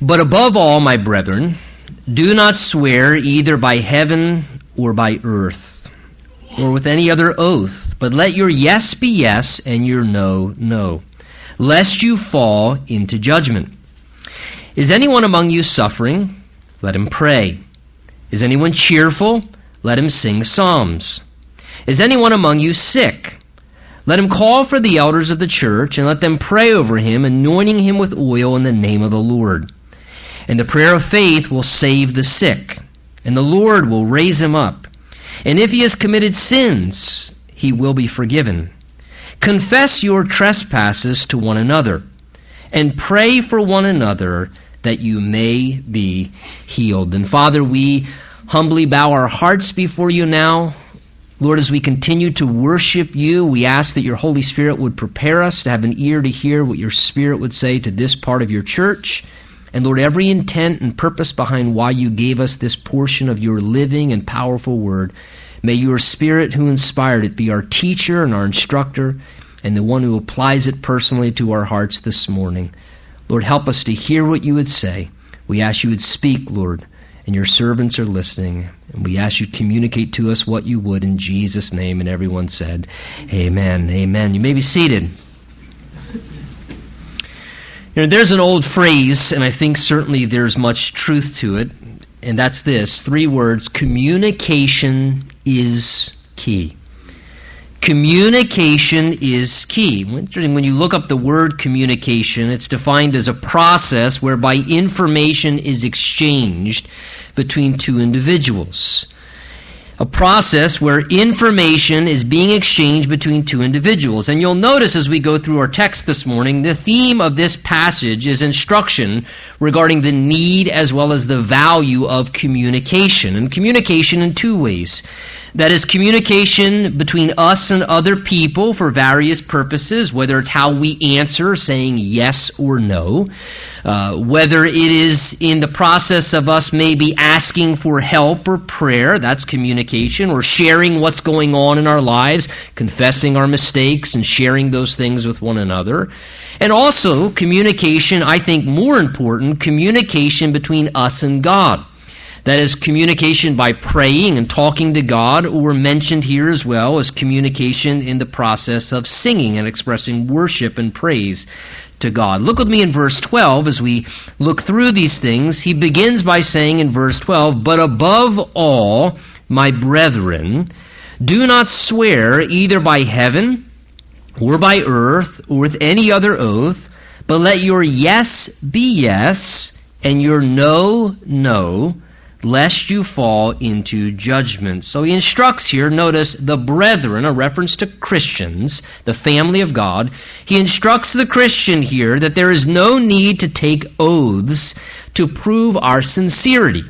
But 0.00 0.20
above 0.20 0.58
all, 0.58 0.80
my 0.80 0.98
brethren, 0.98 1.54
do 2.12 2.34
not 2.34 2.54
swear 2.54 3.16
either 3.16 3.56
by 3.56 3.76
heaven 3.76 4.44
or 4.76 4.92
by 4.92 5.18
earth, 5.24 5.90
or 6.58 6.70
with 6.70 6.86
any 6.86 7.10
other 7.10 7.34
oath, 7.38 7.94
but 7.98 8.12
let 8.12 8.34
your 8.34 8.50
yes 8.50 8.92
be 8.92 9.08
yes 9.08 9.58
and 9.64 9.86
your 9.86 10.04
no, 10.04 10.54
no, 10.58 11.02
lest 11.58 12.02
you 12.02 12.18
fall 12.18 12.76
into 12.86 13.18
judgment. 13.18 13.70
Is 14.74 14.90
anyone 14.90 15.24
among 15.24 15.48
you 15.48 15.62
suffering? 15.62 16.42
Let 16.82 16.94
him 16.94 17.06
pray. 17.06 17.58
Is 18.30 18.42
anyone 18.42 18.72
cheerful? 18.72 19.42
Let 19.82 19.98
him 19.98 20.10
sing 20.10 20.44
psalms. 20.44 21.22
Is 21.86 22.02
anyone 22.02 22.32
among 22.32 22.60
you 22.60 22.74
sick? 22.74 23.38
Let 24.04 24.18
him 24.18 24.28
call 24.28 24.64
for 24.64 24.78
the 24.78 24.98
elders 24.98 25.30
of 25.30 25.38
the 25.38 25.46
church 25.46 25.96
and 25.96 26.06
let 26.06 26.20
them 26.20 26.38
pray 26.38 26.72
over 26.72 26.98
him, 26.98 27.24
anointing 27.24 27.78
him 27.78 27.96
with 27.96 28.12
oil 28.16 28.56
in 28.56 28.62
the 28.62 28.72
name 28.72 29.00
of 29.00 29.10
the 29.10 29.16
Lord. 29.16 29.72
And 30.48 30.58
the 30.58 30.64
prayer 30.64 30.94
of 30.94 31.04
faith 31.04 31.50
will 31.50 31.62
save 31.62 32.14
the 32.14 32.24
sick, 32.24 32.78
and 33.24 33.36
the 33.36 33.42
Lord 33.42 33.88
will 33.88 34.06
raise 34.06 34.40
him 34.40 34.54
up. 34.54 34.86
And 35.44 35.58
if 35.58 35.70
he 35.70 35.80
has 35.80 35.94
committed 35.94 36.34
sins, 36.34 37.32
he 37.52 37.72
will 37.72 37.94
be 37.94 38.06
forgiven. 38.06 38.70
Confess 39.40 40.02
your 40.02 40.24
trespasses 40.24 41.26
to 41.26 41.38
one 41.38 41.56
another, 41.56 42.02
and 42.72 42.96
pray 42.96 43.40
for 43.40 43.60
one 43.60 43.84
another 43.84 44.50
that 44.82 45.00
you 45.00 45.20
may 45.20 45.72
be 45.72 46.32
healed. 46.66 47.14
And 47.14 47.28
Father, 47.28 47.62
we 47.62 48.06
humbly 48.46 48.86
bow 48.86 49.12
our 49.12 49.26
hearts 49.26 49.72
before 49.72 50.10
you 50.10 50.26
now. 50.26 50.74
Lord, 51.38 51.58
as 51.58 51.70
we 51.70 51.80
continue 51.80 52.32
to 52.34 52.46
worship 52.46 53.14
you, 53.14 53.46
we 53.46 53.66
ask 53.66 53.94
that 53.94 54.02
your 54.02 54.16
Holy 54.16 54.42
Spirit 54.42 54.78
would 54.78 54.96
prepare 54.96 55.42
us 55.42 55.64
to 55.64 55.70
have 55.70 55.84
an 55.84 55.98
ear 55.98 56.22
to 56.22 56.30
hear 56.30 56.64
what 56.64 56.78
your 56.78 56.90
Spirit 56.90 57.40
would 57.40 57.52
say 57.52 57.78
to 57.78 57.90
this 57.90 58.14
part 58.14 58.42
of 58.42 58.50
your 58.50 58.62
church. 58.62 59.24
And 59.76 59.84
Lord, 59.84 59.98
every 59.98 60.30
intent 60.30 60.80
and 60.80 60.96
purpose 60.96 61.32
behind 61.32 61.74
why 61.74 61.90
you 61.90 62.08
gave 62.08 62.40
us 62.40 62.56
this 62.56 62.74
portion 62.74 63.28
of 63.28 63.38
your 63.38 63.60
living 63.60 64.10
and 64.10 64.26
powerful 64.26 64.78
word, 64.78 65.12
may 65.62 65.74
your 65.74 65.98
Spirit 65.98 66.54
who 66.54 66.68
inspired 66.68 67.26
it 67.26 67.36
be 67.36 67.50
our 67.50 67.60
teacher 67.60 68.24
and 68.24 68.32
our 68.32 68.46
instructor 68.46 69.16
and 69.62 69.76
the 69.76 69.82
one 69.82 70.02
who 70.02 70.16
applies 70.16 70.66
it 70.66 70.80
personally 70.80 71.30
to 71.32 71.52
our 71.52 71.66
hearts 71.66 72.00
this 72.00 72.26
morning. 72.26 72.72
Lord, 73.28 73.44
help 73.44 73.68
us 73.68 73.84
to 73.84 73.92
hear 73.92 74.24
what 74.24 74.44
you 74.44 74.54
would 74.54 74.70
say. 74.70 75.10
We 75.46 75.60
ask 75.60 75.84
you 75.84 75.90
would 75.90 76.00
speak, 76.00 76.50
Lord, 76.50 76.86
and 77.26 77.34
your 77.34 77.44
servants 77.44 77.98
are 77.98 78.06
listening. 78.06 78.70
And 78.94 79.04
we 79.04 79.18
ask 79.18 79.40
you 79.40 79.46
to 79.46 79.58
communicate 79.58 80.14
to 80.14 80.30
us 80.30 80.46
what 80.46 80.64
you 80.64 80.80
would 80.80 81.04
in 81.04 81.18
Jesus' 81.18 81.74
name. 81.74 82.00
And 82.00 82.08
everyone 82.08 82.48
said, 82.48 82.88
Amen. 83.30 83.90
Amen. 83.90 84.32
You 84.32 84.40
may 84.40 84.54
be 84.54 84.62
seated. 84.62 85.10
You 87.96 88.02
know, 88.02 88.08
there's 88.08 88.30
an 88.30 88.40
old 88.40 88.62
phrase, 88.62 89.32
and 89.32 89.42
I 89.42 89.50
think 89.50 89.78
certainly 89.78 90.26
there's 90.26 90.58
much 90.58 90.92
truth 90.92 91.38
to 91.38 91.56
it, 91.56 91.70
and 92.22 92.38
that's 92.38 92.60
this 92.60 93.00
three 93.00 93.26
words 93.26 93.68
communication 93.68 95.24
is 95.46 96.14
key. 96.36 96.76
Communication 97.80 99.16
is 99.22 99.64
key. 99.64 100.02
Interesting, 100.02 100.52
when 100.52 100.64
you 100.64 100.74
look 100.74 100.92
up 100.92 101.08
the 101.08 101.16
word 101.16 101.58
communication, 101.58 102.50
it's 102.50 102.68
defined 102.68 103.16
as 103.16 103.28
a 103.28 103.34
process 103.34 104.20
whereby 104.20 104.56
information 104.56 105.58
is 105.58 105.82
exchanged 105.82 106.90
between 107.34 107.78
two 107.78 107.98
individuals 107.98 109.06
a 109.98 110.04
process 110.04 110.78
where 110.80 111.00
information 111.08 112.06
is 112.06 112.22
being 112.22 112.50
exchanged 112.50 113.08
between 113.08 113.44
two 113.44 113.62
individuals. 113.62 114.28
And 114.28 114.40
you'll 114.40 114.54
notice 114.54 114.94
as 114.94 115.08
we 115.08 115.20
go 115.20 115.38
through 115.38 115.58
our 115.58 115.68
text 115.68 116.06
this 116.06 116.26
morning, 116.26 116.60
the 116.60 116.74
theme 116.74 117.20
of 117.20 117.34
this 117.34 117.56
passage 117.56 118.26
is 118.26 118.42
instruction 118.42 119.24
regarding 119.58 120.02
the 120.02 120.12
need 120.12 120.68
as 120.68 120.92
well 120.92 121.12
as 121.12 121.26
the 121.26 121.40
value 121.40 122.06
of 122.06 122.32
communication. 122.32 123.36
And 123.36 123.50
communication 123.50 124.20
in 124.20 124.34
two 124.34 124.60
ways. 124.60 125.02
That 125.56 125.72
is 125.72 125.86
communication 125.86 126.98
between 126.98 127.32
us 127.38 127.70
and 127.70 127.82
other 127.82 128.16
people 128.16 128.74
for 128.74 128.90
various 128.90 129.40
purposes, 129.40 130.12
whether 130.12 130.38
it's 130.38 130.50
how 130.50 130.78
we 130.78 131.16
answer, 131.16 131.56
saying 131.56 131.96
yes 131.96 132.50
or 132.58 132.78
no, 132.78 133.30
uh, 133.82 134.18
whether 134.18 134.66
it 134.66 134.74
is 134.76 135.34
in 135.40 135.60
the 135.60 135.68
process 135.68 136.34
of 136.34 136.50
us 136.50 136.74
maybe 136.74 137.14
asking 137.16 137.76
for 137.76 138.00
help 138.00 138.46
or 138.46 138.58
prayer, 138.58 139.18
that's 139.18 139.46
communication, 139.46 140.30
or 140.30 140.42
sharing 140.42 141.00
what's 141.00 141.22
going 141.22 141.54
on 141.54 141.78
in 141.78 141.86
our 141.86 142.02
lives, 142.02 142.48
confessing 142.74 143.38
our 143.38 143.46
mistakes 143.46 144.14
and 144.14 144.26
sharing 144.26 144.70
those 144.70 144.94
things 144.94 145.26
with 145.26 145.40
one 145.40 145.56
another. 145.56 146.10
And 146.60 146.70
also 146.70 147.30
communication, 147.30 148.22
I 148.22 148.40
think 148.40 148.66
more 148.66 148.98
important, 148.98 149.60
communication 149.60 150.52
between 150.52 150.90
us 150.94 151.22
and 151.22 151.42
God. 151.42 151.86
That 152.46 152.60
is 152.60 152.76
communication 152.76 153.56
by 153.56 153.72
praying 153.72 154.38
and 154.38 154.48
talking 154.48 154.94
to 154.94 155.02
God, 155.02 155.46
or 155.46 155.74
mentioned 155.74 156.22
here 156.22 156.48
as 156.48 156.64
well 156.64 157.00
as 157.00 157.10
communication 157.10 158.02
in 158.02 158.18
the 158.18 158.24
process 158.24 158.92
of 158.92 159.08
singing 159.08 159.58
and 159.58 159.66
expressing 159.66 160.28
worship 160.28 160.78
and 160.78 160.94
praise 160.94 161.48
to 161.98 162.10
God. 162.12 162.42
Look 162.42 162.60
with 162.60 162.68
me 162.68 162.82
in 162.82 162.92
verse 162.92 163.18
12 163.18 163.66
as 163.66 163.82
we 163.82 164.06
look 164.38 164.62
through 164.62 164.92
these 164.92 165.18
things. 165.18 165.60
He 165.60 165.74
begins 165.74 166.22
by 166.22 166.42
saying 166.42 166.78
in 166.78 166.90
verse 166.90 167.18
12, 167.18 167.64
But 167.64 167.80
above 167.80 168.38
all, 168.54 169.18
my 169.48 169.72
brethren, 169.72 170.68
do 171.20 171.48
not 171.48 171.66
swear 171.66 172.40
either 172.40 172.78
by 172.78 173.00
heaven 173.00 173.68
or 174.40 174.56
by 174.56 174.84
earth 174.86 175.40
or 175.50 175.58
with 175.58 175.78
any 175.80 176.12
other 176.12 176.38
oath, 176.38 176.88
but 177.26 177.40
let 177.40 177.58
your 177.58 177.82
yes 177.82 178.50
be 178.60 179.00
yes 179.00 179.76
and 180.04 180.22
your 180.22 180.40
no, 180.40 181.16
no 181.26 181.96
lest 182.46 182.88
you 182.90 183.02
fall 183.04 183.50
into 183.50 184.12
judgment. 184.12 184.84
So 184.84 185.02
he 185.02 185.12
instructs 185.12 185.68
here, 185.68 185.90
notice 185.90 186.34
the 186.34 186.56
brethren, 186.56 187.24
a 187.24 187.32
reference 187.32 187.76
to 187.76 187.86
Christians, 187.86 188.82
the 189.04 189.14
family 189.14 189.60
of 189.60 189.74
God. 189.74 190.10
He 190.44 190.60
instructs 190.60 191.12
the 191.12 191.26
Christian 191.26 191.82
here 191.82 192.18
that 192.18 192.34
there 192.34 192.50
is 192.50 192.66
no 192.66 192.98
need 192.98 193.40
to 193.40 193.52
take 193.52 193.84
oaths 193.98 194.74
to 195.14 195.26
prove 195.26 195.76
our 195.76 196.02
sincerity. 196.02 196.84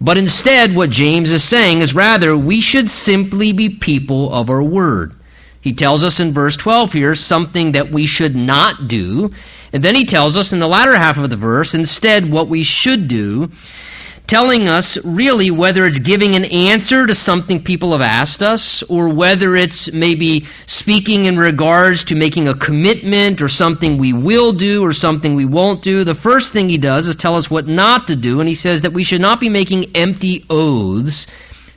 But 0.00 0.18
instead, 0.18 0.74
what 0.74 0.90
James 0.90 1.32
is 1.32 1.42
saying 1.42 1.80
is 1.80 1.94
rather, 1.94 2.36
we 2.36 2.60
should 2.60 2.90
simply 2.90 3.52
be 3.52 3.70
people 3.70 4.32
of 4.32 4.50
our 4.50 4.62
word. 4.62 5.14
He 5.60 5.72
tells 5.72 6.04
us 6.04 6.20
in 6.20 6.32
verse 6.32 6.56
12 6.56 6.92
here 6.92 7.14
something 7.14 7.72
that 7.72 7.90
we 7.90 8.06
should 8.06 8.36
not 8.36 8.88
do. 8.88 9.30
And 9.72 9.82
then 9.82 9.94
he 9.94 10.04
tells 10.04 10.36
us 10.36 10.52
in 10.52 10.58
the 10.60 10.68
latter 10.68 10.94
half 10.94 11.18
of 11.18 11.30
the 11.30 11.36
verse 11.36 11.74
instead 11.74 12.30
what 12.30 12.48
we 12.48 12.62
should 12.62 13.08
do 13.08 13.50
telling 14.26 14.66
us 14.66 15.02
really 15.04 15.50
whether 15.50 15.86
it's 15.86 15.98
giving 15.98 16.34
an 16.34 16.44
answer 16.44 17.06
to 17.06 17.14
something 17.14 17.62
people 17.62 17.92
have 17.92 18.00
asked 18.00 18.42
us 18.42 18.82
or 18.84 19.08
whether 19.08 19.54
it's 19.54 19.92
maybe 19.92 20.46
speaking 20.66 21.26
in 21.26 21.38
regards 21.38 22.04
to 22.04 22.16
making 22.16 22.48
a 22.48 22.56
commitment 22.56 23.40
or 23.40 23.48
something 23.48 23.98
we 23.98 24.12
will 24.12 24.52
do 24.52 24.84
or 24.84 24.92
something 24.92 25.34
we 25.36 25.44
won't 25.44 25.82
do. 25.82 26.02
The 26.02 26.14
first 26.14 26.52
thing 26.52 26.68
he 26.68 26.78
does 26.78 27.06
is 27.06 27.16
tell 27.16 27.36
us 27.36 27.50
what 27.50 27.66
not 27.68 28.08
to 28.08 28.16
do, 28.16 28.40
and 28.40 28.48
he 28.48 28.54
says 28.54 28.82
that 28.82 28.92
we 28.92 29.04
should 29.04 29.20
not 29.20 29.38
be 29.38 29.48
making 29.48 29.96
empty 29.96 30.44
oaths 30.50 31.28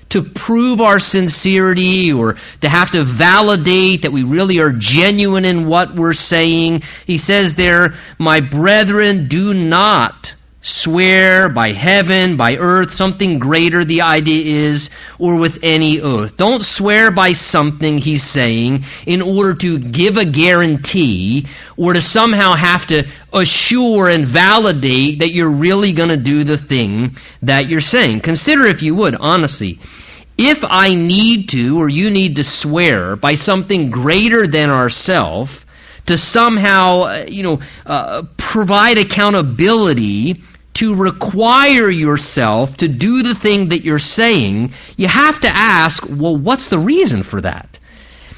to 0.09 0.24
prove 0.24 0.82
our 0.82 1.00
sincerity 1.00 2.12
or 2.12 2.36
to 2.62 2.70
have 2.70 2.90
to 2.92 3.04
validate 3.04 4.02
that 4.02 4.12
we 4.12 4.24
really 4.24 4.59
are 4.59 4.72
genuine 4.72 5.46
in 5.46 5.68
what 5.68 5.94
we're 5.94 6.14
saying. 6.14 6.82
He 7.06 7.20
says 7.20 7.54
there, 7.54 7.94
My 8.18 8.40
brethren, 8.40 9.28
do 9.28 9.54
not 9.54 10.34
swear 10.62 11.47
by 11.47 11.72
heaven, 11.72 12.36
by 12.36 12.58
earth, 12.58 12.92
something 12.92 13.40
greater, 13.40 13.86
the 13.86 14.02
idea 14.02 14.68
is, 14.68 14.90
or 15.18 15.36
with 15.36 15.59
any 15.64 16.02
oath. 16.02 16.36
Don't 16.36 16.64
swear 16.64 17.12
by 17.12 17.34
something, 17.34 17.97
he's 17.97 18.24
saying, 18.24 18.84
in 19.06 19.22
order 19.22 19.56
to 19.56 19.80
give 19.80 20.18
a 20.18 20.25
guarantee 20.25 21.47
or 21.78 21.94
to 21.94 22.02
somehow 22.02 22.56
have 22.56 22.86
to 22.88 23.08
assure 23.31 24.09
and 24.09 24.25
validate 24.25 25.20
that 25.20 25.31
you're 25.31 25.52
really 25.52 25.94
going 25.94 26.09
to 26.09 26.18
do 26.18 26.44
the 26.44 26.58
thing 26.58 27.16
that 27.41 27.70
you're 27.70 27.79
saying. 27.79 28.20
Consider, 28.20 28.66
if 28.66 28.82
you 28.82 28.96
would, 28.96 29.16
honestly, 29.16 29.79
if 30.38 30.64
I 30.64 30.94
need 30.94 31.50
to 31.50 31.79
or 31.79 31.88
you 31.88 32.11
need 32.11 32.35
to 32.38 32.44
swear 32.44 33.16
by 33.16 33.35
something 33.35 33.91
greater 33.91 34.46
than 34.46 34.70
ourself, 34.70 35.66
to 36.06 36.17
somehow, 36.17 37.02
uh, 37.02 37.26
you 37.28 37.44
know, 37.44 37.61
uh, 37.85 38.23
provide 38.35 38.97
accountability 38.97 40.41
to 40.76 40.96
require 40.96 41.90
yourself 41.90 42.78
to 42.78 42.88
do 42.88 43.24
the 43.24 43.36
thing 43.36 43.70
that 43.70 43.84
you're 43.84 44.00
saying, 44.00 44.74
you 44.98 45.08
have 45.08 45.40
to 45.42 45.50
ask, 45.50 46.04
well, 46.10 46.38
what's 46.38 46.70
the 46.70 46.80
reason 46.80 47.24
for 47.24 47.42
that? 47.42 47.80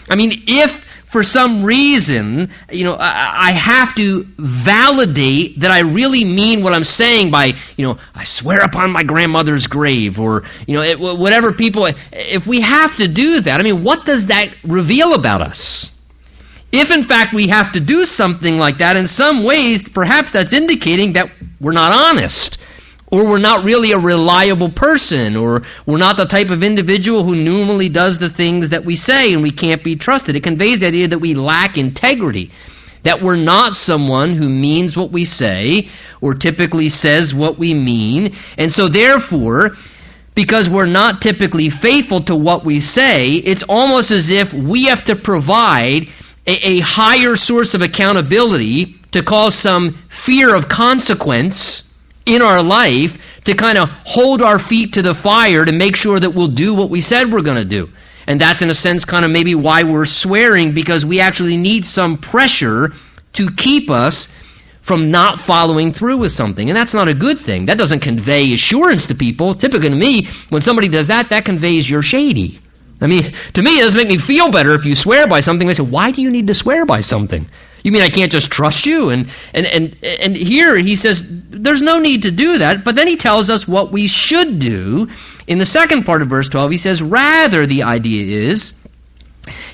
I 0.10 0.16
mean, 0.16 0.32
if 0.48 0.86
for 1.12 1.24
some 1.24 1.64
reason, 1.64 2.50
you 2.72 2.86
know, 2.86 2.96
I, 2.98 3.52
have 3.52 3.94
to 3.96 4.24
validate 4.38 5.60
that 5.60 5.70
I 5.70 5.80
really 5.80 6.24
mean 6.24 6.64
what 6.64 6.74
I'm 6.74 6.86
saying 6.86 7.32
by, 7.32 7.54
you 7.76 7.86
know, 7.86 7.98
I 8.16 8.24
swear 8.24 8.62
upon 8.62 8.92
my 8.92 9.04
grandmother's 9.04 9.68
grave 9.68 10.22
or, 10.22 10.44
you 10.66 10.76
know, 10.76 10.84
it, 10.84 10.98
whatever 10.98 11.52
people, 11.52 11.86
if 12.14 12.48
we 12.48 12.62
have 12.62 12.96
to 12.96 13.10
do 13.10 13.42
that, 13.42 13.60
I 13.60 13.64
mean, 13.64 13.84
what 13.84 14.06
does 14.06 14.28
that 14.28 14.56
reveal 14.64 15.14
about 15.14 15.42
us? 15.42 15.92
If 16.72 16.92
in 16.92 17.04
fact 17.04 17.34
we 17.34 17.48
have 17.48 17.74
to 17.74 17.80
do 17.80 18.06
something 18.06 18.58
like 18.58 18.78
that, 18.78 18.96
in 18.96 19.08
some 19.08 19.44
ways, 19.44 19.88
perhaps 19.90 20.32
that's 20.32 20.54
indicating 20.54 21.14
that 21.14 21.32
we're 21.60 21.74
not 21.74 21.92
honest. 21.92 22.58
Or 23.12 23.26
we're 23.26 23.40
not 23.40 23.66
really 23.66 23.92
a 23.92 24.00
reliable 24.00 24.72
person, 24.72 25.36
or 25.36 25.64
we're 25.86 25.98
not 25.98 26.16
the 26.16 26.26
type 26.26 26.50
of 26.50 26.64
individual 26.64 27.26
who 27.26 27.36
normally 27.36 27.90
does 27.90 28.20
the 28.20 28.30
things 28.30 28.70
that 28.70 28.86
we 28.86 28.96
say 28.96 29.34
and 29.34 29.44
we 29.44 29.52
can't 29.52 29.84
be 29.84 29.98
trusted. 29.98 30.38
It 30.38 30.44
conveys 30.44 30.80
the 30.80 30.88
idea 30.88 31.10
that 31.10 31.20
we 31.20 31.34
lack 31.34 31.78
integrity, 31.78 32.52
that 33.04 33.22
we're 33.22 33.36
not 33.36 33.74
someone 33.74 34.36
who 34.36 34.48
means 34.48 34.96
what 34.96 35.12
we 35.12 35.26
say, 35.26 35.90
or 36.22 36.36
typically 36.36 36.88
says 36.88 37.36
what 37.36 37.60
we 37.60 37.74
mean. 37.74 38.34
And 38.58 38.72
so 38.72 38.88
therefore, 38.88 39.76
because 40.34 40.70
we're 40.70 40.86
not 40.86 41.22
typically 41.22 41.70
faithful 41.70 42.22
to 42.24 42.36
what 42.38 42.64
we 42.64 42.80
say, 42.80 43.34
it's 43.34 43.64
almost 43.64 44.12
as 44.12 44.30
if 44.30 44.54
we 44.54 44.86
have 44.86 45.04
to 45.06 45.18
provide 45.18 46.08
a, 46.48 46.78
a 46.78 46.80
higher 46.80 47.36
source 47.36 47.74
of 47.74 47.82
accountability 47.82 48.96
to 49.12 49.24
cause 49.24 49.56
some 49.56 49.94
fear 50.10 50.56
of 50.56 50.68
consequence 50.68 51.84
in 52.26 52.42
our 52.42 52.64
life 52.64 53.18
to 53.46 53.56
kind 53.56 53.78
of 53.78 53.90
hold 53.90 54.42
our 54.42 54.60
feet 54.60 54.94
to 54.94 55.02
the 55.02 55.14
fire 55.14 55.66
to 55.66 55.72
make 55.72 55.96
sure 55.96 56.20
that 56.20 56.32
we'll 56.32 56.48
do 56.48 56.76
what 56.76 56.90
we 56.90 57.02
said 57.02 57.32
we're 57.32 57.42
going 57.42 57.58
to 57.58 57.66
do. 57.66 57.90
And 58.28 58.40
that's 58.40 58.62
in 58.62 58.70
a 58.70 58.74
sense 58.74 59.06
kind 59.06 59.26
of 59.26 59.32
maybe 59.32 59.56
why 59.56 59.84
we're 59.84 60.06
swearing 60.06 60.74
because 60.74 61.06
we 61.06 61.20
actually 61.20 61.58
need 61.58 61.86
some 61.86 62.18
pressure 62.18 62.92
to 63.34 63.50
keep 63.52 63.90
us 63.90 64.28
from 64.82 65.12
not 65.12 65.40
following 65.40 65.94
through 65.94 66.18
with 66.18 66.32
something. 66.32 66.70
And 66.70 66.78
that's 66.78 66.94
not 66.94 67.08
a 67.08 67.14
good 67.14 67.40
thing. 67.40 67.68
That 67.68 67.78
doesn't 67.78 68.00
convey 68.00 68.54
assurance 68.54 69.08
to 69.08 69.16
people. 69.16 69.54
Typically 69.54 69.90
to 69.90 69.96
me, 69.96 70.28
when 70.50 70.62
somebody 70.62 70.90
does 70.90 71.08
that, 71.08 71.30
that 71.30 71.46
conveys 71.46 71.90
you're 71.90 72.02
shady. 72.02 72.60
I 73.02 73.08
mean, 73.08 73.24
to 73.54 73.64
me, 73.64 73.80
it 73.80 73.82
doesn't 73.82 73.98
make 73.98 74.08
me 74.08 74.20
feel 74.20 74.52
better 74.52 74.76
if 74.76 74.86
you 74.86 74.94
swear 74.94 75.28
by 75.28 75.42
something. 75.42 75.68
I 75.68 75.74
say, 75.74 75.84
why 75.84 76.12
do 76.12 76.22
you 76.22 76.30
need 76.30 76.48
to 76.48 76.54
swear 76.54 76.86
by 76.86 77.02
something? 77.02 77.48
You 77.84 77.92
mean 77.92 78.04
I 78.04 78.10
can't 78.10 78.32
just 78.32 78.52
trust 78.52 78.86
you? 78.86 79.10
And, 79.10 79.32
and, 79.56 79.66
and, 79.66 79.98
and 80.04 80.36
here 80.38 80.78
he 80.78 80.96
says 80.96 81.24
there's 81.26 81.82
no 81.82 81.98
need 81.98 82.24
to 82.24 82.32
do 82.32 82.60
that, 82.60 82.86
but 82.86 82.96
then 82.96 83.08
he 83.08 83.18
tells 83.18 83.50
us 83.50 83.68
what 83.68 83.92
we 83.92 84.08
should 84.08 84.60
do. 84.60 85.08
In 85.48 85.58
the 85.58 85.66
second 85.66 86.04
part 86.04 86.22
of 86.22 86.30
verse 86.30 86.48
12, 86.50 86.72
he 86.72 86.78
says, 86.78 87.02
rather, 87.02 87.66
the 87.66 87.84
idea 87.84 88.50
is, 88.50 88.74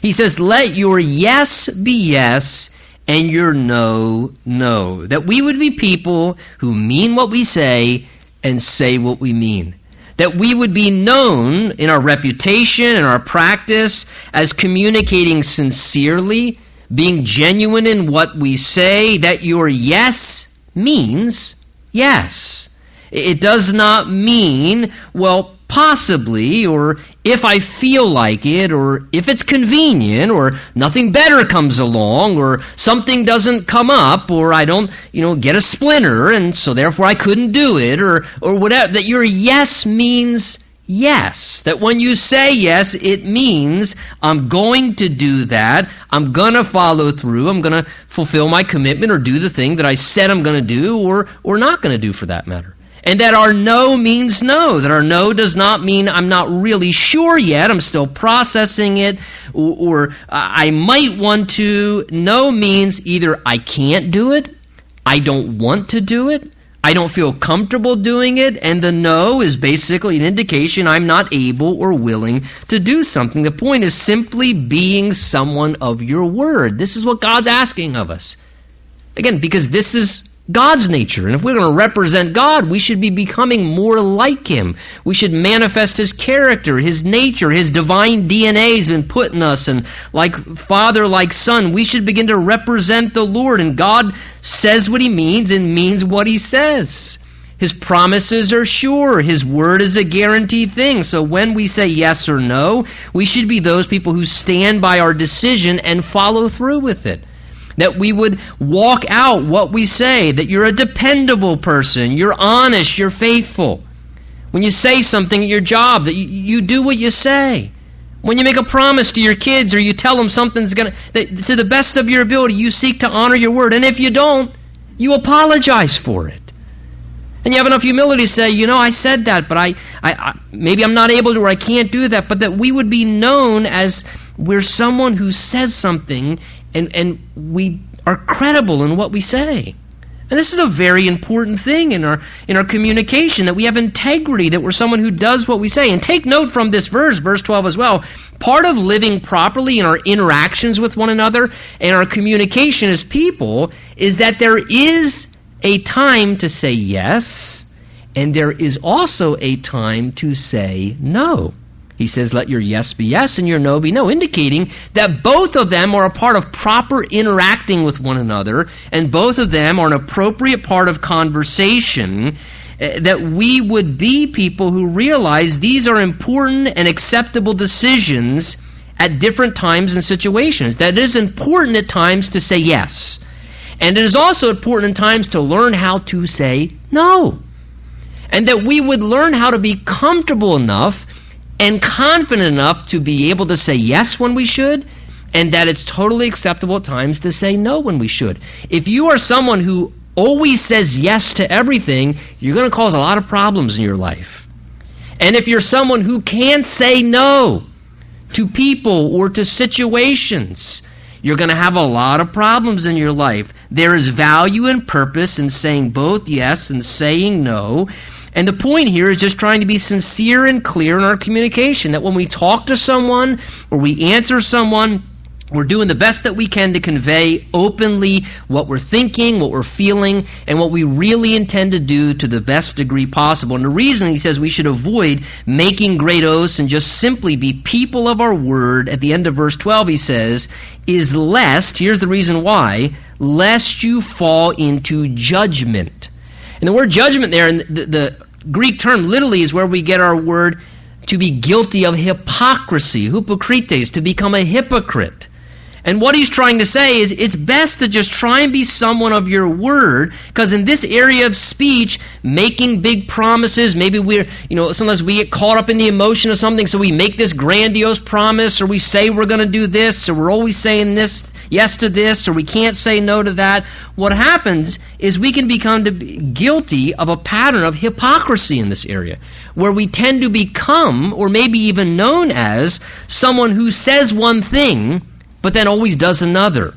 he 0.01 0.13
says, 0.13 0.39
let 0.39 0.77
your 0.77 0.97
yes 0.97 1.67
be 1.69 2.09
yes 2.09 2.69
and 3.09 3.29
your 3.29 3.53
no, 3.53 4.31
no. 4.45 5.05
That 5.05 5.25
we 5.25 5.41
would 5.41 5.59
be 5.59 5.71
people 5.71 6.37
who 6.59 6.73
mean 6.73 7.15
what 7.15 7.29
we 7.29 7.43
say 7.43 8.07
and 8.41 8.61
say 8.61 8.97
what 8.97 9.19
we 9.19 9.33
mean 9.33 9.75
that 10.17 10.35
we 10.35 10.53
would 10.53 10.73
be 10.73 10.91
known 10.91 11.71
in 11.71 11.89
our 11.89 12.01
reputation 12.01 12.95
and 12.95 13.05
our 13.05 13.19
practice 13.19 14.05
as 14.33 14.53
communicating 14.53 15.43
sincerely 15.43 16.59
being 16.93 17.25
genuine 17.25 17.85
in 17.85 18.11
what 18.11 18.35
we 18.35 18.57
say, 18.57 19.17
that 19.19 19.43
your 19.43 19.67
yes 19.67 20.47
means 20.73 21.55
yes. 21.91 22.69
It 23.11 23.39
does 23.39 23.73
not 23.73 24.09
mean, 24.09 24.91
well, 25.13 25.56
possibly, 25.67 26.65
or 26.65 26.97
if 27.23 27.43
I 27.43 27.59
feel 27.59 28.07
like 28.07 28.45
it, 28.45 28.71
or 28.71 29.07
if 29.11 29.27
it's 29.27 29.43
convenient, 29.43 30.31
or 30.31 30.53
nothing 30.75 31.11
better 31.11 31.45
comes 31.45 31.79
along, 31.79 32.37
or 32.37 32.59
something 32.75 33.25
doesn't 33.25 33.67
come 33.67 33.89
up, 33.89 34.31
or 34.31 34.53
I 34.53 34.65
don't, 34.65 34.89
you 35.11 35.21
know, 35.21 35.35
get 35.35 35.55
a 35.55 35.61
splinter, 35.61 36.31
and 36.31 36.55
so 36.55 36.73
therefore 36.73 37.05
I 37.05 37.15
couldn't 37.15 37.51
do 37.51 37.77
it, 37.77 38.01
or, 38.01 38.23
or 38.41 38.59
whatever, 38.59 38.93
that 38.93 39.03
your 39.05 39.23
yes 39.23 39.85
means 39.85 40.59
yes. 40.85 41.63
That 41.63 41.79
when 41.79 41.99
you 41.99 42.15
say 42.15 42.53
yes, 42.53 42.95
it 42.95 43.25
means 43.25 43.95
I'm 44.21 44.47
going 44.47 44.95
to 44.95 45.09
do 45.09 45.45
that. 45.45 45.91
I'm 46.09 46.31
going 46.31 46.53
to 46.53 46.63
follow 46.63 47.11
through. 47.11 47.49
I'm 47.49 47.61
going 47.61 47.83
to 47.83 47.89
fulfill 48.07 48.47
my 48.47 48.63
commitment 48.63 49.11
or 49.11 49.19
do 49.19 49.39
the 49.39 49.49
thing 49.49 49.75
that 49.75 49.85
I 49.85 49.95
said 49.95 50.31
I'm 50.31 50.43
going 50.43 50.55
to 50.55 50.67
do 50.67 50.99
or, 50.99 51.27
or 51.43 51.57
not 51.57 51.81
going 51.81 51.93
to 51.93 52.01
do 52.01 52.13
for 52.13 52.27
that 52.27 52.47
matter. 52.47 52.76
And 53.03 53.19
that 53.21 53.33
our 53.33 53.53
no 53.53 53.95
means 53.95 54.41
no. 54.41 54.79
That 54.79 54.91
our 54.91 55.03
no 55.03 55.33
does 55.33 55.55
not 55.55 55.83
mean 55.83 56.09
I'm 56.09 56.29
not 56.29 56.49
really 56.49 56.91
sure 56.91 57.37
yet. 57.37 57.71
I'm 57.71 57.81
still 57.81 58.07
processing 58.07 58.97
it 58.97 59.19
or, 59.53 59.75
or 59.79 60.15
I 60.29 60.71
might 60.71 61.17
want 61.17 61.51
to. 61.51 62.05
No 62.11 62.51
means 62.51 63.05
either 63.05 63.39
I 63.45 63.57
can't 63.57 64.11
do 64.11 64.33
it, 64.33 64.49
I 65.05 65.19
don't 65.19 65.57
want 65.57 65.89
to 65.89 66.01
do 66.01 66.29
it, 66.29 66.51
I 66.83 66.93
don't 66.93 67.11
feel 67.11 67.33
comfortable 67.33 67.97
doing 67.97 68.37
it, 68.37 68.57
and 68.61 68.81
the 68.81 68.91
no 68.91 69.41
is 69.41 69.57
basically 69.57 70.17
an 70.17 70.23
indication 70.23 70.87
I'm 70.87 71.07
not 71.07 71.33
able 71.33 71.81
or 71.81 71.93
willing 71.93 72.43
to 72.69 72.79
do 72.79 73.03
something. 73.03 73.43
The 73.43 73.51
point 73.51 73.83
is 73.83 73.93
simply 73.93 74.53
being 74.53 75.13
someone 75.13 75.77
of 75.81 76.01
your 76.01 76.25
word. 76.25 76.77
This 76.77 76.95
is 76.95 77.05
what 77.05 77.19
God's 77.19 77.47
asking 77.47 77.95
of 77.95 78.09
us. 78.09 78.37
Again, 79.17 79.41
because 79.41 79.69
this 79.69 79.95
is 79.95 80.29
God's 80.49 80.87
nature. 80.87 81.25
And 81.25 81.35
if 81.35 81.43
we're 81.43 81.55
going 81.55 81.73
to 81.73 81.77
represent 81.77 82.33
God, 82.33 82.69
we 82.69 82.79
should 82.79 83.01
be 83.01 83.09
becoming 83.09 83.65
more 83.65 83.99
like 83.99 84.47
Him. 84.47 84.77
We 85.03 85.13
should 85.13 85.33
manifest 85.33 85.97
His 85.97 86.13
character, 86.13 86.77
His 86.77 87.03
nature, 87.03 87.51
His 87.51 87.69
divine 87.69 88.29
DNA 88.29 88.77
has 88.77 88.87
been 88.87 89.03
put 89.03 89.33
in 89.33 89.41
us. 89.41 89.67
And 89.67 89.85
like 90.13 90.35
Father, 90.57 91.05
like 91.05 91.33
Son, 91.33 91.73
we 91.73 91.83
should 91.83 92.05
begin 92.05 92.27
to 92.27 92.37
represent 92.37 93.13
the 93.13 93.25
Lord. 93.25 93.59
And 93.59 93.75
God 93.75 94.13
says 94.41 94.89
what 94.89 95.01
He 95.01 95.09
means 95.09 95.51
and 95.51 95.75
means 95.75 96.05
what 96.05 96.27
He 96.27 96.37
says. 96.37 97.19
His 97.57 97.73
promises 97.73 98.53
are 98.53 98.65
sure. 98.65 99.19
His 99.19 99.43
word 99.43 99.81
is 99.81 99.97
a 99.97 100.03
guaranteed 100.03 100.71
thing. 100.71 101.03
So 101.03 101.23
when 101.23 101.55
we 101.55 101.67
say 101.67 101.87
yes 101.87 102.29
or 102.29 102.39
no, 102.39 102.85
we 103.13 103.25
should 103.25 103.49
be 103.49 103.59
those 103.59 103.87
people 103.87 104.13
who 104.13 104.25
stand 104.25 104.79
by 104.79 104.99
our 104.99 105.13
decision 105.13 105.79
and 105.79 106.05
follow 106.05 106.47
through 106.47 106.79
with 106.79 107.05
it 107.05 107.21
that 107.77 107.97
we 107.97 108.11
would 108.11 108.39
walk 108.59 109.03
out 109.07 109.45
what 109.45 109.71
we 109.71 109.85
say, 109.85 110.31
that 110.31 110.45
you're 110.47 110.65
a 110.65 110.71
dependable 110.71 111.57
person, 111.57 112.11
you're 112.11 112.35
honest, 112.37 112.97
you're 112.97 113.11
faithful. 113.11 113.83
When 114.51 114.63
you 114.63 114.71
say 114.71 115.01
something 115.01 115.41
at 115.41 115.47
your 115.47 115.61
job, 115.61 116.05
that 116.05 116.13
you, 116.13 116.27
you 116.27 116.61
do 116.61 116.83
what 116.83 116.97
you 116.97 117.11
say. 117.11 117.71
When 118.21 118.37
you 118.37 118.43
make 118.43 118.57
a 118.57 118.63
promise 118.63 119.11
to 119.13 119.21
your 119.21 119.35
kids 119.35 119.75
or 119.75 119.79
you 119.79 119.93
tell 119.93 120.17
them 120.17 120.29
something's 120.29 120.73
going 120.73 120.91
to, 121.13 121.43
to 121.43 121.55
the 121.55 121.65
best 121.65 121.97
of 121.97 122.09
your 122.09 122.23
ability, 122.23 122.55
you 122.55 122.71
seek 122.71 123.01
to 123.01 123.07
honor 123.07 123.35
your 123.35 123.51
word. 123.51 123.73
And 123.73 123.85
if 123.85 123.99
you 123.99 124.09
don't, 124.09 124.51
you 124.97 125.13
apologize 125.13 125.97
for 125.97 126.27
it. 126.27 126.41
And 127.45 127.53
you 127.53 127.59
have 127.59 127.67
enough 127.67 127.83
humility 127.83 128.23
to 128.23 128.27
say, 128.27 128.49
you 128.49 128.67
know, 128.67 128.77
I 128.77 128.89
said 128.89 129.25
that, 129.25 129.47
but 129.47 129.57
I, 129.57 129.67
I, 130.01 130.11
I, 130.11 130.39
maybe 130.51 130.83
I'm 130.83 130.95
not 130.95 131.11
able 131.11 131.33
to 131.35 131.41
or 131.41 131.47
I 131.47 131.55
can't 131.55 131.91
do 131.91 132.07
that. 132.09 132.27
But 132.27 132.39
that 132.39 132.51
we 132.51 132.71
would 132.71 132.89
be 132.89 133.05
known 133.05 133.65
as 133.65 134.03
we're 134.37 134.61
someone 134.61 135.13
who 135.13 135.31
says 135.31 135.73
something 135.73 136.39
and, 136.77 136.95
and 136.95 137.19
we 137.35 137.81
are 138.05 138.17
credible 138.17 138.83
in 138.83 138.95
what 138.97 139.11
we 139.11 139.21
say. 139.21 139.75
And 140.29 140.37
this 140.37 140.51
is 140.51 140.59
a 140.59 140.67
very 140.67 141.07
important 141.07 141.61
thing 141.61 141.93
in 141.93 142.03
our 142.03 142.21
in 142.49 142.57
our 142.57 142.65
communication 142.65 143.45
that 143.45 143.55
we 143.55 143.63
have 143.63 143.77
integrity, 143.77 144.49
that 144.49 144.61
we're 144.61 144.73
someone 144.73 144.99
who 144.99 145.11
does 145.11 145.47
what 145.47 145.61
we 145.61 145.69
say. 145.69 145.91
And 145.91 146.03
take 146.03 146.25
note 146.25 146.51
from 146.51 146.69
this 146.69 146.87
verse, 146.89 147.19
verse 147.19 147.41
12 147.41 147.65
as 147.65 147.77
well. 147.77 148.03
Part 148.39 148.65
of 148.65 148.75
living 148.75 149.21
properly 149.21 149.79
in 149.79 149.85
our 149.85 149.97
interactions 149.97 150.81
with 150.81 150.97
one 150.97 151.09
another 151.09 151.49
and 151.79 151.95
our 151.95 152.05
communication 152.05 152.89
as 152.89 153.03
people 153.03 153.71
is 153.95 154.17
that 154.17 154.37
there 154.37 154.57
is 154.57 155.27
a 155.63 155.79
time 155.79 156.37
to 156.37 156.49
say 156.49 156.71
yes, 156.71 157.65
and 158.15 158.33
there 158.33 158.51
is 158.51 158.79
also 158.83 159.37
a 159.39 159.55
time 159.55 160.11
to 160.13 160.35
say 160.35 160.95
no. 160.99 161.53
He 161.97 162.05
says, 162.05 162.31
let 162.31 162.47
your 162.47 162.59
yes 162.59 162.93
be 162.93 163.05
yes 163.05 163.39
and 163.39 163.47
your 163.47 163.57
no 163.57 163.79
be 163.79 163.91
no, 163.91 164.11
indicating 164.11 164.69
that 164.93 165.23
both 165.23 165.55
of 165.55 165.71
them 165.71 165.95
are 165.95 166.05
a 166.05 166.11
part 166.11 166.35
of 166.35 166.51
proper 166.51 167.03
interacting 167.03 167.83
with 167.83 167.99
one 167.99 168.17
another, 168.17 168.67
and 168.91 169.11
both 169.11 169.39
of 169.39 169.49
them 169.49 169.79
are 169.79 169.87
an 169.87 169.93
appropriate 169.93 170.63
part 170.63 170.89
of 170.89 171.01
conversation. 171.01 172.37
Uh, 172.79 172.99
that 172.99 173.19
we 173.19 173.59
would 173.59 173.97
be 173.97 174.27
people 174.27 174.69
who 174.69 174.89
realize 174.89 175.57
these 175.57 175.87
are 175.87 175.99
important 175.99 176.67
and 176.75 176.87
acceptable 176.87 177.53
decisions 177.53 178.57
at 178.99 179.17
different 179.19 179.55
times 179.55 179.95
and 179.95 180.03
situations. 180.03 180.77
That 180.77 180.93
it 180.93 180.99
is 180.99 181.15
important 181.15 181.75
at 181.77 181.89
times 181.89 182.29
to 182.29 182.39
say 182.39 182.57
yes. 182.57 183.19
And 183.79 183.97
it 183.97 184.03
is 184.03 184.15
also 184.15 184.51
important 184.51 184.91
at 184.91 185.01
times 185.01 185.29
to 185.29 185.41
learn 185.41 185.73
how 185.73 185.97
to 186.09 186.27
say 186.27 186.69
no. 186.91 187.39
And 188.29 188.47
that 188.47 188.61
we 188.61 188.79
would 188.79 189.01
learn 189.01 189.33
how 189.33 189.49
to 189.49 189.57
be 189.57 189.81
comfortable 189.83 190.55
enough 190.55 191.07
and 191.59 191.81
confident 191.81 192.47
enough 192.47 192.87
to 192.89 192.99
be 192.99 193.29
able 193.29 193.47
to 193.47 193.57
say 193.57 193.75
yes 193.75 194.19
when 194.19 194.35
we 194.35 194.45
should 194.45 194.85
and 195.33 195.53
that 195.53 195.67
it's 195.67 195.83
totally 195.83 196.27
acceptable 196.27 196.77
at 196.77 196.83
times 196.83 197.21
to 197.21 197.31
say 197.31 197.57
no 197.57 197.79
when 197.79 197.99
we 197.99 198.07
should. 198.07 198.39
If 198.69 198.87
you 198.87 199.09
are 199.09 199.17
someone 199.17 199.59
who 199.59 199.93
always 200.15 200.63
says 200.63 200.97
yes 200.97 201.35
to 201.35 201.51
everything, 201.51 202.17
you're 202.39 202.55
going 202.55 202.69
to 202.69 202.75
cause 202.75 202.93
a 202.93 202.99
lot 202.99 203.17
of 203.17 203.27
problems 203.27 203.77
in 203.77 203.83
your 203.83 203.97
life. 203.97 204.47
And 205.19 205.35
if 205.35 205.47
you're 205.47 205.61
someone 205.61 206.01
who 206.01 206.21
can't 206.21 206.65
say 206.65 207.01
no 207.01 207.63
to 208.33 208.47
people 208.47 209.15
or 209.15 209.29
to 209.29 209.45
situations, 209.45 210.81
you're 211.21 211.37
going 211.37 211.49
to 211.49 211.55
have 211.55 211.75
a 211.75 211.85
lot 211.85 212.19
of 212.19 212.33
problems 212.33 212.85
in 212.85 212.97
your 212.97 213.11
life. 213.11 213.53
There 213.71 213.95
is 213.95 214.09
value 214.09 214.67
and 214.67 214.87
purpose 214.87 215.39
in 215.39 215.49
saying 215.49 215.89
both 215.89 216.27
yes 216.27 216.69
and 216.69 216.83
saying 216.83 217.43
no. 217.43 217.87
And 218.37 218.47
the 218.47 218.53
point 218.53 218.87
here 218.87 219.09
is 219.09 219.17
just 219.17 219.37
trying 219.37 219.61
to 219.61 219.65
be 219.67 219.79
sincere 219.79 220.45
and 220.45 220.63
clear 220.63 220.97
in 220.97 221.03
our 221.03 221.17
communication. 221.17 221.93
That 221.93 222.03
when 222.03 222.15
we 222.15 222.27
talk 222.27 222.67
to 222.67 222.77
someone 222.77 223.41
or 223.71 223.79
we 223.79 224.13
answer 224.13 224.39
someone, 224.41 225.03
We're 225.49 225.63
doing 225.63 225.87
the 225.87 225.95
best 225.95 226.23
that 226.23 226.35
we 226.35 226.47
can 226.47 226.73
to 226.73 226.81
convey 226.81 227.47
openly 227.53 228.23
what 228.49 228.67
we're 228.67 228.79
thinking, 228.79 229.39
what 229.39 229.51
we're 229.51 229.63
feeling, 229.63 230.27
and 230.45 230.59
what 230.59 230.71
we 230.71 230.83
really 230.83 231.37
intend 231.37 231.71
to 231.71 231.79
do 231.79 232.13
to 232.15 232.27
the 232.27 232.41
best 232.41 232.75
degree 232.75 233.05
possible. 233.05 233.55
And 233.55 233.63
the 233.63 233.69
reason 233.69 234.09
he 234.09 234.17
says 234.17 234.41
we 234.41 234.49
should 234.49 234.65
avoid 234.65 235.23
making 235.45 235.99
great 235.99 236.25
oaths 236.25 236.59
and 236.59 236.67
just 236.67 236.99
simply 236.99 237.37
be 237.37 237.61
people 237.63 238.09
of 238.09 238.19
our 238.19 238.35
word, 238.35 238.89
at 238.89 238.99
the 238.99 239.13
end 239.13 239.25
of 239.25 239.35
verse 239.35 239.55
12 239.55 239.87
he 239.87 239.97
says, 239.97 240.49
is 240.85 241.15
lest, 241.15 241.77
here's 241.77 241.99
the 241.99 242.07
reason 242.07 242.43
why, 242.43 242.91
lest 243.17 243.83
you 243.83 244.01
fall 244.01 244.51
into 244.51 245.07
judgment. 245.07 246.09
And 246.59 246.67
the 246.67 246.73
word 246.73 246.89
judgment 246.89 247.31
there, 247.31 247.47
in 247.47 247.57
the, 247.57 247.85
the 247.85 248.26
Greek 248.51 248.79
term 248.79 249.03
literally 249.03 249.41
is 249.41 249.53
where 249.53 249.67
we 249.67 249.81
get 249.81 250.01
our 250.01 250.15
word 250.15 250.59
to 251.07 251.17
be 251.17 251.39
guilty 251.39 251.85
of 251.85 251.95
hypocrisy, 251.95 253.09
hypocrites, 253.09 253.91
to 253.91 254.01
become 254.01 254.35
a 254.35 254.43
hypocrite. 254.43 255.27
And 255.85 256.01
what 256.01 256.15
he's 256.15 256.29
trying 256.29 256.59
to 256.59 256.65
say 256.65 256.99
is 256.99 257.13
it's 257.13 257.35
best 257.35 257.79
to 257.79 257.87
just 257.87 258.11
try 258.11 258.41
and 258.41 258.51
be 258.51 258.65
someone 258.65 259.13
of 259.13 259.29
your 259.29 259.47
word, 259.47 260.11
because 260.27 260.51
in 260.51 260.65
this 260.65 260.83
area 260.83 261.25
of 261.25 261.33
speech, 261.33 261.99
making 262.23 262.81
big 262.81 263.07
promises, 263.07 263.73
maybe 263.73 263.97
we're, 263.97 264.25
you 264.49 264.57
know, 264.57 264.73
sometimes 264.73 265.01
we 265.01 265.15
get 265.15 265.31
caught 265.31 265.57
up 265.57 265.69
in 265.69 265.77
the 265.77 265.87
emotion 265.87 266.29
of 266.29 266.37
something, 266.37 266.67
so 266.67 266.77
we 266.77 266.91
make 266.91 267.15
this 267.15 267.31
grandiose 267.31 267.99
promise, 267.99 268.59
or 268.59 268.65
we 268.65 268.79
say 268.79 269.09
we're 269.09 269.25
going 269.25 269.39
to 269.39 269.45
do 269.45 269.65
this, 269.65 270.09
or 270.09 270.15
we're 270.15 270.31
always 270.31 270.57
saying 270.57 270.93
this, 270.93 271.23
yes 271.49 271.77
to 271.77 271.89
this, 271.89 272.27
or 272.27 272.33
we 272.33 272.43
can't 272.43 272.75
say 272.75 272.99
no 272.99 273.23
to 273.23 273.33
that. 273.33 273.65
What 273.95 274.11
happens 274.11 274.79
is 274.99 275.19
we 275.19 275.31
can 275.31 275.47
become 275.47 275.83
guilty 276.33 276.93
of 276.95 277.09
a 277.09 277.17
pattern 277.17 277.63
of 277.63 277.75
hypocrisy 277.75 278.59
in 278.59 278.69
this 278.69 278.85
area, 278.85 279.19
where 279.55 279.71
we 279.71 279.87
tend 279.87 280.21
to 280.21 280.29
become, 280.29 281.13
or 281.13 281.29
maybe 281.29 281.59
even 281.59 281.95
known 281.95 282.31
as, 282.31 282.79
someone 283.07 283.51
who 283.51 283.71
says 283.71 284.13
one 284.13 284.41
thing, 284.41 285.01
but 285.41 285.53
then 285.53 285.67
always 285.67 285.95
does 285.95 286.21
another. 286.21 286.73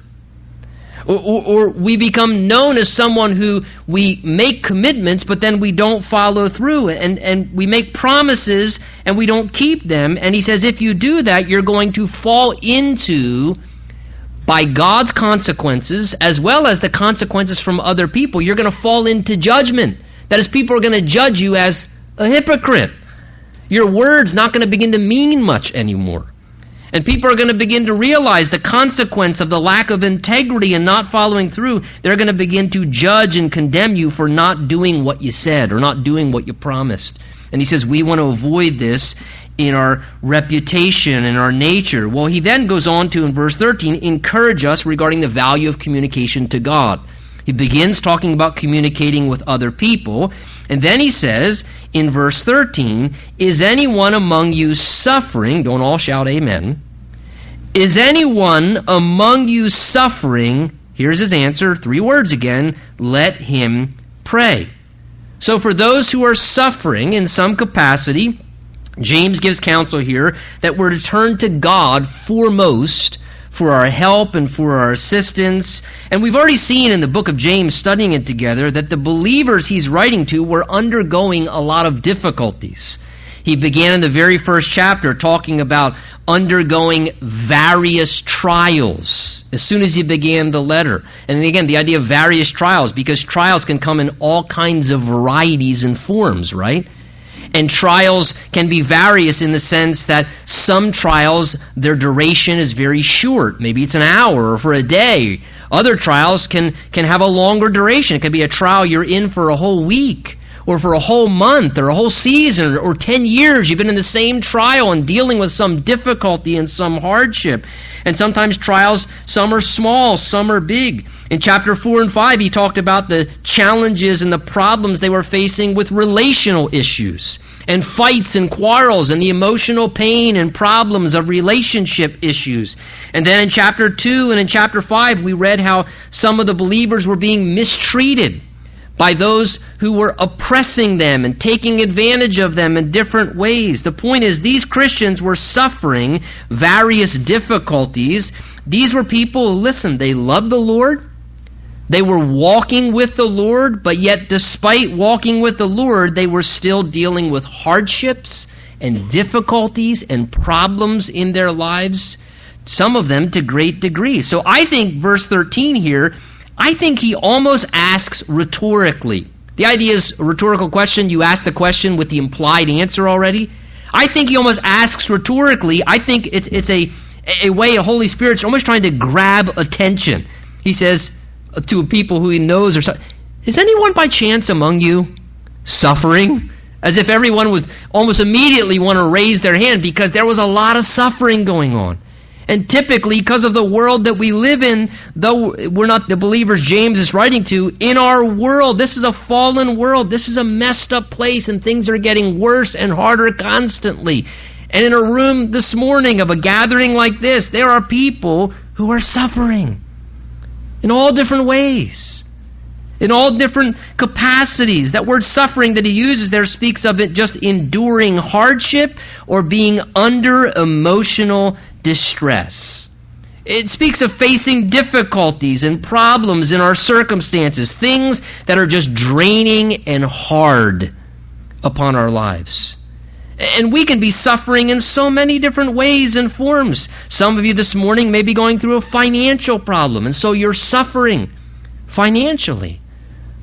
Or, 1.07 1.17
or, 1.17 1.45
or, 1.47 1.71
we 1.71 1.97
become 1.97 2.47
known 2.47 2.77
as 2.77 2.93
someone 2.93 3.35
who 3.35 3.63
we 3.89 4.21
make 4.23 4.63
commitments, 4.63 5.25
but 5.25 5.41
then 5.41 5.59
we 5.59 5.73
don't 5.73 6.05
follow 6.05 6.49
through. 6.49 6.91
And, 6.91 7.19
and 7.19 7.57
we 7.57 7.67
make 7.67 7.95
promises 7.95 8.79
and 9.05 9.17
we 9.17 9.27
don't 9.27 9.53
keep 9.53 9.83
them. 9.83 10.19
And 10.21 10.35
he 10.35 10.43
says, 10.43 10.63
if 10.63 10.81
you 10.81 10.95
do 10.95 11.23
that, 11.23 11.49
you're 11.49 11.63
going 11.63 11.95
to 11.95 12.07
fall 12.07 12.55
into, 12.63 13.57
by 14.51 14.65
God's 14.65 15.13
consequences, 15.13 16.13
as 16.21 16.41
well 16.41 16.67
as 16.67 16.81
the 16.81 16.91
consequences 16.91 17.61
from 17.61 17.79
other 17.79 18.09
people, 18.09 18.43
you're 18.43 18.57
going 18.57 18.69
to 18.69 18.77
fall 18.77 19.07
into 19.07 19.37
judgment. 19.37 19.99
That 20.29 20.41
is, 20.41 20.49
people 20.49 20.77
are 20.77 20.81
going 20.81 21.01
to 21.01 21.07
judge 21.07 21.41
you 21.41 21.55
as 21.55 21.87
a 22.19 22.27
hypocrite. 22.27 22.91
Your 23.69 23.89
word's 23.89 24.35
not 24.35 24.53
going 24.53 24.65
to 24.65 24.69
begin 24.69 24.91
to 24.91 24.99
mean 24.99 25.41
much 25.41 25.73
anymore. 25.73 26.33
And 26.93 27.07
people 27.07 27.31
are 27.31 27.37
going 27.37 27.47
to 27.47 27.55
begin 27.55 27.87
to 27.87 27.95
realize 27.95 28.51
the 28.51 28.59
consequence 28.59 29.41
of 29.41 29.51
the 29.51 29.61
lack 29.61 29.91
of 29.91 30.03
integrity 30.03 30.75
and 30.75 30.85
not 30.85 31.13
following 31.13 31.53
through. 31.53 31.83
They're 32.03 32.17
going 32.17 32.27
to 32.27 32.33
begin 32.33 32.71
to 32.71 32.87
judge 32.87 33.37
and 33.37 33.53
condemn 33.53 33.95
you 33.95 34.11
for 34.11 34.29
not 34.29 34.67
doing 34.67 35.05
what 35.05 35.23
you 35.23 35.31
said 35.31 35.71
or 35.71 35.79
not 35.79 36.03
doing 36.03 36.33
what 36.33 36.49
you 36.49 36.55
promised. 36.55 37.21
And 37.53 37.61
he 37.61 37.65
says 37.65 37.87
we 37.87 38.03
want 38.03 38.19
to 38.19 38.27
avoid 38.27 38.81
this 38.81 39.15
in 39.61 39.75
our 39.75 40.03
reputation 40.23 41.25
and 41.25 41.39
our 41.39 41.53
nature. 41.53 42.09
Well, 42.09 42.27
he 42.27 42.41
then 42.41 42.67
goes 42.67 42.87
on 42.87 43.11
to, 43.11 43.25
in 43.25 43.33
verse 43.33 43.57
13, 43.57 43.97
encourage 43.97 44.65
us 44.65 44.87
regarding 44.87 45.21
the 45.21 45.29
value 45.29 45.69
of 45.69 45.79
communication 45.79 46.49
to 46.49 46.61
God. 46.61 47.01
He 47.45 47.53
begins 47.53 48.01
talking 48.01 48.33
about 48.33 48.57
communicating 48.57 49.29
with 49.29 49.43
other 49.47 49.71
people. 49.71 50.33
And 50.69 50.81
then 50.81 51.01
he 51.01 51.11
says 51.11 51.65
in 51.93 52.11
verse 52.11 52.43
13, 52.45 53.15
Is 53.39 53.63
anyone 53.63 54.15
among 54.15 54.53
you 54.53 54.75
suffering? 54.75 55.63
Don't 55.63 55.81
all 55.81 55.99
shout 55.99 56.29
amen. 56.29 56.83
Is 57.75 57.97
anyone 57.97 58.85
among 58.89 59.49
you 59.49 59.71
suffering? 59.71 60.73
Here's 60.95 61.19
his 61.19 61.33
answer 61.33 61.75
three 61.75 62.01
words 62.01 62.33
again 62.33 62.77
let 62.99 63.37
him 63.37 63.97
pray. 64.25 64.69
So, 65.39 65.59
for 65.59 65.73
those 65.73 66.13
who 66.13 66.25
are 66.25 66.35
suffering 66.35 67.15
in 67.15 67.27
some 67.27 67.57
capacity, 67.57 68.39
James 69.01 69.41
gives 69.41 69.61
counsel 69.61 70.01
here 70.01 70.37
that 70.61 70.77
we're 70.77 70.91
to 70.91 71.03
turn 71.03 71.39
to 71.39 71.49
God 71.49 72.07
foremost 72.07 73.19
for 73.51 73.73
our 73.73 73.91
help 73.91 74.35
and 74.35 74.51
for 74.51 74.79
our 74.79 74.93
assistance. 74.93 75.83
And 76.11 76.23
we've 76.23 76.37
already 76.37 76.57
seen 76.57 76.93
in 76.93 77.01
the 77.01 77.09
book 77.09 77.29
of 77.29 77.37
James, 77.37 77.75
studying 77.75 78.13
it 78.13 78.27
together, 78.27 78.71
that 78.71 78.89
the 78.89 78.97
believers 78.97 79.67
he's 79.67 79.89
writing 79.89 80.27
to 80.27 80.43
were 80.43 80.65
undergoing 80.69 81.49
a 81.49 81.61
lot 81.61 81.87
of 81.87 82.03
difficulties. 82.03 82.99
He 83.43 83.57
began 83.57 83.95
in 83.95 84.01
the 84.01 84.09
very 84.09 84.39
first 84.39 84.71
chapter 84.71 85.15
talking 85.15 85.61
about 85.61 85.97
undergoing 86.29 87.11
various 87.21 88.21
trials 88.21 89.45
as 89.53 89.63
soon 89.63 89.83
as 89.83 89.95
he 89.95 90.03
began 90.03 90.51
the 90.51 90.63
letter. 90.63 91.03
And 91.27 91.43
again, 91.43 91.67
the 91.67 91.79
idea 91.79 91.97
of 91.97 92.05
various 92.05 92.51
trials, 92.51 92.93
because 92.93 93.23
trials 93.25 93.65
can 93.65 93.79
come 93.79 93.99
in 93.99 94.17
all 94.21 94.45
kinds 94.45 94.91
of 94.91 95.01
varieties 95.01 95.85
and 95.85 95.99
forms, 95.99 96.53
right? 96.53 96.87
And 97.55 97.69
trials 97.69 98.35
can 98.53 98.69
be 98.69 98.83
various 98.83 99.43
in 99.43 99.53
the 99.53 99.59
sense 99.59 100.07
that 100.07 100.29
some 100.45 100.93
trials, 100.93 101.57
their 101.77 101.97
duration 101.97 102.59
is 102.59 102.73
very 102.73 103.03
short. 103.03 103.61
Maybe 103.61 103.83
it's 103.83 103.95
an 103.95 104.03
hour 104.03 104.53
or 104.53 104.59
for 104.59 104.73
a 104.73 104.83
day. 104.83 105.41
Other 105.71 105.97
trials 105.97 106.47
can, 106.47 106.75
can 106.93 107.05
have 107.05 107.21
a 107.21 107.27
longer 107.27 107.69
duration. 107.69 108.17
It 108.17 108.23
could 108.23 108.33
be 108.33 108.43
a 108.43 108.49
trial 108.49 108.85
you're 108.85 109.05
in 109.05 109.29
for 109.29 109.51
a 109.51 109.57
whole 109.57 109.85
week 109.85 110.37
or 110.71 110.79
for 110.79 110.95
a 110.95 111.01
whole 111.01 111.27
month 111.27 111.79
or 111.79 111.89
a 111.89 111.95
whole 111.95 112.11
season 112.11 112.79
or 112.79 112.95
10 112.95 113.27
years. 113.27 113.69
You've 113.69 113.79
been 113.79 113.89
in 113.89 113.97
the 113.97 114.05
same 114.05 114.41
trial 114.41 114.93
and 114.93 115.05
dealing 115.05 115.41
with 115.41 115.51
some 115.51 115.81
difficulty 115.81 116.57
and 116.57 116.71
some 116.71 116.99
hardship. 116.99 117.65
And 118.05 118.17
sometimes 118.17 118.57
trials, 118.57 119.09
some 119.27 119.53
are 119.53 119.61
small, 119.61 120.17
some 120.17 120.53
are 120.53 120.61
big. 120.61 121.09
In 121.29 121.41
chapter 121.41 121.75
4 121.75 122.03
and 122.03 122.13
5, 122.13 122.39
he 122.39 122.51
talked 122.51 122.79
about 122.79 123.09
the 123.09 123.29
challenges 123.43 124.23
and 124.23 124.33
the 124.33 124.39
problems 124.39 125.01
they 125.01 125.11
were 125.11 125.25
facing 125.25 125.75
with 125.75 125.91
relational 125.91 126.73
issues 126.73 127.41
and 127.67 127.85
fights 127.85 128.37
and 128.37 128.49
quarrels 128.49 129.11
and 129.11 129.21
the 129.21 129.29
emotional 129.29 129.91
pain 129.91 130.37
and 130.37 130.55
problems 130.55 131.15
of 131.15 131.29
relationship 131.29 132.23
issues. 132.23 132.77
And 133.13 133.27
then 133.27 133.41
in 133.41 133.49
chapter 133.49 133.91
2 133.91 134.31
and 134.31 134.39
in 134.39 134.47
chapter 134.47 134.81
5, 134.81 135.23
we 135.23 135.33
read 135.33 135.59
how 135.59 135.87
some 136.13 136.39
of 136.39 136.47
the 136.47 136.55
believers 136.55 137.09
were 137.09 137.17
being 137.17 137.57
mistreated 137.57 138.43
by 138.97 139.15
those 139.15 139.59
who 139.79 139.93
were 139.93 140.15
oppressing 140.19 140.99
them 140.99 141.25
and 141.25 141.41
taking 141.41 141.81
advantage 141.81 142.39
of 142.39 142.55
them 142.55 142.77
in 142.77 142.91
different 142.91 143.35
ways. 143.35 143.83
The 143.83 143.93
point 143.93 144.25
is, 144.25 144.41
these 144.41 144.65
Christians 144.65 145.23
were 145.23 145.37
suffering 145.37 146.21
various 146.51 147.17
difficulties. 147.17 148.33
These 148.67 148.93
were 148.93 149.05
people, 149.05 149.55
listen, 149.55 149.97
they 149.97 150.13
loved 150.13 150.51
the 150.51 150.57
Lord. 150.57 151.03
They 151.89 152.03
were 152.03 152.25
walking 152.25 152.93
with 152.93 153.17
the 153.17 153.25
Lord, 153.25 153.83
but 153.83 153.97
yet, 153.97 154.29
despite 154.29 154.93
walking 154.93 155.41
with 155.41 155.59
the 155.59 155.67
Lord, 155.67 156.15
they 156.15 156.27
were 156.27 156.45
still 156.45 156.85
dealing 156.85 157.31
with 157.31 157.43
hardships 157.45 158.47
and 158.81 159.11
difficulties 159.11 160.05
and 160.09 160.31
problems 160.31 161.09
in 161.09 161.33
their 161.33 161.51
lives, 161.51 162.19
some 162.65 162.97
of 162.97 163.09
them 163.09 163.31
to 163.33 163.43
great 163.43 163.81
degrees. 163.81 164.29
So 164.29 164.43
I 164.45 164.67
think 164.67 165.03
verse 165.03 165.27
13 165.27 165.75
here 165.75 166.15
I 166.61 166.75
think 166.75 166.99
he 166.99 167.15
almost 167.15 167.65
asks 167.73 168.29
rhetorically. 168.29 169.27
The 169.57 169.65
idea 169.65 169.95
is 169.95 170.21
a 170.21 170.25
rhetorical 170.25 170.69
question. 170.69 171.09
You 171.09 171.23
ask 171.23 171.43
the 171.43 171.53
question 171.53 171.97
with 171.97 172.11
the 172.11 172.19
implied 172.19 172.69
answer 172.69 173.09
already. 173.09 173.51
I 173.95 174.07
think 174.07 174.29
he 174.29 174.37
almost 174.37 174.61
asks 174.63 175.09
rhetorically. 175.09 175.83
I 175.87 175.99
think 175.99 176.27
it's, 176.27 176.49
it's 176.49 176.69
a, 176.69 176.91
a 177.45 177.51
way 177.51 177.77
a 177.77 177.83
Holy 177.83 178.09
Spirit's 178.09 178.45
almost 178.45 178.67
trying 178.67 178.83
to 178.83 178.91
grab 178.91 179.49
attention. 179.57 180.27
He 180.63 180.75
says 180.75 181.13
to 181.67 181.87
people 181.87 182.21
who 182.21 182.29
he 182.29 182.39
knows 182.39 182.77
or 182.77 182.93
Is 183.47 183.57
anyone 183.57 183.95
by 183.95 184.09
chance 184.09 184.51
among 184.51 184.83
you 184.83 185.07
suffering? 185.65 186.51
As 186.83 186.99
if 186.99 187.09
everyone 187.09 187.51
would 187.53 187.67
almost 187.91 188.21
immediately 188.21 188.79
want 188.79 188.99
to 188.99 189.09
raise 189.09 189.41
their 189.41 189.59
hand 189.59 189.83
because 189.83 190.13
there 190.13 190.27
was 190.27 190.39
a 190.39 190.47
lot 190.47 190.77
of 190.77 190.85
suffering 190.85 191.45
going 191.45 191.75
on. 191.75 191.99
And 192.51 192.69
typically, 192.69 193.21
because 193.21 193.45
of 193.45 193.55
the 193.55 193.63
world 193.63 194.05
that 194.05 194.15
we 194.15 194.33
live 194.33 194.65
in, 194.65 194.91
though 195.15 195.55
we're 195.71 195.87
not 195.87 196.09
the 196.09 196.17
believers 196.17 196.61
James 196.61 196.99
is 196.99 197.15
writing 197.15 197.45
to, 197.45 197.71
in 197.79 197.97
our 197.97 198.25
world, 198.25 198.77
this 198.77 198.97
is 198.97 199.05
a 199.05 199.13
fallen 199.13 199.79
world. 199.79 200.11
This 200.11 200.27
is 200.27 200.37
a 200.37 200.43
messed 200.43 200.93
up 200.93 201.11
place, 201.11 201.47
and 201.47 201.63
things 201.63 201.89
are 201.89 201.97
getting 201.97 202.41
worse 202.41 202.75
and 202.75 202.91
harder 202.91 203.33
constantly. 203.33 204.27
And 204.69 204.85
in 204.85 204.93
a 204.93 205.01
room 205.01 205.53
this 205.53 205.77
morning 205.77 206.21
of 206.21 206.31
a 206.31 206.37
gathering 206.37 206.95
like 206.95 207.21
this, 207.21 207.51
there 207.51 207.71
are 207.71 207.83
people 207.83 208.49
who 208.75 208.91
are 208.91 209.01
suffering 209.01 209.81
in 210.83 210.91
all 210.91 211.13
different 211.13 211.45
ways, 211.45 212.25
in 212.99 213.13
all 213.13 213.39
different 213.39 213.77
capacities. 213.97 214.91
That 214.91 215.07
word 215.07 215.23
suffering 215.23 215.75
that 215.75 215.87
he 215.87 215.93
uses 215.93 216.31
there 216.31 216.47
speaks 216.47 216.85
of 216.85 216.99
it 216.99 217.13
just 217.13 217.37
enduring 217.37 218.17
hardship 218.17 218.91
or 219.29 219.45
being 219.45 219.81
under 219.95 220.47
emotional 220.47 221.57
distress. 221.83 222.89
It 223.45 223.71
speaks 223.71 224.03
of 224.03 224.13
facing 224.13 224.69
difficulties 224.69 225.65
and 225.65 225.83
problems 225.83 226.53
in 226.53 226.61
our 226.61 226.75
circumstances, 226.75 227.73
things 227.73 228.21
that 228.47 228.59
are 228.59 228.67
just 228.67 228.95
draining 228.95 229.89
and 229.89 230.05
hard 230.05 230.95
upon 231.65 231.97
our 231.97 232.11
lives. 232.11 232.77
And 233.39 233.73
we 233.73 233.87
can 233.87 234.01
be 234.01 234.11
suffering 234.11 234.69
in 234.69 234.81
so 234.81 235.09
many 235.09 235.39
different 235.39 235.73
ways 235.73 236.17
and 236.17 236.31
forms. 236.31 236.91
Some 237.09 237.39
of 237.39 237.47
you 237.47 237.55
this 237.55 237.75
morning 237.75 238.11
may 238.11 238.23
be 238.23 238.35
going 238.35 238.59
through 238.59 238.77
a 238.77 238.83
financial 238.83 239.59
problem, 239.59 240.05
and 240.05 240.15
so 240.15 240.33
you're 240.33 240.53
suffering 240.53 241.31
financially. 241.87 242.80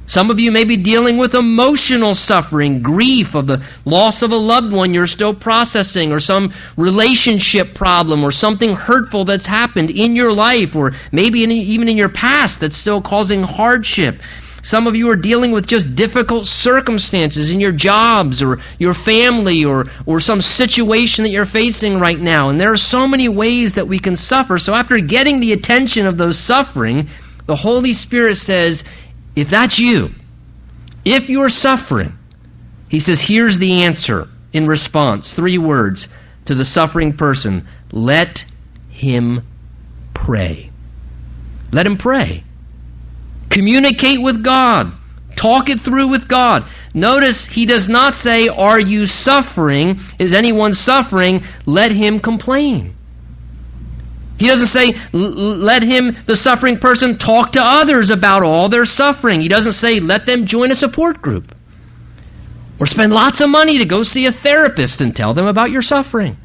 Some 0.08 0.32
of 0.32 0.40
you 0.40 0.54
may 0.54 0.64
be 0.64 0.78
dealing 0.78 1.18
with 1.18 1.36
emotional 1.36 2.16
suffering, 2.16 2.82
grief 2.82 3.36
of 3.36 3.46
the 3.46 3.62
loss 3.84 4.22
of 4.22 4.32
a 4.32 4.38
loved 4.38 4.72
one 4.72 4.94
you're 4.94 5.06
still 5.06 5.36
processing, 5.36 6.14
or 6.14 6.22
some 6.22 6.54
relationship 6.78 7.76
problem, 7.76 8.24
or 8.24 8.32
something 8.32 8.74
hurtful 8.74 9.26
that's 9.26 9.46
happened 9.46 9.92
in 9.92 10.16
your 10.16 10.32
life, 10.32 10.78
or 10.78 10.94
maybe 11.12 11.44
in, 11.44 11.52
even 11.52 11.90
in 11.90 11.98
your 11.98 12.08
past 12.08 12.62
that's 12.62 12.78
still 12.78 13.02
causing 13.02 13.44
hardship. 13.44 14.16
Some 14.64 14.88
of 14.88 14.96
you 14.96 15.10
are 15.12 15.18
dealing 15.18 15.52
with 15.52 15.68
just 15.68 15.96
difficult 15.96 16.48
circumstances 16.48 17.52
in 17.52 17.60
your 17.60 17.72
jobs 17.72 18.42
or 18.42 18.60
your 18.80 18.94
family 18.94 19.66
or, 19.66 19.86
or 20.06 20.20
some 20.20 20.42
situation 20.42 21.24
that 21.24 21.30
you're 21.30 21.46
facing 21.46 22.00
right 22.00 22.20
now. 22.20 22.50
And 22.50 22.60
there 22.60 22.72
are 22.72 22.78
so 22.78 23.08
many 23.08 23.30
ways 23.30 23.76
that 23.76 23.88
we 23.88 24.00
can 24.00 24.16
suffer. 24.16 24.58
So 24.58 24.74
after 24.74 24.98
getting 25.00 25.40
the 25.40 25.54
attention 25.54 26.06
of 26.06 26.18
those 26.18 26.40
suffering, 26.40 27.08
the 27.46 27.56
Holy 27.56 27.94
Spirit 27.94 28.36
says, 28.36 28.84
if 29.38 29.52
that's 29.52 29.78
you, 29.78 30.10
if 31.06 31.30
you're 31.30 31.50
suffering, 31.50 32.14
he 32.90 33.00
says, 33.00 33.22
here's 33.22 33.60
the 33.60 33.84
answer 33.84 34.28
in 34.52 34.66
response. 34.66 35.34
Three 35.34 35.60
words 35.60 36.08
to 36.46 36.56
the 36.56 36.66
suffering 36.66 37.16
person 37.16 37.68
let 37.92 38.44
him 38.90 39.46
pray. 40.16 40.72
Let 41.72 41.86
him 41.86 41.98
pray. 41.98 42.44
Communicate 43.52 44.22
with 44.22 44.44
God. 44.44 44.94
Talk 45.36 45.70
it 45.70 45.82
through 45.82 46.08
with 46.08 46.28
God. 46.28 46.68
Notice 46.96 47.46
he 47.46 47.68
does 47.68 47.88
not 47.88 48.16
say, 48.16 48.48
Are 48.48 48.80
you 48.80 49.06
suffering? 49.06 50.00
Is 50.18 50.34
anyone 50.34 50.74
suffering? 50.74 51.44
Let 51.68 51.92
him 51.92 52.20
complain. 52.20 52.96
He 54.38 54.48
doesn't 54.48 54.68
say, 54.68 54.96
let 55.14 55.82
him, 55.82 56.16
the 56.28 56.36
suffering 56.36 56.78
person, 56.78 57.18
talk 57.18 57.54
to 57.54 57.62
others 57.62 58.12
about 58.12 58.44
all 58.44 58.70
their 58.70 58.86
suffering. 58.86 59.42
He 59.42 59.48
doesn't 59.48 59.74
say, 59.74 60.00
let 60.00 60.26
them 60.26 60.46
join 60.46 60.70
a 60.70 60.76
support 60.76 61.22
group. 61.22 61.56
Or 62.80 62.86
spend 62.86 63.12
lots 63.12 63.42
of 63.42 63.50
money 63.50 63.80
to 63.80 63.86
go 63.86 64.04
see 64.04 64.28
a 64.28 64.32
therapist 64.32 65.02
and 65.02 65.16
tell 65.16 65.34
them 65.34 65.48
about 65.48 65.72
your 65.72 65.82
suffering. 65.82 66.38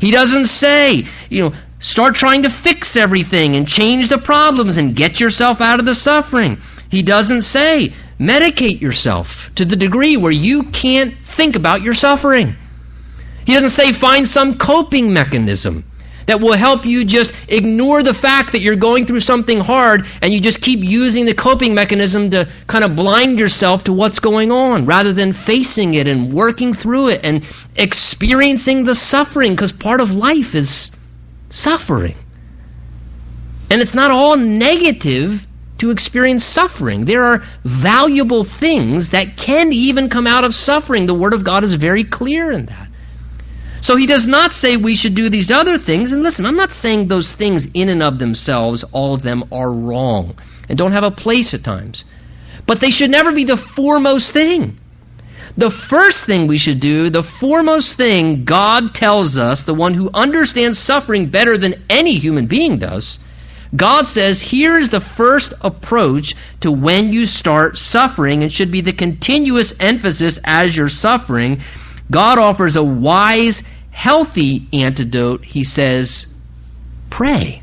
He 0.00 0.10
doesn't 0.10 0.46
say, 0.46 1.04
you 1.28 1.42
know, 1.42 1.54
start 1.78 2.14
trying 2.14 2.44
to 2.44 2.50
fix 2.50 2.96
everything 2.96 3.54
and 3.54 3.68
change 3.68 4.08
the 4.08 4.18
problems 4.18 4.78
and 4.78 4.96
get 4.96 5.20
yourself 5.20 5.60
out 5.60 5.78
of 5.78 5.84
the 5.84 5.94
suffering. 5.94 6.58
He 6.90 7.02
doesn't 7.02 7.42
say, 7.42 7.92
medicate 8.18 8.80
yourself 8.80 9.50
to 9.56 9.66
the 9.66 9.76
degree 9.76 10.16
where 10.16 10.32
you 10.32 10.64
can't 10.64 11.18
think 11.24 11.54
about 11.54 11.82
your 11.82 11.94
suffering. 11.94 12.56
He 13.44 13.52
doesn't 13.52 13.70
say, 13.70 13.92
find 13.92 14.26
some 14.26 14.56
coping 14.56 15.12
mechanism 15.12 15.84
that 16.26 16.40
will 16.40 16.56
help 16.56 16.84
you 16.84 17.04
just 17.04 17.32
ignore 17.48 18.02
the 18.02 18.14
fact 18.14 18.52
that 18.52 18.62
you're 18.62 18.76
going 18.76 19.06
through 19.06 19.20
something 19.20 19.58
hard 19.58 20.02
and 20.20 20.32
you 20.32 20.40
just 20.40 20.60
keep 20.60 20.80
using 20.80 21.26
the 21.26 21.34
coping 21.34 21.74
mechanism 21.74 22.30
to 22.30 22.50
kind 22.66 22.84
of 22.84 22.96
blind 22.96 23.38
yourself 23.38 23.84
to 23.84 23.92
what's 23.92 24.20
going 24.20 24.50
on 24.50 24.86
rather 24.86 25.12
than 25.12 25.32
facing 25.32 25.94
it 25.94 26.06
and 26.06 26.32
working 26.32 26.74
through 26.74 27.08
it 27.08 27.20
and 27.24 27.44
experiencing 27.76 28.84
the 28.84 28.94
suffering 28.94 29.52
because 29.52 29.72
part 29.72 30.00
of 30.00 30.10
life 30.10 30.54
is 30.54 30.90
suffering. 31.50 32.16
And 33.70 33.80
it's 33.80 33.94
not 33.94 34.10
all 34.10 34.36
negative 34.36 35.46
to 35.78 35.90
experience 35.90 36.44
suffering. 36.44 37.06
There 37.06 37.24
are 37.24 37.42
valuable 37.64 38.44
things 38.44 39.10
that 39.10 39.36
can 39.36 39.72
even 39.72 40.10
come 40.10 40.26
out 40.26 40.44
of 40.44 40.54
suffering. 40.54 41.06
The 41.06 41.14
Word 41.14 41.34
of 41.34 41.42
God 41.42 41.64
is 41.64 41.74
very 41.74 42.04
clear 42.04 42.52
in 42.52 42.66
that. 42.66 42.88
So 43.82 43.96
he 43.96 44.06
does 44.06 44.28
not 44.28 44.52
say 44.52 44.76
we 44.76 44.94
should 44.94 45.16
do 45.16 45.28
these 45.28 45.50
other 45.50 45.76
things. 45.76 46.12
And 46.12 46.22
listen, 46.22 46.46
I'm 46.46 46.56
not 46.56 46.70
saying 46.70 47.08
those 47.08 47.34
things 47.34 47.66
in 47.74 47.88
and 47.88 48.02
of 48.02 48.20
themselves, 48.20 48.84
all 48.92 49.12
of 49.12 49.22
them 49.22 49.44
are 49.52 49.70
wrong 49.70 50.36
and 50.68 50.78
don't 50.78 50.92
have 50.92 51.02
a 51.02 51.10
place 51.10 51.52
at 51.52 51.64
times. 51.64 52.04
But 52.64 52.80
they 52.80 52.90
should 52.90 53.10
never 53.10 53.32
be 53.32 53.42
the 53.42 53.56
foremost 53.56 54.32
thing. 54.32 54.78
The 55.56 55.70
first 55.70 56.24
thing 56.24 56.46
we 56.46 56.58
should 56.58 56.78
do, 56.78 57.10
the 57.10 57.24
foremost 57.24 57.96
thing 57.96 58.44
God 58.44 58.94
tells 58.94 59.36
us, 59.36 59.64
the 59.64 59.74
one 59.74 59.94
who 59.94 60.10
understands 60.14 60.78
suffering 60.78 61.26
better 61.26 61.58
than 61.58 61.84
any 61.90 62.14
human 62.14 62.46
being 62.46 62.78
does, 62.78 63.18
God 63.74 64.06
says 64.06 64.40
here 64.40 64.78
is 64.78 64.90
the 64.90 65.00
first 65.00 65.54
approach 65.60 66.36
to 66.60 66.70
when 66.70 67.12
you 67.12 67.26
start 67.26 67.76
suffering 67.76 68.42
and 68.42 68.52
should 68.52 68.70
be 68.70 68.82
the 68.82 68.92
continuous 68.92 69.74
emphasis 69.80 70.38
as 70.44 70.76
you're 70.76 70.88
suffering. 70.88 71.60
God 72.10 72.38
offers 72.38 72.76
a 72.76 72.84
wise 72.84 73.62
healthy 73.92 74.66
antidote, 74.72 75.44
he 75.44 75.62
says, 75.62 76.26
pray. 77.10 77.62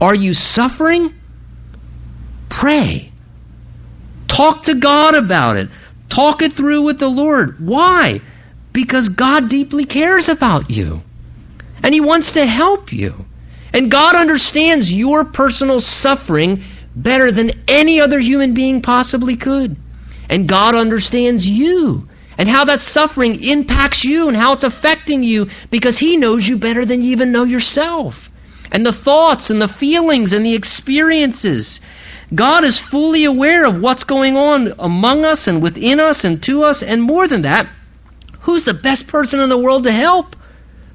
Are 0.00 0.14
you 0.14 0.34
suffering? 0.34 1.14
Pray. 2.48 3.10
Talk 4.28 4.64
to 4.64 4.74
God 4.74 5.16
about 5.16 5.56
it. 5.56 5.70
Talk 6.08 6.42
it 6.42 6.52
through 6.52 6.82
with 6.82 7.00
the 7.00 7.08
Lord. 7.08 7.66
Why? 7.66 8.20
Because 8.72 9.08
God 9.08 9.48
deeply 9.48 9.84
cares 9.84 10.28
about 10.28 10.70
you. 10.70 11.02
And 11.82 11.92
He 11.92 12.00
wants 12.00 12.32
to 12.32 12.46
help 12.46 12.92
you. 12.92 13.14
And 13.72 13.90
God 13.90 14.14
understands 14.14 14.92
your 14.92 15.24
personal 15.24 15.80
suffering 15.80 16.62
better 16.94 17.32
than 17.32 17.50
any 17.66 18.00
other 18.00 18.18
human 18.18 18.54
being 18.54 18.80
possibly 18.82 19.36
could. 19.36 19.76
And 20.28 20.48
God 20.48 20.74
understands 20.74 21.48
you 21.48 22.08
and 22.38 22.48
how 22.48 22.64
that 22.66 22.80
suffering 22.80 23.42
impacts 23.42 24.04
you 24.04 24.28
and 24.28 24.36
how 24.36 24.52
it's 24.52 24.64
affecting 24.64 25.24
you 25.24 25.48
because 25.70 25.98
He 25.98 26.16
knows 26.16 26.48
you 26.48 26.56
better 26.56 26.84
than 26.84 27.02
you 27.02 27.10
even 27.10 27.32
know 27.32 27.42
yourself. 27.44 28.30
And 28.70 28.86
the 28.86 28.92
thoughts 28.92 29.50
and 29.50 29.60
the 29.60 29.68
feelings 29.68 30.32
and 30.32 30.46
the 30.46 30.54
experiences. 30.54 31.80
God 32.34 32.62
is 32.62 32.78
fully 32.78 33.24
aware 33.24 33.64
of 33.64 33.80
what's 33.80 34.04
going 34.04 34.36
on 34.36 34.74
among 34.78 35.24
us 35.24 35.48
and 35.48 35.62
within 35.62 35.98
us 35.98 36.24
and 36.24 36.42
to 36.44 36.62
us. 36.62 36.82
And 36.82 37.02
more 37.02 37.26
than 37.26 37.42
that, 37.42 37.68
who's 38.40 38.64
the 38.64 38.74
best 38.74 39.08
person 39.08 39.40
in 39.40 39.48
the 39.48 39.58
world 39.58 39.84
to 39.84 39.92
help? 39.92 40.36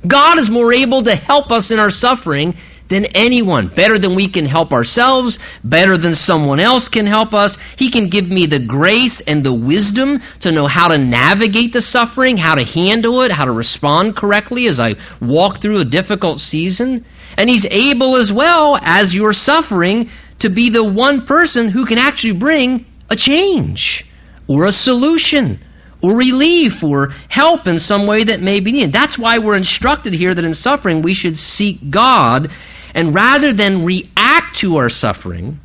God 0.06 0.38
is 0.38 0.50
more 0.50 0.72
able 0.72 1.04
to 1.04 1.16
help 1.16 1.52
us 1.52 1.72
in 1.72 1.80
our 1.80 1.90
suffering 1.90 2.56
than 2.94 3.06
anyone. 3.06 3.68
Better 3.68 3.98
than 4.00 4.16
we 4.16 4.28
can 4.28 4.46
help 4.46 4.72
ourselves, 4.72 5.40
better 5.64 5.98
than 5.98 6.14
someone 6.14 6.60
else 6.60 6.90
can 6.90 7.06
help 7.06 7.34
us. 7.34 7.58
He 7.78 7.90
can 7.90 8.08
give 8.08 8.30
me 8.30 8.46
the 8.46 8.60
grace 8.60 9.22
and 9.22 9.44
the 9.44 9.54
wisdom 9.54 10.22
to 10.42 10.52
know 10.52 10.68
how 10.68 10.88
to 10.88 10.98
navigate 10.98 11.74
the 11.74 11.82
suffering, 11.82 12.38
how 12.38 12.56
to 12.56 12.64
handle 12.64 13.22
it, 13.22 13.32
how 13.32 13.46
to 13.46 13.52
respond 13.52 14.16
correctly 14.16 14.68
as 14.68 14.80
I 14.80 14.96
walk 15.22 15.62
through 15.62 15.80
a 15.80 15.86
difficult 15.86 16.40
season. 16.40 17.06
And 17.38 17.50
He's 17.50 17.66
able 17.66 18.16
as 18.16 18.32
well, 18.32 18.78
as 18.82 19.14
you're 19.14 19.34
suffering, 19.34 20.10
to 20.40 20.50
be 20.50 20.70
the 20.70 20.84
one 20.84 21.26
person 21.26 21.70
who 21.70 21.86
can 21.86 21.98
actually 21.98 22.34
bring 22.34 22.86
a 23.10 23.16
change 23.16 24.06
or 24.48 24.66
a 24.66 24.72
solution 24.72 25.60
or 26.04 26.18
relief 26.18 26.84
or 26.84 27.12
help 27.30 27.66
in 27.66 27.80
some 27.80 28.06
way 28.06 28.26
that 28.26 28.42
may 28.42 28.60
be 28.60 28.74
needed. 28.74 28.92
That's 28.92 29.18
why 29.18 29.40
we're 29.40 29.56
instructed 29.56 30.14
here 30.14 30.34
that 30.34 30.44
in 30.44 30.54
suffering 30.54 31.02
we 31.02 31.14
should 31.14 31.38
seek 31.38 31.90
God 31.90 32.52
and 32.94 33.14
rather 33.14 33.54
than 33.54 33.86
react 33.86 34.58
to 34.58 34.78
our 34.78 34.90
suffering, 34.90 35.60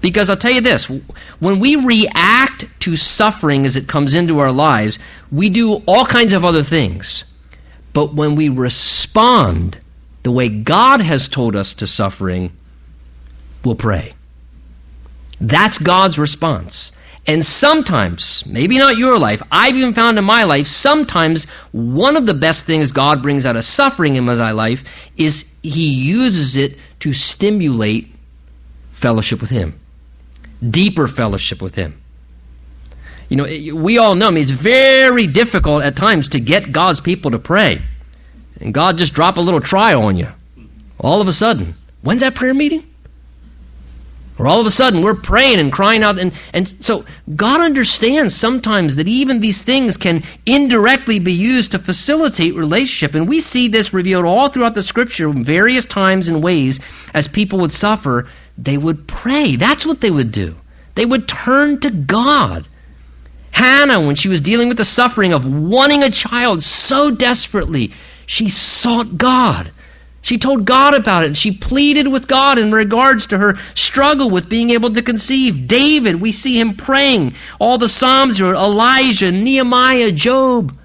because 0.00 0.30
I'll 0.30 0.36
tell 0.36 0.52
you 0.52 0.60
this 0.60 0.90
when 1.38 1.60
we 1.60 1.76
react 1.76 2.66
to 2.80 2.96
suffering 2.96 3.66
as 3.66 3.76
it 3.76 3.88
comes 3.88 4.14
into 4.14 4.40
our 4.40 4.52
lives, 4.52 4.98
we 5.30 5.50
do 5.50 5.82
all 5.86 6.06
kinds 6.06 6.32
of 6.32 6.44
other 6.44 6.62
things. 6.62 7.24
But 7.92 8.14
when 8.14 8.36
we 8.36 8.48
respond 8.48 9.78
the 10.22 10.30
way 10.30 10.48
God 10.48 11.00
has 11.00 11.28
told 11.28 11.56
us 11.56 11.74
to 11.76 11.86
suffering, 11.86 12.52
we'll 13.64 13.74
pray. 13.74 14.14
That's 15.40 15.78
God's 15.78 16.18
response. 16.18 16.92
And 17.26 17.44
sometimes, 17.44 18.44
maybe 18.46 18.78
not 18.78 18.96
your 18.96 19.18
life, 19.18 19.42
I've 19.50 19.74
even 19.74 19.94
found 19.94 20.16
in 20.16 20.24
my 20.24 20.44
life, 20.44 20.68
sometimes 20.68 21.46
one 21.72 22.16
of 22.16 22.24
the 22.24 22.34
best 22.34 22.66
things 22.66 22.92
God 22.92 23.20
brings 23.20 23.44
out 23.44 23.56
of 23.56 23.64
suffering 23.64 24.14
in 24.14 24.24
my 24.24 24.52
life 24.52 24.84
is 25.16 25.44
He 25.62 25.92
uses 25.92 26.56
it 26.56 26.78
to 27.00 27.12
stimulate 27.12 28.08
fellowship 28.90 29.40
with 29.40 29.50
Him, 29.50 29.80
deeper 30.62 31.08
fellowship 31.08 31.60
with 31.60 31.74
Him. 31.74 32.00
You 33.28 33.38
know, 33.38 33.74
we 33.74 33.98
all 33.98 34.14
know, 34.14 34.28
I 34.28 34.30
mean, 34.30 34.42
it's 34.42 34.52
very 34.52 35.26
difficult 35.26 35.82
at 35.82 35.96
times 35.96 36.28
to 36.28 36.40
get 36.40 36.70
God's 36.70 37.00
people 37.00 37.32
to 37.32 37.40
pray. 37.40 37.80
And 38.60 38.72
God 38.72 38.98
just 38.98 39.14
drop 39.14 39.36
a 39.36 39.40
little 39.40 39.60
trial 39.60 40.04
on 40.04 40.16
you. 40.16 40.28
All 40.98 41.20
of 41.20 41.26
a 41.26 41.32
sudden. 41.32 41.74
When's 42.02 42.20
that 42.20 42.36
prayer 42.36 42.54
meeting? 42.54 42.86
Or 44.38 44.46
all 44.46 44.60
of 44.60 44.66
a 44.66 44.70
sudden 44.70 45.02
we're 45.02 45.14
praying 45.14 45.58
and 45.58 45.72
crying 45.72 46.02
out. 46.02 46.18
And, 46.18 46.32
and 46.52 46.68
so 46.84 47.04
God 47.34 47.60
understands 47.60 48.34
sometimes 48.34 48.96
that 48.96 49.08
even 49.08 49.40
these 49.40 49.62
things 49.62 49.96
can 49.96 50.24
indirectly 50.44 51.18
be 51.18 51.32
used 51.32 51.72
to 51.72 51.78
facilitate 51.78 52.54
relationship. 52.54 53.14
And 53.14 53.28
we 53.28 53.40
see 53.40 53.68
this 53.68 53.94
revealed 53.94 54.26
all 54.26 54.48
throughout 54.48 54.74
the 54.74 54.82
scripture, 54.82 55.30
various 55.30 55.86
times 55.86 56.28
and 56.28 56.42
ways, 56.42 56.80
as 57.14 57.28
people 57.28 57.60
would 57.60 57.72
suffer, 57.72 58.28
they 58.58 58.76
would 58.76 59.08
pray. 59.08 59.56
That's 59.56 59.86
what 59.86 60.00
they 60.00 60.10
would 60.10 60.32
do. 60.32 60.56
They 60.94 61.06
would 61.06 61.28
turn 61.28 61.80
to 61.80 61.90
God. 61.90 62.66
Hannah, 63.52 64.06
when 64.06 64.16
she 64.16 64.28
was 64.28 64.42
dealing 64.42 64.68
with 64.68 64.76
the 64.76 64.84
suffering 64.84 65.32
of 65.32 65.46
wanting 65.46 66.02
a 66.02 66.10
child 66.10 66.62
so 66.62 67.10
desperately, 67.10 67.92
she 68.26 68.50
sought 68.50 69.16
God. 69.16 69.70
She 70.26 70.38
told 70.38 70.64
God 70.64 70.94
about 70.94 71.22
it 71.22 71.28
and 71.28 71.36
she 71.36 71.52
pleaded 71.52 72.08
with 72.08 72.26
God 72.26 72.58
in 72.58 72.72
regards 72.72 73.28
to 73.28 73.38
her 73.38 73.54
struggle 73.76 74.28
with 74.28 74.48
being 74.48 74.70
able 74.70 74.92
to 74.92 75.00
conceive. 75.00 75.68
David, 75.68 76.20
we 76.20 76.32
see 76.32 76.58
him 76.58 76.74
praying. 76.74 77.34
All 77.60 77.78
the 77.78 77.88
Psalms 77.88 78.40
are 78.40 78.52
Elijah, 78.52 79.30
Nehemiah, 79.30 80.10
Job, 80.10 80.76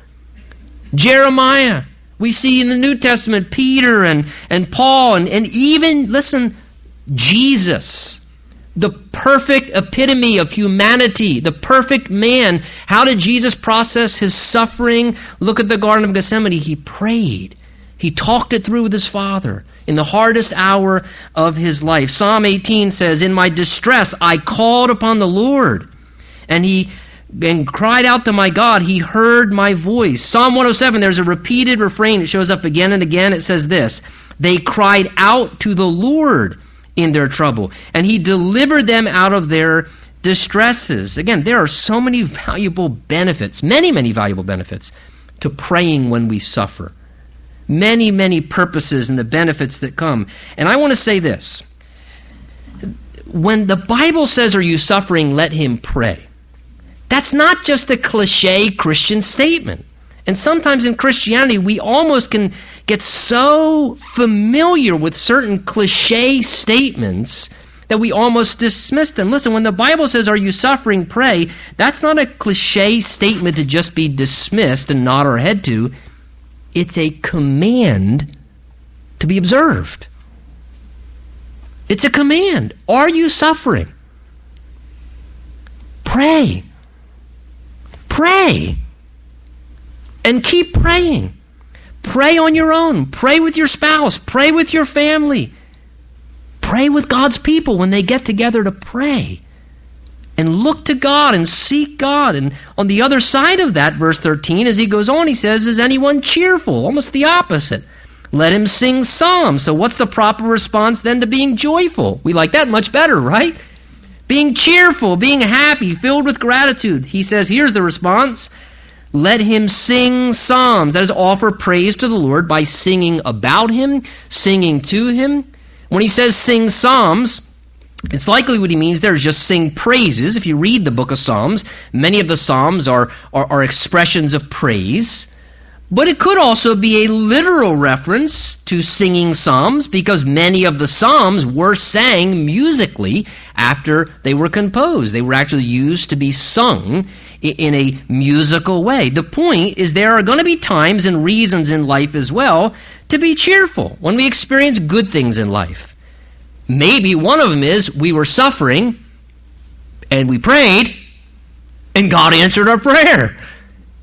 Jeremiah. 0.93 1.85
We 2.19 2.31
see 2.31 2.61
in 2.61 2.69
the 2.69 2.77
New 2.77 2.99
Testament 2.99 3.49
Peter 3.49 4.03
and, 4.05 4.27
and 4.51 4.71
Paul 4.71 5.15
and, 5.15 5.27
and 5.27 5.47
even, 5.47 6.11
listen, 6.11 6.55
Jesus, 7.11 8.21
the 8.75 8.91
perfect 9.11 9.71
epitome 9.75 10.37
of 10.37 10.51
humanity, 10.51 11.39
the 11.39 11.51
perfect 11.51 12.11
man. 12.11 12.61
How 12.85 13.05
did 13.05 13.17
Jesus 13.17 13.55
process 13.55 14.19
his 14.19 14.35
suffering? 14.35 15.17
Look 15.39 15.59
at 15.59 15.67
the 15.67 15.79
Garden 15.79 16.07
of 16.07 16.13
Gethsemane. 16.13 16.51
He 16.51 16.75
prayed. 16.75 17.55
He 18.01 18.09
talked 18.09 18.51
it 18.53 18.65
through 18.65 18.81
with 18.81 18.93
his 18.93 19.05
father 19.05 19.63
in 19.85 19.93
the 19.93 20.03
hardest 20.03 20.53
hour 20.55 21.03
of 21.35 21.55
his 21.55 21.83
life. 21.83 22.09
Psalm 22.09 22.45
18 22.45 22.89
says, 22.89 23.21
In 23.21 23.31
my 23.31 23.49
distress 23.49 24.15
I 24.19 24.39
called 24.39 24.89
upon 24.89 25.19
the 25.19 25.27
Lord, 25.27 25.87
and 26.49 26.65
he 26.65 26.89
and 27.43 27.67
cried 27.67 28.07
out 28.07 28.25
to 28.25 28.33
my 28.33 28.49
God. 28.49 28.81
He 28.81 28.97
heard 28.97 29.53
my 29.53 29.75
voice. 29.75 30.25
Psalm 30.25 30.55
107, 30.55 30.99
there's 30.99 31.19
a 31.19 31.23
repeated 31.23 31.79
refrain. 31.79 32.23
It 32.23 32.25
shows 32.25 32.49
up 32.49 32.65
again 32.65 32.91
and 32.91 33.03
again. 33.03 33.33
It 33.33 33.41
says 33.41 33.67
this 33.67 34.01
They 34.39 34.57
cried 34.57 35.09
out 35.15 35.59
to 35.59 35.75
the 35.75 35.85
Lord 35.85 36.57
in 36.95 37.11
their 37.11 37.27
trouble, 37.27 37.71
and 37.93 38.03
he 38.03 38.17
delivered 38.17 38.87
them 38.87 39.05
out 39.05 39.31
of 39.31 39.47
their 39.47 39.85
distresses. 40.23 41.19
Again, 41.19 41.43
there 41.43 41.61
are 41.61 41.67
so 41.67 42.01
many 42.01 42.23
valuable 42.47 42.89
benefits, 42.89 43.61
many, 43.61 43.91
many 43.91 44.11
valuable 44.11 44.43
benefits 44.43 44.91
to 45.41 45.51
praying 45.51 46.09
when 46.09 46.29
we 46.29 46.39
suffer 46.39 46.93
many, 47.71 48.11
many 48.11 48.41
purposes 48.41 49.09
and 49.09 49.17
the 49.17 49.23
benefits 49.23 49.79
that 49.79 49.95
come. 49.95 50.27
And 50.57 50.67
I 50.67 50.75
want 50.75 50.91
to 50.91 50.97
say 50.97 51.19
this. 51.19 51.63
When 53.31 53.65
the 53.65 53.77
Bible 53.77 54.25
says, 54.25 54.55
Are 54.55 54.61
you 54.61 54.77
suffering? 54.77 55.33
Let 55.33 55.53
him 55.53 55.77
pray. 55.77 56.19
That's 57.09 57.33
not 57.33 57.63
just 57.63 57.89
a 57.89 57.97
cliche 57.97 58.71
Christian 58.71 59.21
statement. 59.21 59.85
And 60.27 60.37
sometimes 60.37 60.85
in 60.85 60.95
Christianity, 60.95 61.57
we 61.57 61.79
almost 61.79 62.29
can 62.31 62.53
get 62.85 63.01
so 63.01 63.95
familiar 63.95 64.95
with 64.95 65.15
certain 65.15 65.63
cliche 65.63 66.41
statements 66.41 67.49
that 67.87 67.99
we 67.99 68.11
almost 68.11 68.59
dismiss 68.59 69.11
them. 69.11 69.31
Listen, 69.31 69.53
when 69.53 69.63
the 69.63 69.71
Bible 69.71 70.07
says, 70.07 70.29
Are 70.29 70.37
you 70.37 70.51
suffering? 70.51 71.05
Pray, 71.05 71.47
that's 71.77 72.01
not 72.01 72.19
a 72.19 72.25
cliche 72.25 73.01
statement 73.01 73.57
to 73.57 73.65
just 73.65 73.95
be 73.95 74.07
dismissed 74.07 74.91
and 74.91 75.03
nod 75.03 75.25
our 75.25 75.37
head 75.37 75.63
to. 75.65 75.91
It's 76.73 76.97
a 76.97 77.09
command 77.09 78.37
to 79.19 79.27
be 79.27 79.37
observed. 79.37 80.07
It's 81.89 82.05
a 82.05 82.09
command. 82.09 82.73
Are 82.87 83.09
you 83.09 83.27
suffering? 83.27 83.91
Pray. 86.03 86.63
Pray. 88.07 88.77
And 90.23 90.43
keep 90.43 90.73
praying. 90.73 91.33
Pray 92.03 92.37
on 92.37 92.55
your 92.55 92.71
own. 92.71 93.07
Pray 93.07 93.39
with 93.39 93.57
your 93.57 93.67
spouse. 93.67 94.17
Pray 94.17 94.51
with 94.51 94.73
your 94.73 94.85
family. 94.85 95.51
Pray 96.61 96.89
with 96.89 97.09
God's 97.09 97.37
people 97.37 97.77
when 97.77 97.89
they 97.89 98.03
get 98.03 98.25
together 98.25 98.63
to 98.63 98.71
pray 98.71 99.41
and 100.37 100.55
look 100.55 100.85
to 100.85 100.95
God 100.95 101.35
and 101.35 101.47
seek 101.47 101.97
God. 101.97 102.35
And 102.35 102.53
on 102.77 102.87
the 102.87 103.01
other 103.03 103.19
side 103.19 103.59
of 103.59 103.75
that, 103.75 103.95
verse 103.95 104.19
13, 104.19 104.67
as 104.67 104.77
he 104.77 104.87
goes 104.87 105.09
on, 105.09 105.27
he 105.27 105.35
says, 105.35 105.67
Is 105.67 105.79
anyone 105.79 106.21
cheerful? 106.21 106.85
Almost 106.85 107.13
the 107.13 107.25
opposite. 107.25 107.83
Let 108.31 108.53
him 108.53 108.65
sing 108.65 109.03
psalms. 109.03 109.63
So, 109.63 109.73
what's 109.73 109.97
the 109.97 110.07
proper 110.07 110.45
response 110.45 111.01
then 111.01 111.21
to 111.21 111.27
being 111.27 111.57
joyful? 111.57 112.21
We 112.23 112.33
like 112.33 112.53
that 112.53 112.69
much 112.69 112.91
better, 112.91 113.19
right? 113.19 113.57
Being 114.27 114.55
cheerful, 114.55 115.17
being 115.17 115.41
happy, 115.41 115.95
filled 115.95 116.25
with 116.25 116.39
gratitude. 116.39 117.05
He 117.05 117.23
says, 117.23 117.49
Here's 117.49 117.73
the 117.73 117.81
response. 117.81 118.49
Let 119.13 119.41
him 119.41 119.67
sing 119.67 120.31
psalms. 120.31 120.93
That 120.93 121.03
is, 121.03 121.11
offer 121.11 121.51
praise 121.51 121.97
to 121.97 122.07
the 122.07 122.15
Lord 122.15 122.47
by 122.47 122.63
singing 122.63 123.19
about 123.25 123.69
him, 123.69 124.03
singing 124.29 124.79
to 124.83 125.07
him. 125.07 125.51
When 125.89 126.01
he 126.01 126.07
says 126.07 126.37
sing 126.37 126.69
psalms, 126.69 127.41
it's 128.05 128.27
likely 128.27 128.57
what 128.57 128.71
he 128.71 128.75
means 128.75 128.99
there 128.99 129.13
is 129.13 129.23
just 129.23 129.45
sing 129.45 129.71
praises. 129.71 130.35
If 130.35 130.47
you 130.47 130.57
read 130.57 130.85
the 130.85 130.91
book 130.91 131.11
of 131.11 131.19
Psalms, 131.19 131.63
many 131.93 132.19
of 132.19 132.27
the 132.27 132.37
Psalms 132.37 132.87
are, 132.87 133.09
are, 133.31 133.45
are, 133.45 133.63
expressions 133.63 134.33
of 134.33 134.49
praise. 134.49 135.27
But 135.91 136.07
it 136.07 136.19
could 136.19 136.37
also 136.37 136.75
be 136.75 137.03
a 137.03 137.11
literal 137.11 137.75
reference 137.75 138.55
to 138.63 138.81
singing 138.81 139.33
Psalms 139.33 139.89
because 139.89 140.23
many 140.23 140.63
of 140.63 140.79
the 140.79 140.87
Psalms 140.87 141.45
were 141.45 141.75
sang 141.75 142.45
musically 142.45 143.27
after 143.55 144.09
they 144.23 144.33
were 144.33 144.49
composed. 144.49 145.13
They 145.13 145.21
were 145.21 145.33
actually 145.33 145.63
used 145.63 146.11
to 146.11 146.15
be 146.15 146.31
sung 146.31 147.07
in 147.41 147.75
a 147.75 147.97
musical 148.07 148.83
way. 148.83 149.09
The 149.09 149.23
point 149.23 149.77
is 149.77 149.93
there 149.93 150.13
are 150.13 150.23
going 150.23 150.37
to 150.37 150.45
be 150.45 150.57
times 150.57 151.05
and 151.05 151.25
reasons 151.25 151.71
in 151.71 151.85
life 151.85 152.15
as 152.15 152.31
well 152.31 152.73
to 153.09 153.17
be 153.19 153.35
cheerful 153.35 153.97
when 153.99 154.15
we 154.15 154.25
experience 154.25 154.79
good 154.79 155.09
things 155.09 155.37
in 155.37 155.49
life. 155.49 155.90
Maybe 156.77 157.15
one 157.15 157.41
of 157.41 157.49
them 157.49 157.63
is 157.63 157.93
we 157.93 158.13
were 158.13 158.25
suffering 158.25 158.97
and 160.09 160.29
we 160.29 160.39
prayed 160.39 160.95
and 161.95 162.09
God 162.09 162.33
answered 162.33 162.69
our 162.69 162.79
prayer. 162.79 163.37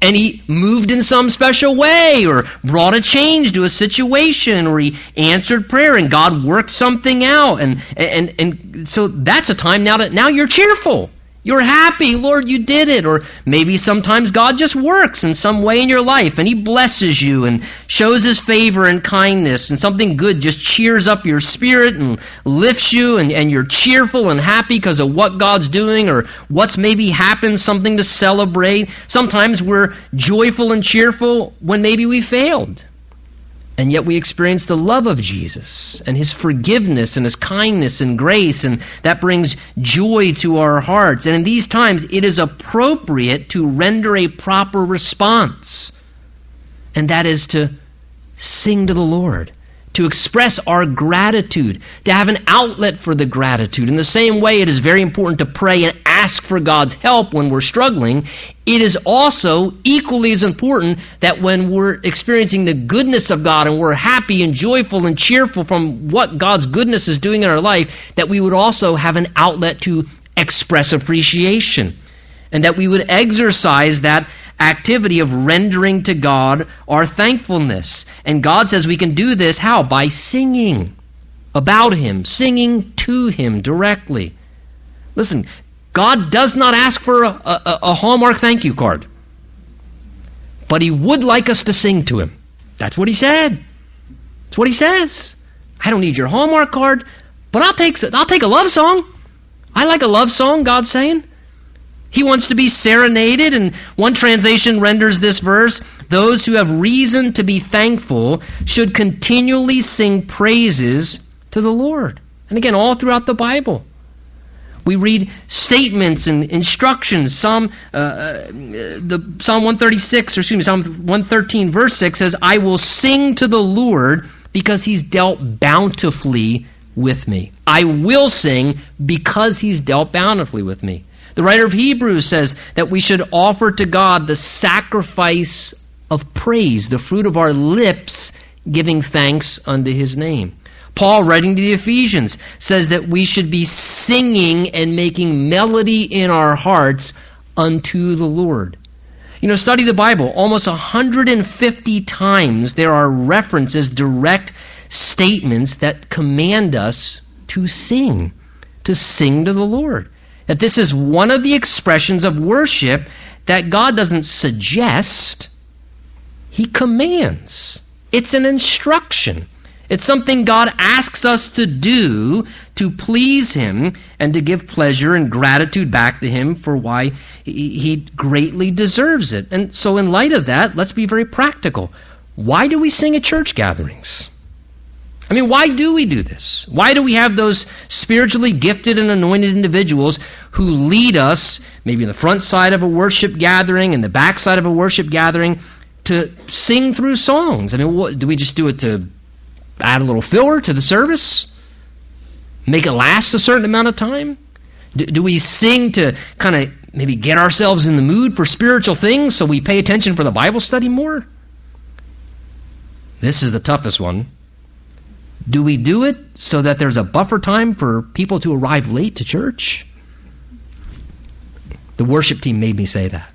And 0.00 0.14
he 0.14 0.42
moved 0.46 0.92
in 0.92 1.02
some 1.02 1.28
special 1.28 1.74
way 1.74 2.24
or 2.26 2.44
brought 2.62 2.94
a 2.94 3.00
change 3.00 3.52
to 3.54 3.64
a 3.64 3.68
situation 3.68 4.66
or 4.66 4.78
he 4.78 4.96
answered 5.16 5.68
prayer 5.68 5.96
and 5.96 6.10
God 6.10 6.44
worked 6.44 6.70
something 6.70 7.24
out. 7.24 7.60
And, 7.60 7.82
and, 7.96 8.34
and 8.38 8.88
so 8.88 9.08
that's 9.08 9.50
a 9.50 9.56
time 9.56 9.82
now 9.82 9.96
that 9.96 10.12
now 10.12 10.28
you're 10.28 10.46
cheerful. 10.46 11.10
You're 11.44 11.60
happy, 11.60 12.16
Lord, 12.16 12.48
you 12.48 12.64
did 12.64 12.88
it. 12.88 13.06
Or 13.06 13.22
maybe 13.46 13.76
sometimes 13.76 14.32
God 14.32 14.58
just 14.58 14.74
works 14.74 15.24
in 15.24 15.34
some 15.34 15.62
way 15.62 15.82
in 15.82 15.88
your 15.88 16.02
life 16.02 16.38
and 16.38 16.46
He 16.46 16.54
blesses 16.54 17.22
you 17.22 17.44
and 17.44 17.62
shows 17.86 18.24
His 18.24 18.40
favor 18.40 18.86
and 18.86 19.02
kindness, 19.02 19.70
and 19.70 19.78
something 19.78 20.16
good 20.16 20.40
just 20.40 20.60
cheers 20.60 21.08
up 21.08 21.24
your 21.24 21.40
spirit 21.40 21.94
and 21.94 22.20
lifts 22.44 22.92
you, 22.92 23.18
and, 23.18 23.32
and 23.32 23.50
you're 23.50 23.64
cheerful 23.64 24.30
and 24.30 24.40
happy 24.40 24.76
because 24.76 25.00
of 25.00 25.14
what 25.14 25.38
God's 25.38 25.68
doing 25.68 26.08
or 26.08 26.24
what's 26.48 26.76
maybe 26.76 27.08
happened, 27.08 27.60
something 27.60 27.96
to 27.96 28.04
celebrate. 28.04 28.90
Sometimes 29.06 29.62
we're 29.62 29.94
joyful 30.14 30.72
and 30.72 30.82
cheerful 30.82 31.54
when 31.60 31.82
maybe 31.82 32.04
we 32.04 32.20
failed. 32.20 32.84
And 33.78 33.92
yet 33.92 34.04
we 34.04 34.16
experience 34.16 34.64
the 34.64 34.76
love 34.76 35.06
of 35.06 35.20
Jesus 35.20 36.02
and 36.04 36.16
his 36.16 36.32
forgiveness 36.32 37.16
and 37.16 37.24
his 37.24 37.36
kindness 37.36 38.00
and 38.00 38.18
grace, 38.18 38.64
and 38.64 38.82
that 39.04 39.20
brings 39.20 39.56
joy 39.80 40.32
to 40.38 40.58
our 40.58 40.80
hearts. 40.80 41.26
And 41.26 41.36
in 41.36 41.44
these 41.44 41.68
times, 41.68 42.04
it 42.10 42.24
is 42.24 42.40
appropriate 42.40 43.50
to 43.50 43.68
render 43.68 44.16
a 44.16 44.26
proper 44.26 44.84
response, 44.84 45.92
and 46.96 47.10
that 47.10 47.24
is 47.24 47.46
to 47.48 47.70
sing 48.36 48.88
to 48.88 48.94
the 48.94 49.00
Lord 49.00 49.52
to 49.94 50.06
express 50.06 50.60
our 50.60 50.86
gratitude, 50.86 51.82
to 52.04 52.12
have 52.12 52.28
an 52.28 52.44
outlet 52.46 52.96
for 52.98 53.16
the 53.16 53.26
gratitude. 53.26 53.88
In 53.88 53.96
the 53.96 54.04
same 54.04 54.40
way, 54.40 54.60
it 54.60 54.68
is 54.68 54.78
very 54.78 55.02
important 55.02 55.40
to 55.40 55.46
pray 55.46 55.84
and 55.84 56.00
ask 56.06 56.44
for 56.44 56.60
God's 56.60 56.92
help 56.92 57.34
when 57.34 57.50
we're 57.50 57.60
struggling. 57.60 58.24
It 58.68 58.82
is 58.82 58.98
also 59.06 59.72
equally 59.82 60.32
as 60.32 60.42
important 60.42 60.98
that 61.20 61.40
when 61.40 61.70
we're 61.70 61.94
experiencing 62.04 62.66
the 62.66 62.74
goodness 62.74 63.30
of 63.30 63.42
God 63.42 63.66
and 63.66 63.80
we're 63.80 63.94
happy 63.94 64.42
and 64.42 64.52
joyful 64.52 65.06
and 65.06 65.16
cheerful 65.16 65.64
from 65.64 66.10
what 66.10 66.36
God's 66.36 66.66
goodness 66.66 67.08
is 67.08 67.18
doing 67.18 67.44
in 67.44 67.48
our 67.48 67.62
life, 67.62 68.12
that 68.16 68.28
we 68.28 68.42
would 68.42 68.52
also 68.52 68.94
have 68.94 69.16
an 69.16 69.28
outlet 69.36 69.80
to 69.82 70.04
express 70.36 70.92
appreciation. 70.92 71.96
And 72.52 72.64
that 72.64 72.76
we 72.76 72.86
would 72.86 73.08
exercise 73.08 74.02
that 74.02 74.28
activity 74.60 75.20
of 75.20 75.46
rendering 75.46 76.02
to 76.02 76.14
God 76.14 76.68
our 76.86 77.06
thankfulness. 77.06 78.04
And 78.26 78.42
God 78.42 78.68
says 78.68 78.86
we 78.86 78.98
can 78.98 79.14
do 79.14 79.34
this 79.34 79.56
how? 79.56 79.82
By 79.82 80.08
singing 80.08 80.94
about 81.54 81.94
Him, 81.94 82.26
singing 82.26 82.92
to 82.96 83.28
Him 83.28 83.62
directly. 83.62 84.34
Listen, 85.14 85.46
God 85.92 86.30
does 86.30 86.54
not 86.54 86.74
ask 86.74 87.00
for 87.00 87.24
a, 87.24 87.28
a, 87.28 87.78
a 87.82 87.94
Hallmark 87.94 88.38
thank 88.38 88.64
you 88.64 88.74
card, 88.74 89.06
but 90.68 90.82
He 90.82 90.90
would 90.90 91.24
like 91.24 91.48
us 91.48 91.64
to 91.64 91.72
sing 91.72 92.04
to 92.06 92.20
Him. 92.20 92.36
That's 92.78 92.96
what 92.96 93.08
He 93.08 93.14
said. 93.14 93.64
That's 94.44 94.58
what 94.58 94.68
He 94.68 94.74
says. 94.74 95.36
I 95.80 95.90
don't 95.90 96.00
need 96.00 96.16
your 96.16 96.28
Hallmark 96.28 96.72
card, 96.72 97.04
but 97.52 97.62
I'll 97.62 97.74
take, 97.74 98.02
I'll 98.12 98.26
take 98.26 98.42
a 98.42 98.48
love 98.48 98.68
song. 98.68 99.12
I 99.74 99.84
like 99.84 100.02
a 100.02 100.08
love 100.08 100.30
song, 100.30 100.64
God's 100.64 100.90
saying. 100.90 101.24
He 102.10 102.24
wants 102.24 102.48
to 102.48 102.54
be 102.54 102.68
serenaded, 102.68 103.52
and 103.52 103.74
one 103.96 104.14
translation 104.14 104.80
renders 104.80 105.20
this 105.20 105.40
verse 105.40 105.80
those 106.08 106.46
who 106.46 106.54
have 106.54 106.80
reason 106.80 107.34
to 107.34 107.42
be 107.42 107.60
thankful 107.60 108.42
should 108.64 108.94
continually 108.94 109.82
sing 109.82 110.26
praises 110.26 111.20
to 111.50 111.60
the 111.60 111.72
Lord. 111.72 112.20
And 112.48 112.56
again, 112.56 112.74
all 112.74 112.94
throughout 112.94 113.26
the 113.26 113.34
Bible. 113.34 113.84
We 114.88 114.96
read 114.96 115.30
statements 115.48 116.28
and 116.28 116.44
instructions. 116.44 117.36
Psalm, 117.36 117.70
uh, 117.92 117.96
uh, 117.96 118.46
the 118.48 119.36
Psalm 119.38 119.64
136, 119.64 120.38
or 120.38 120.40
excuse 120.40 120.56
me, 120.56 120.62
Psalm 120.62 120.82
113, 120.82 121.70
verse 121.70 121.92
6 121.98 122.18
says, 122.18 122.34
I 122.40 122.56
will 122.56 122.78
sing 122.78 123.34
to 123.34 123.48
the 123.48 123.58
Lord 123.58 124.30
because 124.50 124.82
he's 124.82 125.02
dealt 125.02 125.40
bountifully 125.42 126.64
with 126.96 127.28
me. 127.28 127.52
I 127.66 127.84
will 127.84 128.30
sing 128.30 128.78
because 129.04 129.58
he's 129.58 129.82
dealt 129.82 130.10
bountifully 130.10 130.62
with 130.62 130.82
me. 130.82 131.04
The 131.34 131.42
writer 131.42 131.66
of 131.66 131.74
Hebrews 131.74 132.24
says 132.24 132.54
that 132.74 132.88
we 132.88 133.02
should 133.02 133.20
offer 133.30 133.70
to 133.70 133.84
God 133.84 134.26
the 134.26 134.36
sacrifice 134.36 135.74
of 136.10 136.32
praise, 136.32 136.88
the 136.88 136.98
fruit 136.98 137.26
of 137.26 137.36
our 137.36 137.52
lips, 137.52 138.32
giving 138.72 139.02
thanks 139.02 139.60
unto 139.68 139.92
his 139.92 140.16
name. 140.16 140.56
Paul, 140.98 141.22
writing 141.22 141.54
to 141.54 141.62
the 141.62 141.74
Ephesians, 141.74 142.38
says 142.58 142.88
that 142.88 143.06
we 143.06 143.24
should 143.24 143.52
be 143.52 143.64
singing 143.64 144.70
and 144.70 144.96
making 144.96 145.48
melody 145.48 146.02
in 146.02 146.28
our 146.28 146.56
hearts 146.56 147.12
unto 147.56 148.16
the 148.16 148.26
Lord. 148.26 148.76
You 149.40 149.48
know, 149.48 149.54
study 149.54 149.84
the 149.84 149.94
Bible. 149.94 150.32
Almost 150.34 150.66
150 150.66 152.00
times 152.00 152.74
there 152.74 152.90
are 152.90 153.08
references, 153.08 153.88
direct 153.88 154.52
statements 154.88 155.76
that 155.76 156.08
command 156.08 156.74
us 156.74 157.20
to 157.46 157.68
sing, 157.68 158.32
to 158.82 158.96
sing 158.96 159.44
to 159.44 159.52
the 159.52 159.64
Lord. 159.64 160.10
That 160.48 160.58
this 160.58 160.78
is 160.78 160.92
one 160.92 161.30
of 161.30 161.44
the 161.44 161.54
expressions 161.54 162.24
of 162.24 162.40
worship 162.40 163.02
that 163.46 163.70
God 163.70 163.94
doesn't 163.94 164.24
suggest, 164.24 165.48
He 166.50 166.66
commands. 166.66 167.82
It's 168.10 168.34
an 168.34 168.46
instruction. 168.46 169.46
It's 169.88 170.04
something 170.04 170.44
God 170.44 170.72
asks 170.78 171.24
us 171.24 171.52
to 171.52 171.66
do 171.66 172.46
to 172.74 172.90
please 172.90 173.54
Him 173.54 173.94
and 174.18 174.34
to 174.34 174.42
give 174.42 174.66
pleasure 174.66 175.14
and 175.14 175.30
gratitude 175.30 175.90
back 175.90 176.20
to 176.20 176.28
Him 176.28 176.56
for 176.56 176.76
why 176.76 177.12
He 177.44 178.06
greatly 178.14 178.70
deserves 178.70 179.32
it. 179.32 179.50
And 179.50 179.72
so, 179.74 179.96
in 179.96 180.10
light 180.10 180.32
of 180.32 180.46
that, 180.46 180.76
let's 180.76 180.92
be 180.92 181.06
very 181.06 181.24
practical. 181.24 181.90
Why 182.34 182.68
do 182.68 182.78
we 182.78 182.90
sing 182.90 183.16
at 183.16 183.24
church 183.24 183.54
gatherings? 183.54 184.28
I 185.30 185.34
mean, 185.34 185.48
why 185.48 185.68
do 185.68 185.92
we 185.92 186.06
do 186.06 186.22
this? 186.22 186.66
Why 186.70 186.94
do 186.94 187.02
we 187.02 187.14
have 187.14 187.36
those 187.36 187.66
spiritually 187.88 188.52
gifted 188.52 188.98
and 188.98 189.10
anointed 189.10 189.54
individuals 189.54 190.18
who 190.52 190.64
lead 190.64 191.16
us, 191.16 191.60
maybe 191.84 192.02
in 192.02 192.08
the 192.08 192.14
front 192.14 192.42
side 192.42 192.72
of 192.72 192.82
a 192.82 192.88
worship 192.88 193.36
gathering, 193.36 193.92
in 193.92 194.00
the 194.00 194.08
back 194.08 194.38
side 194.38 194.58
of 194.58 194.64
a 194.64 194.72
worship 194.72 195.10
gathering, 195.10 195.60
to 196.04 196.30
sing 196.48 196.94
through 196.94 197.16
songs? 197.16 197.74
I 197.74 197.78
mean, 197.78 197.94
what, 197.94 198.18
do 198.18 198.26
we 198.26 198.36
just 198.36 198.54
do 198.54 198.68
it 198.68 198.80
to 198.80 199.08
add 199.80 200.00
a 200.00 200.04
little 200.04 200.22
filler 200.22 200.60
to 200.60 200.72
the 200.72 200.82
service? 200.82 201.54
Make 202.66 202.86
it 202.86 202.92
last 202.92 203.34
a 203.34 203.38
certain 203.38 203.64
amount 203.64 203.88
of 203.88 203.96
time? 203.96 204.38
Do, 204.96 205.06
do 205.06 205.22
we 205.22 205.38
sing 205.38 205.92
to 205.92 206.16
kind 206.38 206.56
of 206.56 206.94
maybe 206.94 207.16
get 207.16 207.38
ourselves 207.38 207.86
in 207.86 207.96
the 207.96 208.02
mood 208.02 208.34
for 208.34 208.46
spiritual 208.46 208.94
things 208.94 209.36
so 209.36 209.46
we 209.46 209.60
pay 209.60 209.78
attention 209.78 210.16
for 210.16 210.24
the 210.24 210.30
Bible 210.30 210.60
study 210.60 210.88
more? 210.88 211.26
This 213.20 213.42
is 213.42 213.52
the 213.52 213.60
toughest 213.60 214.00
one. 214.00 214.26
Do 215.48 215.62
we 215.62 215.76
do 215.76 216.04
it 216.04 216.16
so 216.34 216.62
that 216.62 216.78
there's 216.78 216.96
a 216.96 217.04
buffer 217.04 217.38
time 217.38 217.74
for 217.74 218.02
people 218.02 218.40
to 218.40 218.54
arrive 218.54 218.90
late 218.90 219.16
to 219.16 219.24
church? 219.24 219.86
The 221.96 222.04
worship 222.04 222.40
team 222.40 222.60
made 222.60 222.76
me 222.76 222.86
say 222.86 223.08
that. 223.08 223.30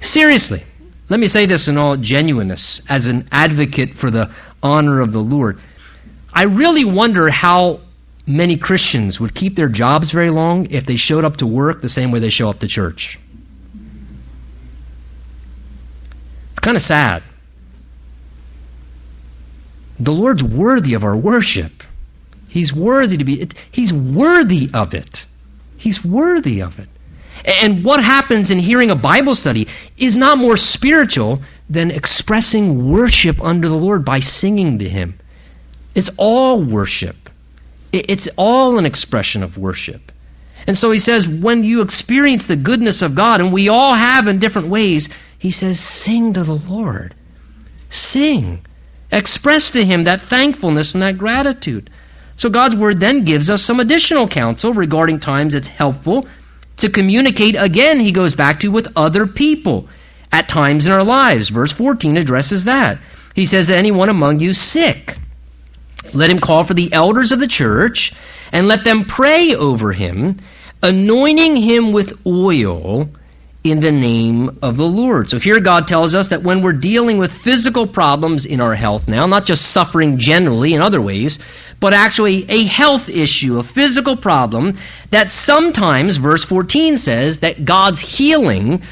Seriously, 0.00 0.62
let 1.08 1.20
me 1.20 1.26
say 1.26 1.46
this 1.46 1.68
in 1.68 1.76
all 1.78 1.96
genuineness 1.96 2.82
as 2.88 3.06
an 3.06 3.28
advocate 3.30 3.94
for 3.94 4.10
the 4.10 4.30
honor 4.62 5.00
of 5.00 5.12
the 5.12 5.20
Lord. 5.20 5.58
I 6.32 6.44
really 6.44 6.84
wonder 6.84 7.28
how 7.28 7.80
many 8.26 8.56
Christians 8.56 9.20
would 9.20 9.34
keep 9.34 9.56
their 9.56 9.68
jobs 9.68 10.12
very 10.12 10.30
long 10.30 10.70
if 10.70 10.86
they 10.86 10.96
showed 10.96 11.24
up 11.24 11.38
to 11.38 11.46
work 11.46 11.80
the 11.80 11.88
same 11.88 12.10
way 12.10 12.20
they 12.20 12.30
show 12.30 12.48
up 12.48 12.60
to 12.60 12.68
church. 12.68 13.18
It's 16.52 16.60
kind 16.60 16.76
of 16.76 16.82
sad. 16.82 17.22
The 19.98 20.12
Lord's 20.12 20.42
worthy 20.42 20.94
of 20.94 21.04
our 21.04 21.16
worship. 21.16 21.82
He's 22.48 22.72
worthy 22.72 23.18
to 23.18 23.24
be, 23.24 23.48
He's 23.70 23.92
worthy 23.92 24.70
of 24.72 24.94
it. 24.94 25.26
He's 25.76 26.04
worthy 26.04 26.62
of 26.62 26.78
it. 26.78 26.88
And 27.44 27.84
what 27.84 28.02
happens 28.02 28.50
in 28.50 28.58
hearing 28.58 28.90
a 28.90 28.96
Bible 28.96 29.34
study 29.34 29.68
is 29.96 30.16
not 30.16 30.38
more 30.38 30.56
spiritual 30.56 31.40
than 31.68 31.90
expressing 31.90 32.90
worship 32.90 33.42
under 33.42 33.68
the 33.68 33.76
Lord 33.76 34.04
by 34.04 34.20
singing 34.20 34.78
to 34.78 34.88
Him. 34.88 35.18
It's 35.94 36.10
all 36.16 36.62
worship. 36.62 37.16
It's 37.92 38.28
all 38.36 38.78
an 38.78 38.86
expression 38.86 39.42
of 39.42 39.58
worship. 39.58 40.12
And 40.66 40.76
so 40.78 40.90
he 40.90 40.98
says, 40.98 41.26
when 41.26 41.64
you 41.64 41.82
experience 41.82 42.46
the 42.46 42.56
goodness 42.56 43.02
of 43.02 43.16
God, 43.16 43.40
and 43.40 43.52
we 43.52 43.68
all 43.68 43.94
have 43.94 44.28
in 44.28 44.38
different 44.38 44.68
ways, 44.68 45.08
he 45.38 45.50
says, 45.50 45.80
sing 45.80 46.34
to 46.34 46.44
the 46.44 46.54
Lord. 46.54 47.14
Sing. 47.90 48.64
Express 49.10 49.72
to 49.72 49.84
him 49.84 50.04
that 50.04 50.20
thankfulness 50.20 50.94
and 50.94 51.02
that 51.02 51.18
gratitude. 51.18 51.90
So 52.36 52.48
God's 52.48 52.76
word 52.76 53.00
then 53.00 53.24
gives 53.24 53.50
us 53.50 53.62
some 53.62 53.80
additional 53.80 54.28
counsel 54.28 54.72
regarding 54.72 55.20
times 55.20 55.54
it's 55.54 55.68
helpful 55.68 56.26
to 56.82 56.90
communicate, 56.90 57.56
again, 57.58 57.98
he 57.98 58.12
goes 58.12 58.34
back 58.34 58.60
to 58.60 58.68
with 58.68 58.92
other 58.94 59.26
people 59.26 59.88
at 60.30 60.48
times 60.48 60.86
in 60.86 60.92
our 60.92 61.04
lives. 61.04 61.48
Verse 61.48 61.72
14 61.72 62.16
addresses 62.16 62.64
that. 62.64 62.98
He 63.34 63.46
says, 63.46 63.70
Anyone 63.70 64.08
among 64.08 64.40
you 64.40 64.52
sick, 64.52 65.16
let 66.12 66.30
him 66.30 66.38
call 66.38 66.64
for 66.64 66.74
the 66.74 66.92
elders 66.92 67.32
of 67.32 67.38
the 67.38 67.48
church 67.48 68.12
and 68.52 68.68
let 68.68 68.84
them 68.84 69.04
pray 69.04 69.54
over 69.54 69.92
him, 69.92 70.36
anointing 70.82 71.56
him 71.56 71.92
with 71.92 72.20
oil 72.26 73.08
in 73.64 73.80
the 73.80 73.92
name 73.92 74.58
of 74.62 74.76
the 74.76 74.84
Lord. 74.84 75.30
So 75.30 75.38
here 75.38 75.60
God 75.60 75.86
tells 75.86 76.14
us 76.14 76.28
that 76.28 76.42
when 76.42 76.62
we're 76.62 76.72
dealing 76.72 77.18
with 77.18 77.32
physical 77.32 77.86
problems 77.86 78.44
in 78.44 78.60
our 78.60 78.74
health 78.74 79.08
now, 79.08 79.26
not 79.26 79.46
just 79.46 79.70
suffering 79.70 80.18
generally 80.18 80.74
in 80.74 80.82
other 80.82 81.00
ways, 81.00 81.38
but 81.82 81.92
actually 81.92 82.48
a 82.48 82.62
health 82.62 83.08
issue, 83.08 83.58
a 83.58 83.64
physical 83.64 84.16
problem, 84.16 84.70
that 85.10 85.32
sometimes, 85.32 86.16
verse 86.16 86.44
14 86.44 86.96
says, 86.96 87.40
that 87.40 87.64
God's 87.64 87.98
healing 87.98 88.82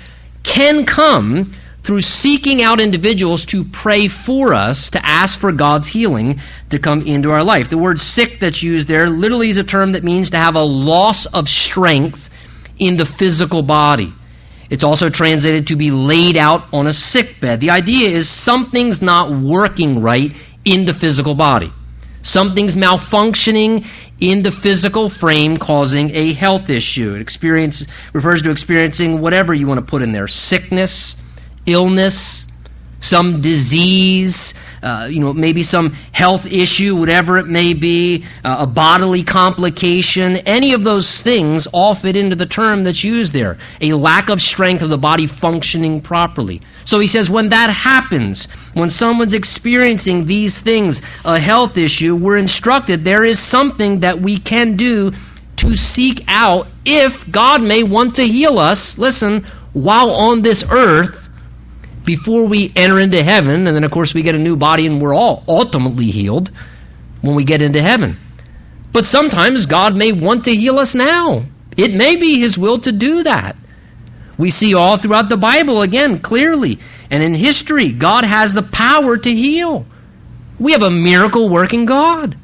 can 0.43 0.85
come 0.85 1.53
through 1.85 2.01
seeking 2.01 2.61
out 2.63 2.81
individuals 2.81 3.45
to 3.47 3.63
pray 3.63 4.09
for 4.09 4.55
us, 4.55 4.91
to 4.91 5.07
ask 5.07 5.39
for 5.39 5.53
God's 5.53 5.87
healing 5.87 6.41
to 6.71 6.81
come 6.81 7.03
into 7.03 7.31
our 7.31 7.45
life. 7.45 7.71
The 7.71 7.79
word 7.79 8.01
sick 8.01 8.41
that's 8.41 8.61
used 8.61 8.89
there 8.89 9.09
literally 9.09 9.51
is 9.51 9.59
a 9.59 9.65
term 9.65 9.93
that 9.93 10.03
means 10.03 10.31
to 10.31 10.39
have 10.39 10.57
a 10.57 10.65
loss 10.65 11.27
of 11.27 11.49
strength 11.49 12.29
in 12.77 12.97
the 12.97 13.07
physical 13.07 13.63
body. 13.63 14.13
It's 14.69 14.83
also 14.83 15.11
translated 15.11 15.69
to 15.69 15.77
be 15.77 15.93
laid 15.93 16.37
out 16.37 16.65
on 16.73 16.89
a 16.89 16.93
sick 16.93 17.41
bed. 17.41 17.61
The 17.61 17.71
idea 17.71 18.09
is 18.09 18.29
something's 18.29 19.01
not 19.01 19.31
working 19.31 20.03
right 20.03 20.35
in 20.65 20.87
the 20.87 20.93
physical 20.93 21.37
body. 21.37 21.73
Something's 22.23 22.77
malfunctioning 22.77 23.87
in 24.21 24.43
the 24.43 24.51
physical 24.51 25.09
frame 25.09 25.57
causing 25.57 26.15
a 26.15 26.33
health 26.35 26.69
issue. 26.69 27.15
It 27.15 27.23
experience, 27.23 27.85
refers 28.13 28.43
to 28.43 28.51
experiencing 28.51 29.21
whatever 29.21 29.55
you 29.55 29.67
want 29.67 29.81
to 29.81 29.87
put 29.87 30.03
in 30.03 30.13
there 30.13 30.29
sickness, 30.29 31.17
illness, 31.67 32.47
some 33.01 33.41
disease, 33.41 34.55
uh, 34.83 35.09
you 35.11 35.21
know, 35.21 35.33
maybe 35.33 35.63
some 35.63 35.91
health 36.13 36.47
issue, 36.47 36.97
whatever 36.97 37.39
it 37.39 37.47
may 37.47 37.75
be, 37.75 38.25
uh, 38.45 38.57
a 38.61 38.67
bodily 38.67 39.23
complication, 39.23 40.37
any 40.37 40.73
of 40.73 40.83
those 40.83 41.23
things 41.23 41.67
all 41.67 41.95
fit 41.95 42.17
into 42.17 42.37
the 42.37 42.47
term 42.47 42.85
that's 42.85 43.05
used 43.05 43.33
there. 43.33 43.59
A 43.81 43.93
lack 43.93 44.31
of 44.31 44.41
strength 44.41 44.83
of 44.83 44.89
the 44.89 44.99
body 44.99 45.27
functioning 45.27 46.01
properly. 46.01 46.63
So 46.85 46.99
he 46.99 47.07
says 47.07 47.29
when 47.29 47.51
that 47.51 47.71
happens, 47.71 48.49
when 48.75 48.91
someone's 48.91 49.35
experiencing 49.35 50.27
these 50.27 50.61
things, 50.61 51.01
a 51.25 51.39
health 51.39 51.77
issue, 51.77 52.17
we're 52.17 52.39
instructed 52.39 53.05
there 53.05 53.25
is 53.25 53.39
something 53.39 54.01
that 54.01 54.21
we 54.21 54.39
can 54.39 54.77
do 54.77 55.13
to 55.57 55.77
seek 55.77 56.25
out 56.27 56.69
if 56.85 57.31
God 57.31 57.63
may 57.63 57.83
want 57.83 58.15
to 58.17 58.23
heal 58.23 58.59
us, 58.59 58.97
listen, 58.97 59.45
while 59.73 60.11
on 60.11 60.43
this 60.43 60.65
earth 60.71 61.30
before 62.05 62.47
we 62.47 62.73
enter 62.75 62.99
into 62.99 63.23
heaven, 63.23 63.67
and 63.67 63.77
then 63.77 63.85
of 63.85 63.91
course 63.91 64.15
we 64.15 64.23
get 64.23 64.35
a 64.35 64.39
new 64.39 64.57
body 64.57 64.87
and 64.87 65.01
we're 65.01 65.15
all 65.15 65.45
ultimately 65.47 66.07
healed 66.07 66.51
when 67.21 67.35
we 67.35 67.45
get 67.45 67.63
into 67.63 67.83
heaven. 67.83 68.17
But 68.93 69.07
sometimes 69.07 69.67
God 69.67 69.97
may 69.97 70.13
want 70.13 70.45
to 70.45 70.55
heal 70.55 70.79
us 70.79 70.95
now. 70.95 71.45
It 71.77 71.95
may 71.95 72.17
be 72.17 72.41
His 72.41 72.59
will 72.59 72.79
to 72.81 72.93
do 72.93 73.23
that. 73.23 73.57
We 74.39 74.51
see 74.51 74.75
all 74.75 74.97
throughout 74.97 75.29
the 75.29 75.37
Bible, 75.37 75.83
again, 75.83 76.19
clearly, 76.19 76.79
and 77.11 77.23
in 77.23 77.35
history, 77.35 77.93
God 77.93 78.25
has 78.25 78.55
the 78.55 78.63
power 78.63 79.17
to 79.17 79.31
heal. 79.31 79.85
We 80.59 80.73
have 80.73 80.83
a 80.83 80.91
miracle 80.91 81.49
working 81.49 81.85
God. 81.85 82.37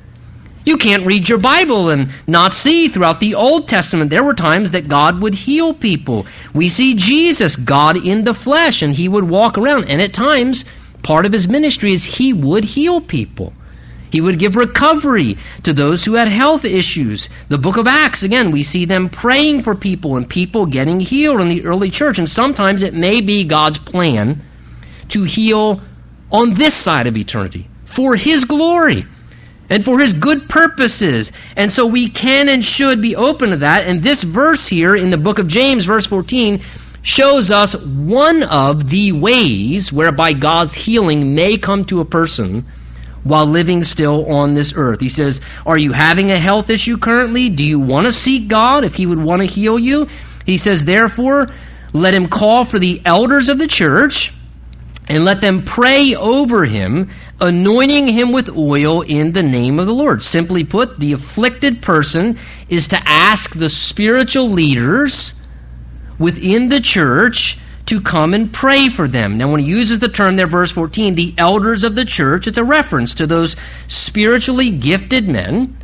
You 0.66 0.78
can't 0.78 1.06
read 1.06 1.28
your 1.28 1.38
Bible 1.38 1.90
and 1.90 2.10
not 2.26 2.52
see 2.52 2.88
throughout 2.88 3.20
the 3.20 3.36
Old 3.36 3.68
Testament 3.68 4.10
there 4.10 4.24
were 4.24 4.34
times 4.34 4.72
that 4.72 4.88
God 4.88 5.22
would 5.22 5.34
heal 5.34 5.72
people. 5.72 6.26
We 6.52 6.68
see 6.68 6.94
Jesus, 6.94 7.54
God 7.54 7.96
in 8.04 8.24
the 8.24 8.34
flesh, 8.34 8.82
and 8.82 8.92
he 8.92 9.08
would 9.08 9.30
walk 9.30 9.58
around. 9.58 9.84
And 9.84 10.02
at 10.02 10.12
times, 10.12 10.64
part 11.04 11.24
of 11.24 11.32
his 11.32 11.46
ministry 11.46 11.92
is 11.92 12.04
he 12.04 12.32
would 12.32 12.64
heal 12.64 13.00
people. 13.00 13.52
He 14.10 14.20
would 14.20 14.40
give 14.40 14.56
recovery 14.56 15.36
to 15.62 15.72
those 15.72 16.04
who 16.04 16.14
had 16.14 16.26
health 16.26 16.64
issues. 16.64 17.28
The 17.48 17.58
book 17.58 17.76
of 17.76 17.86
Acts, 17.86 18.24
again, 18.24 18.50
we 18.50 18.64
see 18.64 18.86
them 18.86 19.08
praying 19.08 19.62
for 19.62 19.76
people 19.76 20.16
and 20.16 20.28
people 20.28 20.66
getting 20.66 20.98
healed 20.98 21.40
in 21.40 21.48
the 21.48 21.64
early 21.64 21.90
church. 21.90 22.18
And 22.18 22.28
sometimes 22.28 22.82
it 22.82 22.92
may 22.92 23.20
be 23.20 23.44
God's 23.44 23.78
plan 23.78 24.42
to 25.10 25.22
heal 25.22 25.80
on 26.32 26.54
this 26.54 26.74
side 26.74 27.06
of 27.06 27.16
eternity 27.16 27.68
for 27.84 28.16
His 28.16 28.44
glory 28.46 29.04
and 29.68 29.84
for 29.84 29.98
His 29.98 30.12
good 30.12 30.48
purposes. 30.48 31.32
And 31.56 31.70
so 31.70 31.86
we 31.86 32.08
can 32.08 32.48
and 32.48 32.64
should 32.64 33.02
be 33.02 33.16
open 33.16 33.50
to 33.50 33.56
that. 33.58 33.86
And 33.86 34.02
this 34.02 34.22
verse 34.22 34.68
here 34.68 34.94
in 34.94 35.10
the 35.10 35.16
book 35.16 35.38
of 35.38 35.48
James, 35.48 35.86
verse 35.86 36.06
14, 36.06 36.62
shows 37.02 37.50
us 37.50 37.76
one 37.76 38.42
of 38.42 38.88
the 38.90 39.12
ways 39.12 39.92
whereby 39.92 40.32
God's 40.32 40.74
healing 40.74 41.34
may 41.34 41.56
come 41.56 41.84
to 41.86 42.00
a 42.00 42.04
person 42.04 42.66
while 43.22 43.46
living 43.46 43.82
still 43.82 44.30
on 44.32 44.54
this 44.54 44.72
earth. 44.76 45.00
He 45.00 45.08
says, 45.08 45.40
Are 45.64 45.78
you 45.78 45.92
having 45.92 46.30
a 46.30 46.38
health 46.38 46.70
issue 46.70 46.98
currently? 46.98 47.48
Do 47.48 47.64
you 47.64 47.80
want 47.80 48.06
to 48.06 48.12
seek 48.12 48.48
God 48.48 48.84
if 48.84 48.94
He 48.94 49.06
would 49.06 49.22
want 49.22 49.42
to 49.42 49.46
heal 49.46 49.78
you? 49.78 50.08
He 50.44 50.58
says, 50.58 50.84
Therefore, 50.84 51.48
let 51.92 52.14
him 52.14 52.28
call 52.28 52.64
for 52.64 52.78
the 52.78 53.00
elders 53.04 53.48
of 53.48 53.58
the 53.58 53.66
church 53.66 54.32
and 55.08 55.24
let 55.24 55.40
them 55.40 55.62
pray 55.62 56.14
over 56.14 56.64
him, 56.64 57.10
anointing 57.40 58.08
him 58.08 58.32
with 58.32 58.56
oil 58.56 59.02
in 59.02 59.32
the 59.32 59.42
name 59.42 59.78
of 59.78 59.86
the 59.86 59.94
Lord. 59.94 60.22
Simply 60.22 60.64
put, 60.64 60.98
the 60.98 61.12
afflicted 61.12 61.82
person 61.82 62.38
is 62.68 62.88
to 62.88 63.00
ask 63.04 63.54
the 63.54 63.68
spiritual 63.68 64.50
leaders 64.50 65.40
within 66.18 66.68
the 66.68 66.80
church 66.80 67.58
to 67.86 68.00
come 68.00 68.34
and 68.34 68.52
pray 68.52 68.88
for 68.88 69.06
them. 69.06 69.38
Now, 69.38 69.50
when 69.50 69.60
he 69.60 69.66
uses 69.66 70.00
the 70.00 70.08
term 70.08 70.34
there, 70.34 70.46
verse 70.46 70.72
14, 70.72 71.14
the 71.14 71.34
elders 71.38 71.84
of 71.84 71.94
the 71.94 72.04
church, 72.04 72.48
it's 72.48 72.58
a 72.58 72.64
reference 72.64 73.14
to 73.16 73.26
those 73.26 73.54
spiritually 73.86 74.70
gifted 74.70 75.28
men 75.28 75.76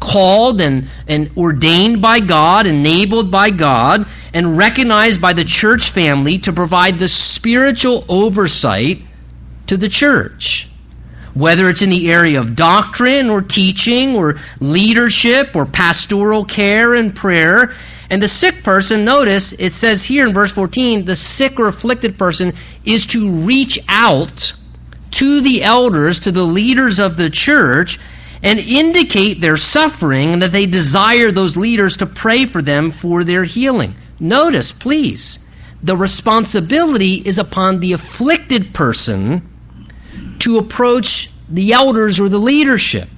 called 0.00 0.60
and, 0.60 0.88
and 1.06 1.30
ordained 1.36 2.02
by 2.02 2.20
God, 2.20 2.66
enabled 2.66 3.30
by 3.30 3.50
God, 3.50 4.06
and 4.32 4.56
recognized 4.56 5.20
by 5.20 5.32
the 5.32 5.44
church 5.44 5.90
family 5.90 6.38
to 6.38 6.52
provide 6.52 6.98
the 6.98 7.08
spiritual 7.08 8.04
oversight 8.08 9.02
to 9.66 9.76
the 9.76 9.88
church. 9.88 10.68
Whether 11.34 11.68
it's 11.68 11.82
in 11.82 11.90
the 11.90 12.10
area 12.10 12.40
of 12.40 12.56
doctrine 12.56 13.30
or 13.30 13.40
teaching 13.40 14.16
or 14.16 14.36
leadership 14.60 15.54
or 15.54 15.64
pastoral 15.64 16.44
care 16.44 16.94
and 16.94 17.14
prayer, 17.14 17.72
and 18.10 18.20
the 18.20 18.26
sick 18.26 18.64
person, 18.64 19.04
notice 19.04 19.52
it 19.52 19.72
says 19.72 20.04
here 20.04 20.26
in 20.26 20.34
verse 20.34 20.50
14, 20.50 21.04
the 21.04 21.14
sick 21.14 21.60
or 21.60 21.68
afflicted 21.68 22.18
person 22.18 22.54
is 22.84 23.06
to 23.06 23.30
reach 23.30 23.78
out 23.88 24.52
to 25.12 25.40
the 25.40 25.62
elders, 25.62 26.20
to 26.20 26.32
the 26.32 26.42
leaders 26.42 26.98
of 26.98 27.16
the 27.16 27.30
church, 27.30 28.00
and 28.42 28.58
indicate 28.58 29.40
their 29.40 29.56
suffering 29.56 30.32
and 30.32 30.42
that 30.42 30.52
they 30.52 30.66
desire 30.66 31.30
those 31.30 31.56
leaders 31.56 31.98
to 31.98 32.06
pray 32.06 32.46
for 32.46 32.62
them 32.62 32.90
for 32.90 33.24
their 33.24 33.44
healing. 33.44 33.94
Notice, 34.18 34.72
please, 34.72 35.38
the 35.82 35.96
responsibility 35.96 37.14
is 37.14 37.38
upon 37.38 37.80
the 37.80 37.92
afflicted 37.92 38.74
person 38.74 39.48
to 40.40 40.58
approach 40.58 41.30
the 41.48 41.72
elders 41.72 42.20
or 42.20 42.28
the 42.28 42.38
leadership. 42.38 43.08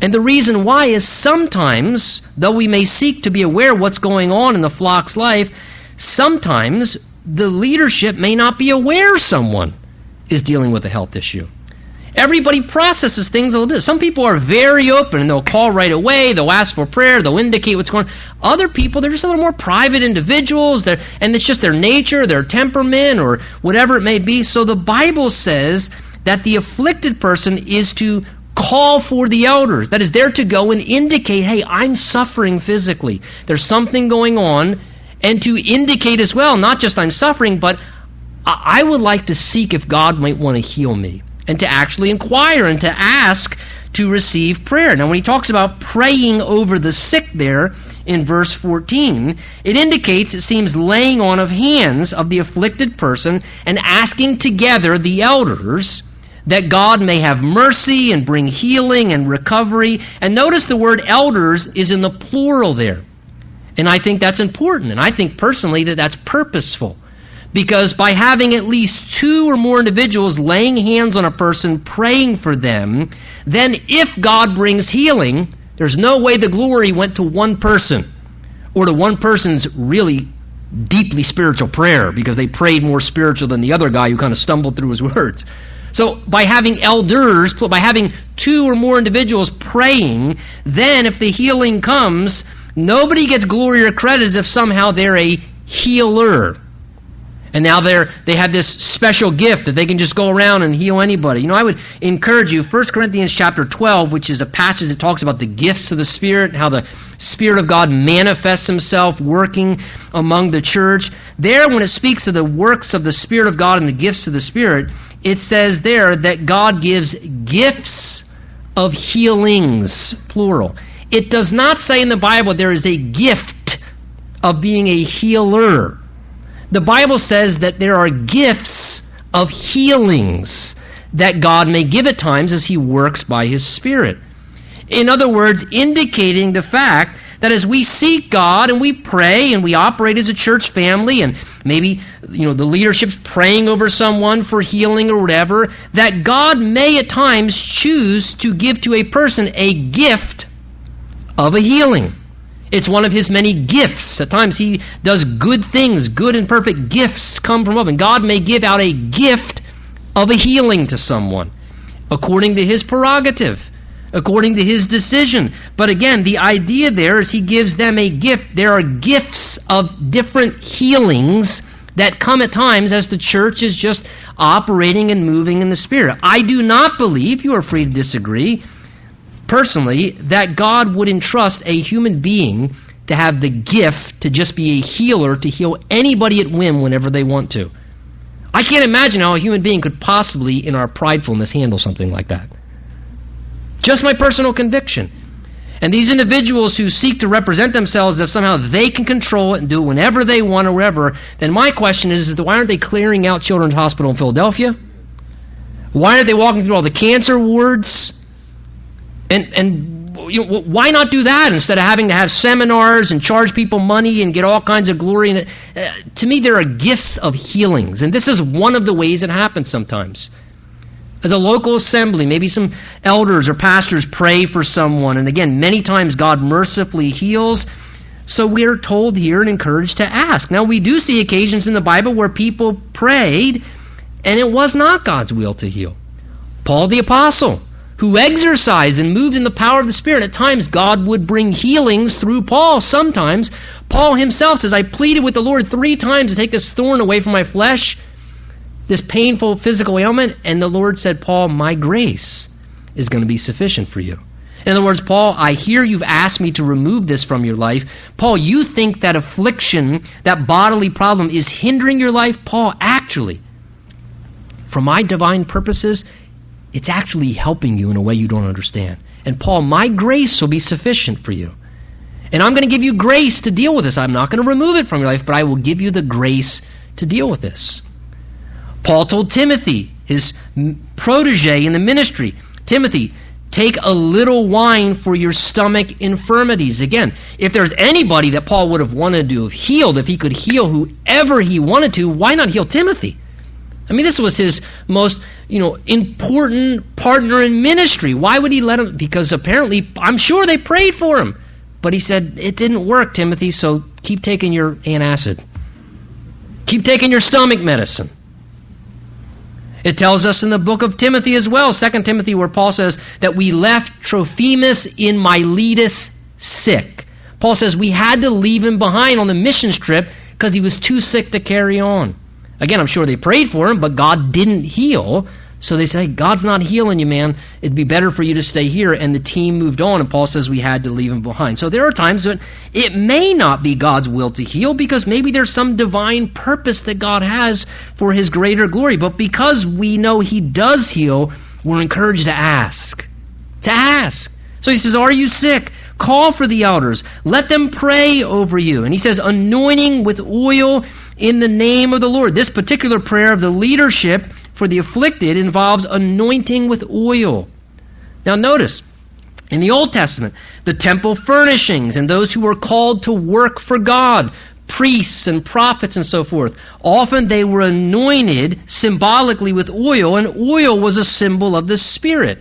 And 0.00 0.12
the 0.12 0.20
reason 0.20 0.64
why 0.64 0.86
is 0.86 1.08
sometimes, 1.08 2.22
though 2.36 2.52
we 2.52 2.68
may 2.68 2.84
seek 2.84 3.22
to 3.22 3.30
be 3.30 3.42
aware 3.42 3.74
what's 3.74 3.98
going 3.98 4.30
on 4.30 4.54
in 4.54 4.60
the 4.60 4.70
flock's 4.70 5.16
life, 5.16 5.50
sometimes 5.96 6.98
the 7.24 7.48
leadership 7.48 8.16
may 8.16 8.36
not 8.36 8.58
be 8.58 8.70
aware 8.70 9.16
someone 9.16 9.72
is 10.28 10.42
dealing 10.42 10.70
with 10.70 10.84
a 10.84 10.88
health 10.90 11.16
issue. 11.16 11.46
Everybody 12.16 12.62
processes 12.62 13.28
things 13.28 13.52
a 13.52 13.58
little 13.58 13.74
bit. 13.74 13.82
Some 13.82 13.98
people 13.98 14.24
are 14.24 14.38
very 14.38 14.90
open 14.90 15.20
and 15.20 15.28
they'll 15.28 15.42
call 15.42 15.70
right 15.70 15.92
away, 15.92 16.32
they'll 16.32 16.50
ask 16.50 16.74
for 16.74 16.86
prayer, 16.86 17.20
they'll 17.20 17.38
indicate 17.38 17.76
what's 17.76 17.90
going 17.90 18.06
on. 18.06 18.12
Other 18.40 18.68
people, 18.68 19.02
they're 19.02 19.10
just 19.10 19.24
a 19.24 19.26
little 19.26 19.42
more 19.42 19.52
private 19.52 20.02
individuals, 20.02 20.84
they're, 20.84 20.98
and 21.20 21.34
it's 21.34 21.44
just 21.44 21.60
their 21.60 21.74
nature, 21.74 22.26
their 22.26 22.42
temperament, 22.42 23.20
or 23.20 23.40
whatever 23.60 23.98
it 23.98 24.02
may 24.02 24.18
be. 24.18 24.42
So 24.42 24.64
the 24.64 24.76
Bible 24.76 25.28
says 25.28 25.90
that 26.24 26.42
the 26.42 26.56
afflicted 26.56 27.20
person 27.20 27.68
is 27.68 27.92
to 27.94 28.24
call 28.56 28.98
for 28.98 29.28
the 29.28 29.44
elders. 29.44 29.90
That 29.90 30.00
is, 30.00 30.10
they're 30.10 30.32
to 30.32 30.44
go 30.44 30.70
and 30.70 30.80
indicate, 30.80 31.42
hey, 31.42 31.62
I'm 31.62 31.94
suffering 31.94 32.58
physically. 32.58 33.20
There's 33.46 33.64
something 33.64 34.08
going 34.08 34.38
on. 34.38 34.80
And 35.22 35.42
to 35.42 35.56
indicate 35.56 36.20
as 36.20 36.34
well, 36.34 36.56
not 36.56 36.78
just 36.78 36.98
I'm 36.98 37.10
suffering, 37.10 37.58
but 37.58 37.78
I 38.44 38.82
would 38.82 39.00
like 39.00 39.26
to 39.26 39.34
seek 39.34 39.74
if 39.74 39.88
God 39.88 40.18
might 40.18 40.38
want 40.38 40.56
to 40.56 40.60
heal 40.60 40.94
me. 40.94 41.22
And 41.48 41.60
to 41.60 41.70
actually 41.70 42.10
inquire 42.10 42.64
and 42.66 42.80
to 42.80 42.88
ask 42.90 43.58
to 43.94 44.10
receive 44.10 44.64
prayer. 44.64 44.94
Now, 44.94 45.06
when 45.06 45.16
he 45.16 45.22
talks 45.22 45.48
about 45.48 45.80
praying 45.80 46.42
over 46.42 46.78
the 46.78 46.92
sick 46.92 47.28
there 47.34 47.74
in 48.04 48.24
verse 48.24 48.52
14, 48.52 49.38
it 49.64 49.76
indicates, 49.76 50.34
it 50.34 50.42
seems, 50.42 50.76
laying 50.76 51.20
on 51.20 51.40
of 51.40 51.48
hands 51.48 52.12
of 52.12 52.28
the 52.28 52.40
afflicted 52.40 52.98
person 52.98 53.42
and 53.64 53.78
asking 53.78 54.38
together 54.38 54.98
the 54.98 55.22
elders 55.22 56.02
that 56.46 56.68
God 56.68 57.00
may 57.02 57.20
have 57.20 57.42
mercy 57.42 58.12
and 58.12 58.26
bring 58.26 58.46
healing 58.46 59.12
and 59.12 59.28
recovery. 59.28 60.00
And 60.20 60.34
notice 60.34 60.66
the 60.66 60.76
word 60.76 61.02
elders 61.04 61.66
is 61.66 61.90
in 61.90 62.02
the 62.02 62.10
plural 62.10 62.74
there. 62.74 63.02
And 63.76 63.88
I 63.88 63.98
think 63.98 64.20
that's 64.20 64.40
important. 64.40 64.92
And 64.92 65.00
I 65.00 65.10
think 65.10 65.38
personally 65.38 65.84
that 65.84 65.96
that's 65.96 66.16
purposeful. 66.16 66.96
Because 67.56 67.94
by 67.94 68.10
having 68.10 68.54
at 68.54 68.64
least 68.66 69.14
two 69.14 69.46
or 69.46 69.56
more 69.56 69.78
individuals 69.78 70.38
laying 70.38 70.76
hands 70.76 71.16
on 71.16 71.24
a 71.24 71.30
person, 71.30 71.80
praying 71.80 72.36
for 72.36 72.54
them, 72.54 73.08
then 73.46 73.76
if 73.88 74.20
God 74.20 74.54
brings 74.54 74.90
healing, 74.90 75.54
there's 75.76 75.96
no 75.96 76.20
way 76.20 76.36
the 76.36 76.50
glory 76.50 76.92
went 76.92 77.16
to 77.16 77.22
one 77.22 77.56
person 77.56 78.04
or 78.74 78.84
to 78.84 78.92
one 78.92 79.16
person's 79.16 79.74
really 79.74 80.28
deeply 80.84 81.22
spiritual 81.22 81.68
prayer 81.68 82.12
because 82.12 82.36
they 82.36 82.46
prayed 82.46 82.82
more 82.82 83.00
spiritual 83.00 83.48
than 83.48 83.62
the 83.62 83.72
other 83.72 83.88
guy 83.88 84.10
who 84.10 84.18
kind 84.18 84.32
of 84.32 84.38
stumbled 84.38 84.76
through 84.76 84.90
his 84.90 85.02
words. 85.14 85.46
So 85.92 86.16
by 86.28 86.42
having 86.42 86.82
elders, 86.82 87.54
by 87.54 87.78
having 87.78 88.12
two 88.36 88.66
or 88.66 88.74
more 88.74 88.98
individuals 88.98 89.48
praying, 89.48 90.36
then 90.66 91.06
if 91.06 91.18
the 91.18 91.30
healing 91.30 91.80
comes, 91.80 92.44
nobody 92.76 93.26
gets 93.26 93.46
glory 93.46 93.82
or 93.82 93.92
credit 93.92 94.26
as 94.26 94.36
if 94.36 94.44
somehow 94.44 94.90
they're 94.90 95.16
a 95.16 95.36
healer. 95.64 96.58
And 97.56 97.62
now 97.62 97.80
they're 97.80 98.10
they 98.26 98.36
have 98.36 98.52
this 98.52 98.68
special 98.68 99.30
gift 99.30 99.64
that 99.64 99.72
they 99.72 99.86
can 99.86 99.96
just 99.96 100.14
go 100.14 100.28
around 100.28 100.62
and 100.62 100.74
heal 100.74 101.00
anybody. 101.00 101.40
You 101.40 101.46
know, 101.46 101.54
I 101.54 101.62
would 101.62 101.78
encourage 102.02 102.52
you, 102.52 102.62
1 102.62 102.84
Corinthians 102.92 103.32
chapter 103.32 103.64
12, 103.64 104.12
which 104.12 104.28
is 104.28 104.42
a 104.42 104.46
passage 104.46 104.88
that 104.88 104.98
talks 104.98 105.22
about 105.22 105.38
the 105.38 105.46
gifts 105.46 105.90
of 105.90 105.96
the 105.96 106.04
Spirit, 106.04 106.50
and 106.50 106.58
how 106.58 106.68
the 106.68 106.86
Spirit 107.16 107.58
of 107.58 107.66
God 107.66 107.88
manifests 107.88 108.66
himself 108.66 109.22
working 109.22 109.78
among 110.12 110.50
the 110.50 110.60
church. 110.60 111.08
There, 111.38 111.66
when 111.70 111.80
it 111.80 111.88
speaks 111.88 112.26
of 112.26 112.34
the 112.34 112.44
works 112.44 112.92
of 112.92 113.04
the 113.04 113.12
Spirit 113.12 113.48
of 113.48 113.56
God 113.56 113.78
and 113.78 113.88
the 113.88 113.94
gifts 113.94 114.26
of 114.26 114.34
the 114.34 114.40
Spirit, 114.42 114.90
it 115.24 115.38
says 115.38 115.80
there 115.80 116.14
that 116.14 116.44
God 116.44 116.82
gives 116.82 117.14
gifts 117.14 118.26
of 118.76 118.92
healings, 118.92 120.14
plural. 120.28 120.76
It 121.10 121.30
does 121.30 121.52
not 121.54 121.78
say 121.78 122.02
in 122.02 122.10
the 122.10 122.18
Bible 122.18 122.52
there 122.52 122.72
is 122.72 122.84
a 122.84 122.98
gift 122.98 123.78
of 124.42 124.60
being 124.60 124.88
a 124.88 125.02
healer. 125.02 126.00
The 126.70 126.80
Bible 126.80 127.18
says 127.18 127.58
that 127.58 127.78
there 127.78 127.96
are 127.96 128.08
gifts 128.08 129.02
of 129.32 129.50
healings 129.50 130.74
that 131.14 131.40
God 131.40 131.68
may 131.68 131.84
give 131.84 132.06
at 132.06 132.18
times 132.18 132.52
as 132.52 132.66
He 132.66 132.76
works 132.76 133.24
by 133.24 133.46
His 133.46 133.66
Spirit. 133.66 134.18
In 134.88 135.08
other 135.08 135.28
words, 135.28 135.64
indicating 135.72 136.52
the 136.52 136.62
fact 136.62 137.18
that 137.40 137.52
as 137.52 137.66
we 137.66 137.84
seek 137.84 138.30
God 138.30 138.70
and 138.70 138.80
we 138.80 138.92
pray 138.92 139.52
and 139.52 139.62
we 139.62 139.74
operate 139.74 140.18
as 140.18 140.28
a 140.28 140.34
church 140.34 140.70
family 140.70 141.22
and 141.22 141.36
maybe 141.64 142.00
you 142.28 142.46
know 142.46 142.54
the 142.54 142.64
leadership's 142.64 143.16
praying 143.22 143.68
over 143.68 143.88
someone 143.88 144.42
for 144.42 144.60
healing 144.60 145.10
or 145.10 145.20
whatever, 145.20 145.68
that 145.92 146.24
God 146.24 146.58
may 146.58 146.98
at 146.98 147.08
times 147.08 147.60
choose 147.60 148.34
to 148.36 148.54
give 148.54 148.80
to 148.82 148.94
a 148.94 149.04
person 149.04 149.50
a 149.54 149.74
gift 149.74 150.46
of 151.36 151.54
a 151.54 151.60
healing. 151.60 152.12
It's 152.72 152.88
one 152.88 153.04
of 153.04 153.12
his 153.12 153.30
many 153.30 153.64
gifts. 153.64 154.20
At 154.20 154.30
times 154.30 154.58
he 154.58 154.80
does 155.02 155.24
good 155.24 155.64
things, 155.64 156.08
good 156.08 156.34
and 156.34 156.48
perfect 156.48 156.88
gifts 156.88 157.38
come 157.38 157.64
from 157.64 157.74
above. 157.74 157.88
And 157.88 157.98
God 157.98 158.24
may 158.24 158.40
give 158.40 158.64
out 158.64 158.80
a 158.80 158.92
gift 158.92 159.62
of 160.14 160.30
a 160.30 160.34
healing 160.34 160.88
to 160.88 160.98
someone 160.98 161.50
according 162.10 162.56
to 162.56 162.64
his 162.64 162.82
prerogative 162.82 163.70
according 164.12 164.56
to 164.56 164.64
his 164.64 164.86
decision. 164.86 165.52
But 165.76 165.90
again, 165.90 166.22
the 166.22 166.38
idea 166.38 166.90
there 166.90 167.20
is 167.20 167.30
he 167.30 167.40
gives 167.40 167.76
them 167.76 167.98
a 167.98 168.08
gift. 168.08 168.46
There 168.54 168.72
are 168.72 168.82
gifts 168.82 169.58
of 169.68 170.10
different 170.10 170.60
healings 170.60 171.62
that 171.96 172.20
come 172.20 172.42
at 172.42 172.52
times 172.52 172.92
as 172.92 173.08
the 173.08 173.18
church 173.18 173.62
is 173.62 173.74
just 173.74 174.06
operating 174.38 175.10
and 175.10 175.24
moving 175.24 175.62
in 175.62 175.70
the 175.70 175.76
Spirit. 175.76 176.18
I 176.22 176.42
do 176.42 176.62
not 176.62 176.98
believe, 176.98 177.44
you 177.44 177.54
are 177.54 177.62
free 177.62 177.84
to 177.84 177.90
disagree, 177.90 178.62
personally, 179.48 180.12
that 180.22 180.56
God 180.56 180.94
would 180.94 181.08
entrust 181.08 181.62
a 181.66 181.80
human 181.80 182.20
being 182.20 182.74
to 183.06 183.14
have 183.14 183.40
the 183.40 183.50
gift 183.50 184.22
to 184.22 184.30
just 184.30 184.56
be 184.56 184.78
a 184.78 184.82
healer, 184.82 185.36
to 185.36 185.48
heal 185.48 185.78
anybody 185.90 186.40
at 186.40 186.50
whim 186.50 186.82
whenever 186.82 187.10
they 187.10 187.22
want 187.22 187.52
to. 187.52 187.70
I 188.52 188.62
can't 188.62 188.84
imagine 188.84 189.20
how 189.20 189.34
a 189.34 189.38
human 189.38 189.62
being 189.62 189.80
could 189.80 190.00
possibly, 190.00 190.66
in 190.66 190.74
our 190.74 190.88
pridefulness, 190.88 191.52
handle 191.52 191.78
something 191.78 192.10
like 192.10 192.28
that. 192.28 192.48
Just 193.82 194.02
my 194.02 194.14
personal 194.14 194.54
conviction. 194.54 195.10
And 195.80 195.92
these 195.92 196.10
individuals 196.10 196.76
who 196.76 196.88
seek 196.88 197.20
to 197.20 197.28
represent 197.28 197.74
themselves 197.74 198.16
as 198.18 198.28
if 198.28 198.30
somehow 198.30 198.56
they 198.56 198.88
can 198.90 199.04
control 199.04 199.54
it 199.54 199.58
and 199.58 199.68
do 199.68 199.82
it 199.82 199.86
whenever 199.86 200.24
they 200.24 200.40
want 200.40 200.66
or 200.66 200.72
wherever, 200.72 201.12
then 201.38 201.52
my 201.52 201.70
question 201.70 202.10
is, 202.10 202.30
is 202.30 202.40
why 202.40 202.56
aren't 202.56 202.68
they 202.68 202.78
clearing 202.78 203.26
out 203.26 203.42
Children's 203.42 203.74
Hospital 203.74 204.10
in 204.10 204.16
Philadelphia? 204.16 204.74
Why 205.92 206.16
aren't 206.16 206.26
they 206.26 206.34
walking 206.34 206.64
through 206.64 206.76
all 206.76 206.82
the 206.82 206.90
cancer 206.90 207.38
wards? 207.38 208.14
And, 209.30 209.54
and 209.54 210.32
you 210.32 210.44
know, 210.44 210.62
why 210.62 210.90
not 210.90 211.10
do 211.10 211.24
that 211.24 211.52
instead 211.52 211.78
of 211.78 211.84
having 211.84 212.08
to 212.08 212.14
have 212.14 212.30
seminars 212.30 213.10
and 213.10 213.20
charge 213.20 213.54
people 213.54 213.78
money 213.78 214.22
and 214.22 214.32
get 214.32 214.44
all 214.44 214.60
kinds 214.60 214.88
of 214.88 214.98
glory? 214.98 215.30
And 215.30 215.48
uh, 215.76 215.92
to 216.16 216.26
me, 216.26 216.40
there 216.40 216.56
are 216.56 216.64
gifts 216.64 217.18
of 217.18 217.34
healings, 217.34 218.02
and 218.02 218.12
this 218.12 218.28
is 218.28 218.40
one 218.40 218.76
of 218.76 218.86
the 218.86 218.94
ways 218.94 219.22
it 219.22 219.30
happens 219.30 219.68
sometimes. 219.68 220.30
As 221.24 221.32
a 221.32 221.38
local 221.38 221.74
assembly, 221.74 222.26
maybe 222.26 222.48
some 222.48 222.72
elders 223.02 223.48
or 223.48 223.54
pastors 223.54 224.06
pray 224.06 224.46
for 224.46 224.62
someone, 224.62 225.16
and 225.16 225.28
again, 225.28 225.60
many 225.60 225.82
times 225.82 226.14
God 226.14 226.40
mercifully 226.40 227.10
heals. 227.10 227.66
So 228.26 228.46
we 228.46 228.64
are 228.64 228.76
told 228.76 229.16
here 229.16 229.40
and 229.40 229.48
encouraged 229.48 229.98
to 229.98 230.04
ask. 230.04 230.50
Now, 230.50 230.64
we 230.64 230.80
do 230.80 230.98
see 230.98 231.20
occasions 231.20 231.68
in 231.68 231.74
the 231.74 231.80
Bible 231.80 232.12
where 232.12 232.28
people 232.28 232.80
prayed 232.92 233.62
and 234.26 234.40
it 234.40 234.50
was 234.50 234.74
not 234.74 235.04
God's 235.04 235.32
will 235.32 235.54
to 235.54 235.70
heal. 235.70 235.96
Paul 236.64 236.88
the 236.88 236.98
Apostle, 236.98 237.60
who 237.98 238.18
exercised 238.18 238.98
and 238.98 239.14
moved 239.14 239.36
in 239.36 239.44
the 239.44 239.50
power 239.50 239.80
of 239.80 239.86
the 239.86 239.92
Spirit, 239.92 240.22
at 240.22 240.32
times 240.32 240.68
God 240.68 241.06
would 241.06 241.26
bring 241.26 241.52
healings 241.52 242.16
through 242.16 242.42
Paul. 242.42 242.80
Sometimes 242.80 243.50
Paul 243.88 244.14
himself 244.14 244.60
says, 244.60 244.72
I 244.72 244.82
pleaded 244.82 245.24
with 245.24 245.34
the 245.34 245.42
Lord 245.42 245.68
three 245.68 245.96
times 245.96 246.30
to 246.30 246.36
take 246.36 246.50
this 246.50 246.70
thorn 246.70 247.00
away 247.00 247.20
from 247.20 247.32
my 247.32 247.44
flesh 247.44 247.98
this 248.88 249.00
painful 249.00 249.56
physical 249.56 249.98
ailment, 249.98 250.36
and 250.44 250.60
the 250.62 250.68
Lord 250.68 250.98
said, 250.98 251.20
Paul, 251.20 251.48
my 251.48 251.74
grace 251.74 252.48
is 252.94 253.08
going 253.08 253.22
to 253.22 253.28
be 253.28 253.36
sufficient 253.36 253.88
for 253.88 254.00
you. 254.00 254.18
In 254.64 254.72
other 254.72 254.84
words, 254.84 255.00
Paul, 255.00 255.34
I 255.36 255.52
hear 255.52 255.82
you've 255.82 256.02
asked 256.02 256.40
me 256.40 256.52
to 256.52 256.64
remove 256.64 257.06
this 257.06 257.22
from 257.22 257.44
your 257.44 257.54
life. 257.54 257.84
Paul, 258.16 258.36
you 258.36 258.64
think 258.64 259.00
that 259.00 259.14
affliction, 259.14 260.02
that 260.24 260.46
bodily 260.46 260.90
problem, 260.90 261.30
is 261.30 261.48
hindering 261.48 262.00
your 262.00 262.10
life? 262.10 262.44
Paul, 262.44 262.74
actually, 262.80 263.40
for 264.66 264.80
my 264.80 265.02
divine 265.02 265.44
purposes, 265.44 266.04
it's 266.72 266.88
actually 266.88 267.32
helping 267.32 267.78
you 267.78 267.90
in 267.90 267.96
a 267.96 268.00
way 268.00 268.14
you 268.14 268.28
don't 268.28 268.46
understand. 268.46 269.00
And 269.24 269.40
Paul, 269.40 269.62
my 269.62 269.88
grace 269.88 270.40
will 270.40 270.48
be 270.48 270.58
sufficient 270.58 271.18
for 271.18 271.32
you. 271.32 271.52
And 272.32 272.42
I'm 272.42 272.52
going 272.52 272.64
to 272.64 272.68
give 272.68 272.82
you 272.82 272.94
grace 272.94 273.42
to 273.42 273.50
deal 273.50 273.74
with 273.74 273.84
this. 273.84 273.98
I'm 273.98 274.12
not 274.12 274.30
going 274.30 274.42
to 274.42 274.48
remove 274.48 274.76
it 274.76 274.86
from 274.86 275.00
your 275.00 275.10
life, 275.10 275.24
but 275.24 275.34
I 275.34 275.44
will 275.44 275.56
give 275.56 275.80
you 275.80 275.90
the 275.90 276.02
grace 276.02 276.62
to 276.96 277.06
deal 277.06 277.30
with 277.30 277.40
this. 277.40 277.82
Paul 278.82 279.06
told 279.06 279.30
Timothy, 279.30 279.90
his 280.04 280.34
protege 280.96 281.64
in 281.64 281.72
the 281.72 281.78
ministry, 281.78 282.34
Timothy, 282.66 283.14
take 283.50 283.76
a 283.82 283.92
little 283.92 284.48
wine 284.48 284.94
for 284.94 285.14
your 285.14 285.32
stomach 285.32 286.00
infirmities. 286.00 286.80
Again, 286.80 287.14
if 287.38 287.52
there's 287.52 287.72
anybody 287.72 288.30
that 288.30 288.46
Paul 288.46 288.70
would 288.70 288.80
have 288.80 288.92
wanted 288.92 289.28
to 289.30 289.44
have 289.44 289.52
healed, 289.52 289.98
if 289.98 290.06
he 290.06 290.16
could 290.16 290.32
heal 290.32 290.68
whoever 290.68 291.40
he 291.40 291.58
wanted 291.58 291.94
to, 291.94 292.08
why 292.08 292.34
not 292.34 292.48
heal 292.48 292.64
Timothy? 292.64 293.16
I 293.88 293.92
mean, 293.92 294.04
this 294.04 294.18
was 294.18 294.36
his 294.36 294.62
most, 294.88 295.20
you 295.48 295.60
know, 295.60 295.78
important 295.86 296.96
partner 296.96 297.42
in 297.42 297.62
ministry. 297.62 298.14
Why 298.14 298.38
would 298.38 298.52
he 298.52 298.60
let 298.60 298.80
him? 298.80 298.96
Because 298.96 299.32
apparently, 299.32 299.88
I'm 299.96 300.16
sure 300.16 300.44
they 300.44 300.58
prayed 300.58 300.94
for 300.94 301.18
him. 301.18 301.38
But 301.82 301.92
he 301.92 302.00
said, 302.00 302.38
it 302.38 302.56
didn't 302.56 302.86
work, 302.86 303.14
Timothy, 303.14 303.52
so 303.52 303.84
keep 304.02 304.22
taking 304.22 304.52
your 304.52 304.74
antacid. 304.74 305.42
Keep 306.66 306.82
taking 306.82 307.12
your 307.12 307.20
stomach 307.20 307.60
medicine. 307.60 308.10
It 309.84 309.96
tells 309.96 310.26
us 310.26 310.42
in 310.42 310.50
the 310.50 310.58
book 310.58 310.82
of 310.82 310.96
Timothy 310.96 311.36
as 311.36 311.48
well, 311.48 311.72
2 311.72 312.02
Timothy, 312.02 312.34
where 312.34 312.48
Paul 312.48 312.72
says 312.72 312.98
that 313.20 313.36
we 313.36 313.52
left 313.52 314.02
Trophimus 314.02 314.88
in 314.96 315.16
Miletus 315.16 316.10
sick. 316.38 317.06
Paul 317.38 317.54
says 317.54 317.76
we 317.76 317.90
had 317.90 318.22
to 318.22 318.30
leave 318.30 318.64
him 318.64 318.80
behind 318.80 319.20
on 319.20 319.28
the 319.28 319.34
mission 319.34 319.70
trip 319.70 320.08
because 320.32 320.54
he 320.54 320.60
was 320.60 320.78
too 320.78 321.00
sick 321.00 321.30
to 321.30 321.40
carry 321.40 321.78
on. 321.78 322.16
Again, 322.60 322.80
I'm 322.80 322.86
sure 322.86 323.06
they 323.06 323.16
prayed 323.16 323.50
for 323.50 323.68
him, 323.68 323.80
but 323.80 323.96
God 323.96 324.32
didn't 324.32 324.64
heal. 324.64 325.26
So 325.58 325.76
they 325.76 325.86
say, 325.86 326.06
God's 326.06 326.44
not 326.44 326.62
healing 326.62 326.98
you, 326.98 327.06
man. 327.06 327.36
It'd 327.62 327.74
be 327.74 327.84
better 327.84 328.10
for 328.10 328.22
you 328.22 328.34
to 328.34 328.42
stay 328.42 328.68
here. 328.68 328.92
And 328.92 329.14
the 329.14 329.20
team 329.20 329.58
moved 329.58 329.80
on, 329.80 330.00
and 330.00 330.10
Paul 330.10 330.26
says 330.26 330.50
we 330.50 330.60
had 330.60 330.84
to 330.84 330.90
leave 330.90 331.10
him 331.10 331.22
behind. 331.22 331.58
So 331.58 331.70
there 331.70 331.86
are 331.86 331.92
times 331.92 332.26
when 332.26 332.40
it 332.74 332.94
may 332.94 333.32
not 333.32 333.62
be 333.62 333.74
God's 333.74 334.08
will 334.08 334.30
to 334.32 334.44
heal 334.44 334.74
because 334.74 335.06
maybe 335.06 335.30
there's 335.30 335.52
some 335.52 335.76
divine 335.76 336.28
purpose 336.28 336.82
that 336.82 336.98
God 336.98 337.22
has 337.22 337.66
for 337.96 338.12
his 338.12 338.28
greater 338.28 338.68
glory. 338.68 338.98
But 338.98 339.16
because 339.16 339.64
we 339.66 339.96
know 339.96 340.20
he 340.20 340.40
does 340.40 340.90
heal, 340.90 341.32
we're 341.64 341.80
encouraged 341.80 342.26
to 342.26 342.36
ask. 342.36 343.06
To 343.62 343.70
ask. 343.70 344.30
So 344.60 344.70
he 344.70 344.78
says, 344.78 344.94
Are 344.94 345.12
you 345.12 345.26
sick? 345.26 345.72
Call 345.98 346.30
for 346.32 346.46
the 346.46 346.64
elders. 346.64 347.04
Let 347.24 347.48
them 347.48 347.70
pray 347.70 348.22
over 348.22 348.58
you. 348.58 348.84
And 348.84 348.92
he 348.92 348.98
says, 348.98 349.18
anointing 349.18 350.04
with 350.04 350.20
oil 350.20 350.84
in 351.16 351.40
the 351.40 351.48
name 351.48 351.92
of 351.92 352.00
the 352.00 352.08
Lord. 352.08 352.34
This 352.34 352.50
particular 352.50 353.00
prayer 353.00 353.32
of 353.32 353.40
the 353.40 353.50
leadership 353.50 354.22
for 354.54 354.68
the 354.68 354.78
afflicted 354.78 355.36
involves 355.36 355.84
anointing 355.84 356.68
with 356.68 356.84
oil. 356.90 357.48
Now, 358.24 358.36
notice, 358.36 358.82
in 359.50 359.60
the 359.60 359.70
Old 359.70 359.92
Testament, 359.92 360.34
the 360.64 360.74
temple 360.74 361.14
furnishings 361.14 361.96
and 361.96 362.08
those 362.08 362.32
who 362.32 362.40
were 362.40 362.56
called 362.56 363.04
to 363.04 363.12
work 363.12 363.60
for 363.60 363.78
God, 363.78 364.32
priests 364.66 365.26
and 365.26 365.44
prophets 365.44 365.96
and 365.96 366.04
so 366.04 366.24
forth, 366.24 366.56
often 366.82 367.28
they 367.28 367.44
were 367.44 367.60
anointed 367.60 368.60
symbolically 368.66 369.52
with 369.52 369.70
oil, 369.70 370.16
and 370.16 370.36
oil 370.36 370.78
was 370.78 370.96
a 370.96 371.04
symbol 371.04 371.54
of 371.54 371.66
the 371.66 371.78
Spirit. 371.78 372.38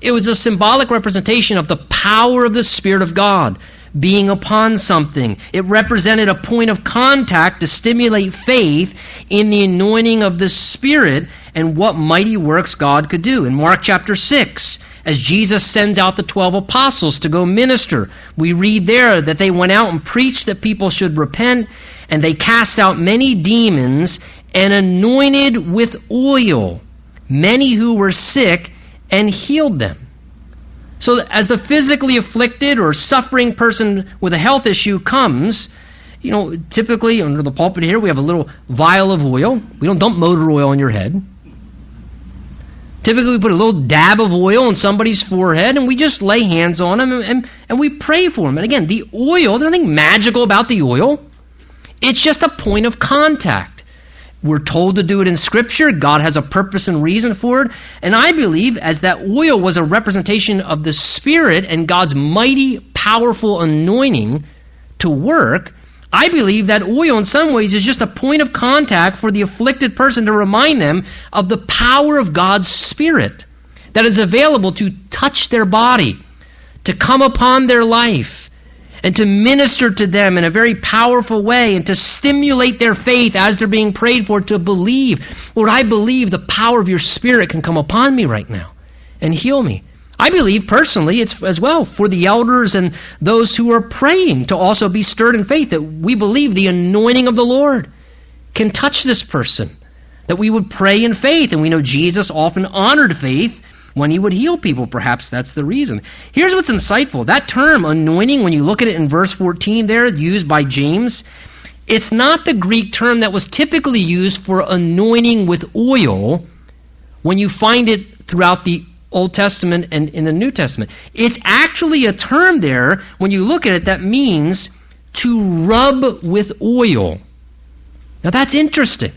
It 0.00 0.12
was 0.12 0.28
a 0.28 0.34
symbolic 0.34 0.90
representation 0.90 1.58
of 1.58 1.68
the 1.68 1.76
power 1.76 2.44
of 2.44 2.54
the 2.54 2.64
Spirit 2.64 3.02
of 3.02 3.14
God 3.14 3.58
being 3.98 4.28
upon 4.28 4.76
something. 4.76 5.38
It 5.52 5.64
represented 5.64 6.28
a 6.28 6.34
point 6.34 6.70
of 6.70 6.84
contact 6.84 7.60
to 7.60 7.66
stimulate 7.66 8.32
faith 8.32 8.98
in 9.30 9.50
the 9.50 9.64
anointing 9.64 10.22
of 10.22 10.38
the 10.38 10.48
Spirit 10.48 11.28
and 11.54 11.76
what 11.76 11.94
mighty 11.94 12.36
works 12.36 12.74
God 12.74 13.08
could 13.08 13.22
do. 13.22 13.44
In 13.44 13.54
Mark 13.54 13.80
chapter 13.82 14.16
6, 14.16 14.78
as 15.04 15.18
Jesus 15.18 15.64
sends 15.64 15.98
out 15.98 16.16
the 16.16 16.22
12 16.22 16.54
apostles 16.54 17.20
to 17.20 17.28
go 17.28 17.46
minister, 17.46 18.10
we 18.36 18.52
read 18.52 18.86
there 18.86 19.22
that 19.22 19.38
they 19.38 19.50
went 19.50 19.72
out 19.72 19.88
and 19.88 20.04
preached 20.04 20.46
that 20.46 20.60
people 20.60 20.90
should 20.90 21.16
repent, 21.16 21.68
and 22.10 22.22
they 22.22 22.34
cast 22.34 22.78
out 22.78 22.98
many 22.98 23.34
demons 23.34 24.18
and 24.54 24.72
anointed 24.72 25.70
with 25.70 26.10
oil 26.10 26.80
many 27.28 27.74
who 27.74 27.94
were 27.94 28.12
sick 28.12 28.70
and 29.10 29.28
healed 29.28 29.78
them. 29.78 30.05
So, 30.98 31.18
as 31.30 31.48
the 31.48 31.58
physically 31.58 32.16
afflicted 32.16 32.78
or 32.78 32.94
suffering 32.94 33.54
person 33.54 34.08
with 34.20 34.32
a 34.32 34.38
health 34.38 34.66
issue 34.66 34.98
comes, 34.98 35.68
you 36.22 36.30
know, 36.30 36.54
typically 36.70 37.20
under 37.20 37.42
the 37.42 37.52
pulpit 37.52 37.84
here, 37.84 38.00
we 38.00 38.08
have 38.08 38.18
a 38.18 38.22
little 38.22 38.48
vial 38.68 39.12
of 39.12 39.24
oil. 39.24 39.60
We 39.78 39.86
don't 39.86 39.98
dump 39.98 40.16
motor 40.16 40.50
oil 40.50 40.70
on 40.70 40.78
your 40.78 40.88
head. 40.88 41.22
Typically, 43.02 43.32
we 43.32 43.38
put 43.38 43.52
a 43.52 43.54
little 43.54 43.82
dab 43.82 44.20
of 44.20 44.32
oil 44.32 44.64
on 44.64 44.74
somebody's 44.74 45.22
forehead 45.22 45.76
and 45.76 45.86
we 45.86 45.94
just 45.94 46.22
lay 46.22 46.42
hands 46.42 46.80
on 46.80 46.98
them 46.98 47.12
and, 47.12 47.24
and, 47.24 47.50
and 47.68 47.78
we 47.78 47.88
pray 47.88 48.28
for 48.28 48.48
them. 48.48 48.58
And 48.58 48.64
again, 48.64 48.88
the 48.88 49.04
oil, 49.14 49.58
there's 49.58 49.70
nothing 49.70 49.94
magical 49.94 50.42
about 50.42 50.66
the 50.66 50.82
oil. 50.82 51.24
It's 52.00 52.20
just 52.20 52.42
a 52.42 52.48
point 52.48 52.84
of 52.84 52.98
contact. 52.98 53.75
We're 54.46 54.58
told 54.58 54.96
to 54.96 55.02
do 55.02 55.20
it 55.20 55.28
in 55.28 55.36
Scripture. 55.36 55.92
God 55.92 56.20
has 56.20 56.36
a 56.36 56.42
purpose 56.42 56.88
and 56.88 57.02
reason 57.02 57.34
for 57.34 57.62
it. 57.62 57.72
And 58.02 58.14
I 58.14 58.32
believe, 58.32 58.76
as 58.76 59.00
that 59.00 59.20
oil 59.20 59.60
was 59.60 59.76
a 59.76 59.84
representation 59.84 60.60
of 60.60 60.84
the 60.84 60.92
Spirit 60.92 61.64
and 61.64 61.88
God's 61.88 62.14
mighty, 62.14 62.80
powerful 62.80 63.60
anointing 63.60 64.44
to 65.00 65.10
work, 65.10 65.74
I 66.12 66.28
believe 66.28 66.68
that 66.68 66.82
oil, 66.82 67.18
in 67.18 67.24
some 67.24 67.52
ways, 67.52 67.74
is 67.74 67.84
just 67.84 68.00
a 68.00 68.06
point 68.06 68.42
of 68.42 68.52
contact 68.52 69.18
for 69.18 69.30
the 69.30 69.42
afflicted 69.42 69.96
person 69.96 70.26
to 70.26 70.32
remind 70.32 70.80
them 70.80 71.04
of 71.32 71.48
the 71.48 71.58
power 71.58 72.18
of 72.18 72.32
God's 72.32 72.68
Spirit 72.68 73.44
that 73.92 74.04
is 74.04 74.18
available 74.18 74.72
to 74.72 74.90
touch 75.10 75.48
their 75.48 75.64
body, 75.64 76.18
to 76.84 76.94
come 76.94 77.22
upon 77.22 77.66
their 77.66 77.84
life 77.84 78.50
and 79.06 79.14
to 79.14 79.24
minister 79.24 79.88
to 79.88 80.04
them 80.08 80.36
in 80.36 80.42
a 80.42 80.50
very 80.50 80.74
powerful 80.74 81.40
way 81.40 81.76
and 81.76 81.86
to 81.86 81.94
stimulate 81.94 82.80
their 82.80 82.96
faith 82.96 83.36
as 83.36 83.56
they're 83.56 83.68
being 83.68 83.92
prayed 83.92 84.26
for 84.26 84.40
to 84.40 84.58
believe. 84.58 85.24
Lord, 85.54 85.68
I 85.68 85.84
believe 85.84 86.28
the 86.28 86.40
power 86.40 86.80
of 86.80 86.88
your 86.88 86.98
Spirit 86.98 87.50
can 87.50 87.62
come 87.62 87.76
upon 87.76 88.16
me 88.16 88.24
right 88.24 88.50
now 88.50 88.72
and 89.20 89.32
heal 89.32 89.62
me. 89.62 89.84
I 90.18 90.30
believe 90.30 90.66
personally 90.66 91.20
it's 91.20 91.40
as 91.40 91.60
well 91.60 91.84
for 91.84 92.08
the 92.08 92.26
elders 92.26 92.74
and 92.74 92.96
those 93.20 93.56
who 93.56 93.70
are 93.74 93.80
praying 93.80 94.46
to 94.46 94.56
also 94.56 94.88
be 94.88 95.02
stirred 95.02 95.36
in 95.36 95.44
faith 95.44 95.70
that 95.70 95.82
we 95.82 96.16
believe 96.16 96.56
the 96.56 96.66
anointing 96.66 97.28
of 97.28 97.36
the 97.36 97.44
Lord 97.44 97.88
can 98.54 98.72
touch 98.72 99.04
this 99.04 99.22
person. 99.22 99.70
That 100.26 100.34
we 100.34 100.50
would 100.50 100.68
pray 100.68 101.04
in 101.04 101.14
faith. 101.14 101.52
And 101.52 101.62
we 101.62 101.68
know 101.68 101.80
Jesus 101.80 102.28
often 102.28 102.66
honored 102.66 103.16
faith 103.16 103.62
when 103.96 104.10
he 104.10 104.18
would 104.18 104.34
heal 104.34 104.58
people. 104.58 104.86
Perhaps 104.86 105.30
that's 105.30 105.54
the 105.54 105.64
reason. 105.64 106.02
Here's 106.30 106.54
what's 106.54 106.70
insightful 106.70 107.24
that 107.26 107.48
term, 107.48 107.86
anointing, 107.86 108.42
when 108.44 108.52
you 108.52 108.62
look 108.62 108.82
at 108.82 108.88
it 108.88 108.94
in 108.94 109.08
verse 109.08 109.32
14 109.32 109.86
there, 109.86 110.06
used 110.06 110.46
by 110.46 110.64
James, 110.64 111.24
it's 111.86 112.12
not 112.12 112.44
the 112.44 112.52
Greek 112.52 112.92
term 112.92 113.20
that 113.20 113.32
was 113.32 113.46
typically 113.46 114.00
used 114.00 114.42
for 114.42 114.62
anointing 114.68 115.46
with 115.46 115.74
oil 115.74 116.44
when 117.22 117.38
you 117.38 117.48
find 117.48 117.88
it 117.88 118.26
throughout 118.26 118.64
the 118.64 118.84
Old 119.10 119.32
Testament 119.32 119.86
and 119.92 120.10
in 120.10 120.24
the 120.24 120.32
New 120.32 120.50
Testament. 120.50 120.90
It's 121.14 121.38
actually 121.42 122.04
a 122.04 122.12
term 122.12 122.60
there, 122.60 123.00
when 123.16 123.30
you 123.30 123.44
look 123.44 123.64
at 123.64 123.72
it, 123.72 123.86
that 123.86 124.02
means 124.02 124.68
to 125.14 125.64
rub 125.64 126.22
with 126.22 126.60
oil. 126.60 127.18
Now 128.22 128.28
that's 128.28 128.54
interesting 128.54 129.12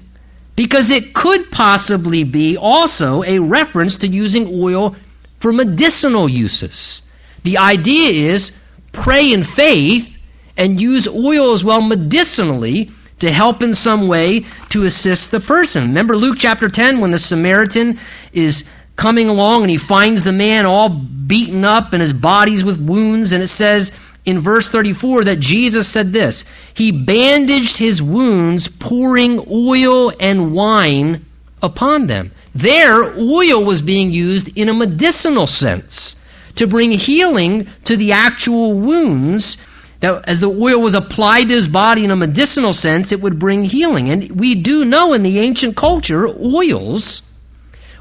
because 0.59 0.91
it 0.91 1.13
could 1.13 1.49
possibly 1.51 2.25
be 2.25 2.57
also 2.57 3.23
a 3.23 3.39
reference 3.39 3.95
to 3.95 4.07
using 4.09 4.61
oil 4.61 4.93
for 5.39 5.53
medicinal 5.53 6.27
uses. 6.27 7.01
The 7.43 7.59
idea 7.59 8.33
is 8.33 8.51
pray 8.91 9.31
in 9.31 9.45
faith 9.45 10.17
and 10.57 10.81
use 10.81 11.07
oil 11.07 11.53
as 11.53 11.63
well 11.63 11.79
medicinally 11.79 12.91
to 13.19 13.31
help 13.31 13.63
in 13.63 13.73
some 13.73 14.09
way 14.09 14.43
to 14.71 14.83
assist 14.83 15.31
the 15.31 15.39
person. 15.39 15.83
Remember 15.83 16.17
Luke 16.17 16.35
chapter 16.37 16.67
10 16.67 16.99
when 16.99 17.11
the 17.11 17.19
Samaritan 17.19 17.97
is 18.33 18.65
coming 18.97 19.29
along 19.29 19.61
and 19.61 19.71
he 19.71 19.77
finds 19.77 20.25
the 20.25 20.33
man 20.33 20.65
all 20.65 20.89
beaten 20.89 21.63
up 21.63 21.93
and 21.93 22.01
his 22.01 22.11
body's 22.11 22.65
with 22.65 22.85
wounds 22.85 23.31
and 23.31 23.41
it 23.41 23.47
says 23.47 23.93
in 24.25 24.39
verse 24.39 24.69
34 24.69 25.25
that 25.25 25.39
Jesus 25.39 25.87
said 25.87 26.11
this 26.11 26.45
He 26.73 26.91
bandaged 26.91 27.77
his 27.77 28.01
wounds, 28.01 28.67
pouring 28.67 29.45
oil 29.49 30.11
and 30.19 30.53
wine 30.53 31.25
upon 31.61 32.07
them. 32.07 32.31
There, 32.55 33.03
oil 33.03 33.63
was 33.63 33.81
being 33.81 34.11
used 34.11 34.57
in 34.57 34.69
a 34.69 34.73
medicinal 34.73 35.47
sense 35.47 36.15
to 36.55 36.67
bring 36.67 36.91
healing 36.91 37.67
to 37.85 37.95
the 37.95 38.13
actual 38.13 38.73
wounds. 38.73 39.57
That 40.01 40.29
as 40.29 40.39
the 40.39 40.49
oil 40.49 40.81
was 40.81 40.93
applied 40.93 41.49
to 41.49 41.55
his 41.55 41.67
body 41.67 42.05
in 42.05 42.11
a 42.11 42.15
medicinal 42.15 42.73
sense, 42.73 43.11
it 43.11 43.21
would 43.21 43.37
bring 43.37 43.63
healing. 43.63 44.09
And 44.09 44.39
we 44.39 44.55
do 44.55 44.85
know 44.85 45.13
in 45.13 45.23
the 45.23 45.39
ancient 45.39 45.75
culture, 45.75 46.25
oils 46.27 47.21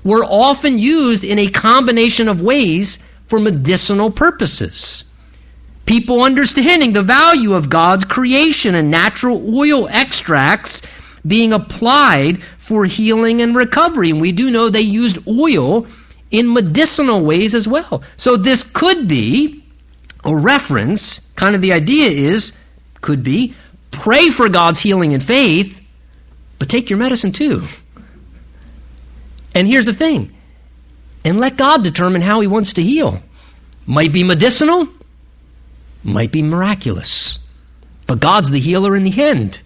were 0.05 0.25
often 0.25 0.79
used 0.79 1.25
in 1.25 1.39
a 1.39 1.49
combination 1.49 2.29
of 2.29 2.41
ways 2.41 2.99
for 3.27 3.41
medicinal 3.41 4.11
purposes. 4.11 5.05
People 5.89 6.23
understanding 6.23 6.93
the 6.93 7.03
value 7.03 7.55
of 7.55 7.71
God's 7.71 8.05
creation 8.05 8.75
and 8.75 8.91
natural 8.91 9.59
oil 9.59 9.89
extracts 9.89 10.83
being 11.27 11.55
applied 11.55 12.43
for 12.59 12.85
healing 12.85 13.41
and 13.41 13.57
recovery. 13.57 14.11
And 14.11 14.21
we 14.21 14.33
do 14.33 14.51
know 14.51 14.69
they 14.69 14.83
used 14.83 15.27
oil 15.27 15.87
in 16.31 16.53
medicinal 16.53 17.25
ways 17.25 17.55
as 17.55 17.67
well. 17.67 18.03
So 18.19 18.37
this 18.37 18.65
could 18.65 19.09
be 19.09 19.65
a 20.23 20.37
reference, 20.37 21.21
kind 21.37 21.55
of 21.55 21.63
the 21.63 21.73
idea 21.73 22.11
is, 22.11 22.53
could 23.01 23.25
be, 23.25 23.55
pray 23.91 24.29
for 24.29 24.51
God's 24.51 24.81
healing 24.81 25.15
and 25.15 25.23
faith, 25.23 25.81
but 26.59 26.69
take 26.69 26.91
your 26.91 26.99
medicine 26.99 27.33
too. 27.33 27.63
And 29.55 29.67
here's 29.67 29.87
the 29.87 29.95
thing 29.95 30.35
and 31.25 31.41
let 31.41 31.57
God 31.57 31.83
determine 31.83 32.21
how 32.21 32.43
He 32.43 32.47
wants 32.47 32.75
to 32.75 32.83
heal. 32.83 33.23
Might 33.87 34.13
be 34.13 34.23
medicinal, 34.23 34.87
might 36.03 36.33
be 36.33 36.43
miraculous. 36.43 37.39
But 38.07 38.21
God's 38.21 38.51
the 38.51 38.61
healer 38.61 38.97
in 38.97 39.03
the 39.03 39.23
end. 39.23 39.61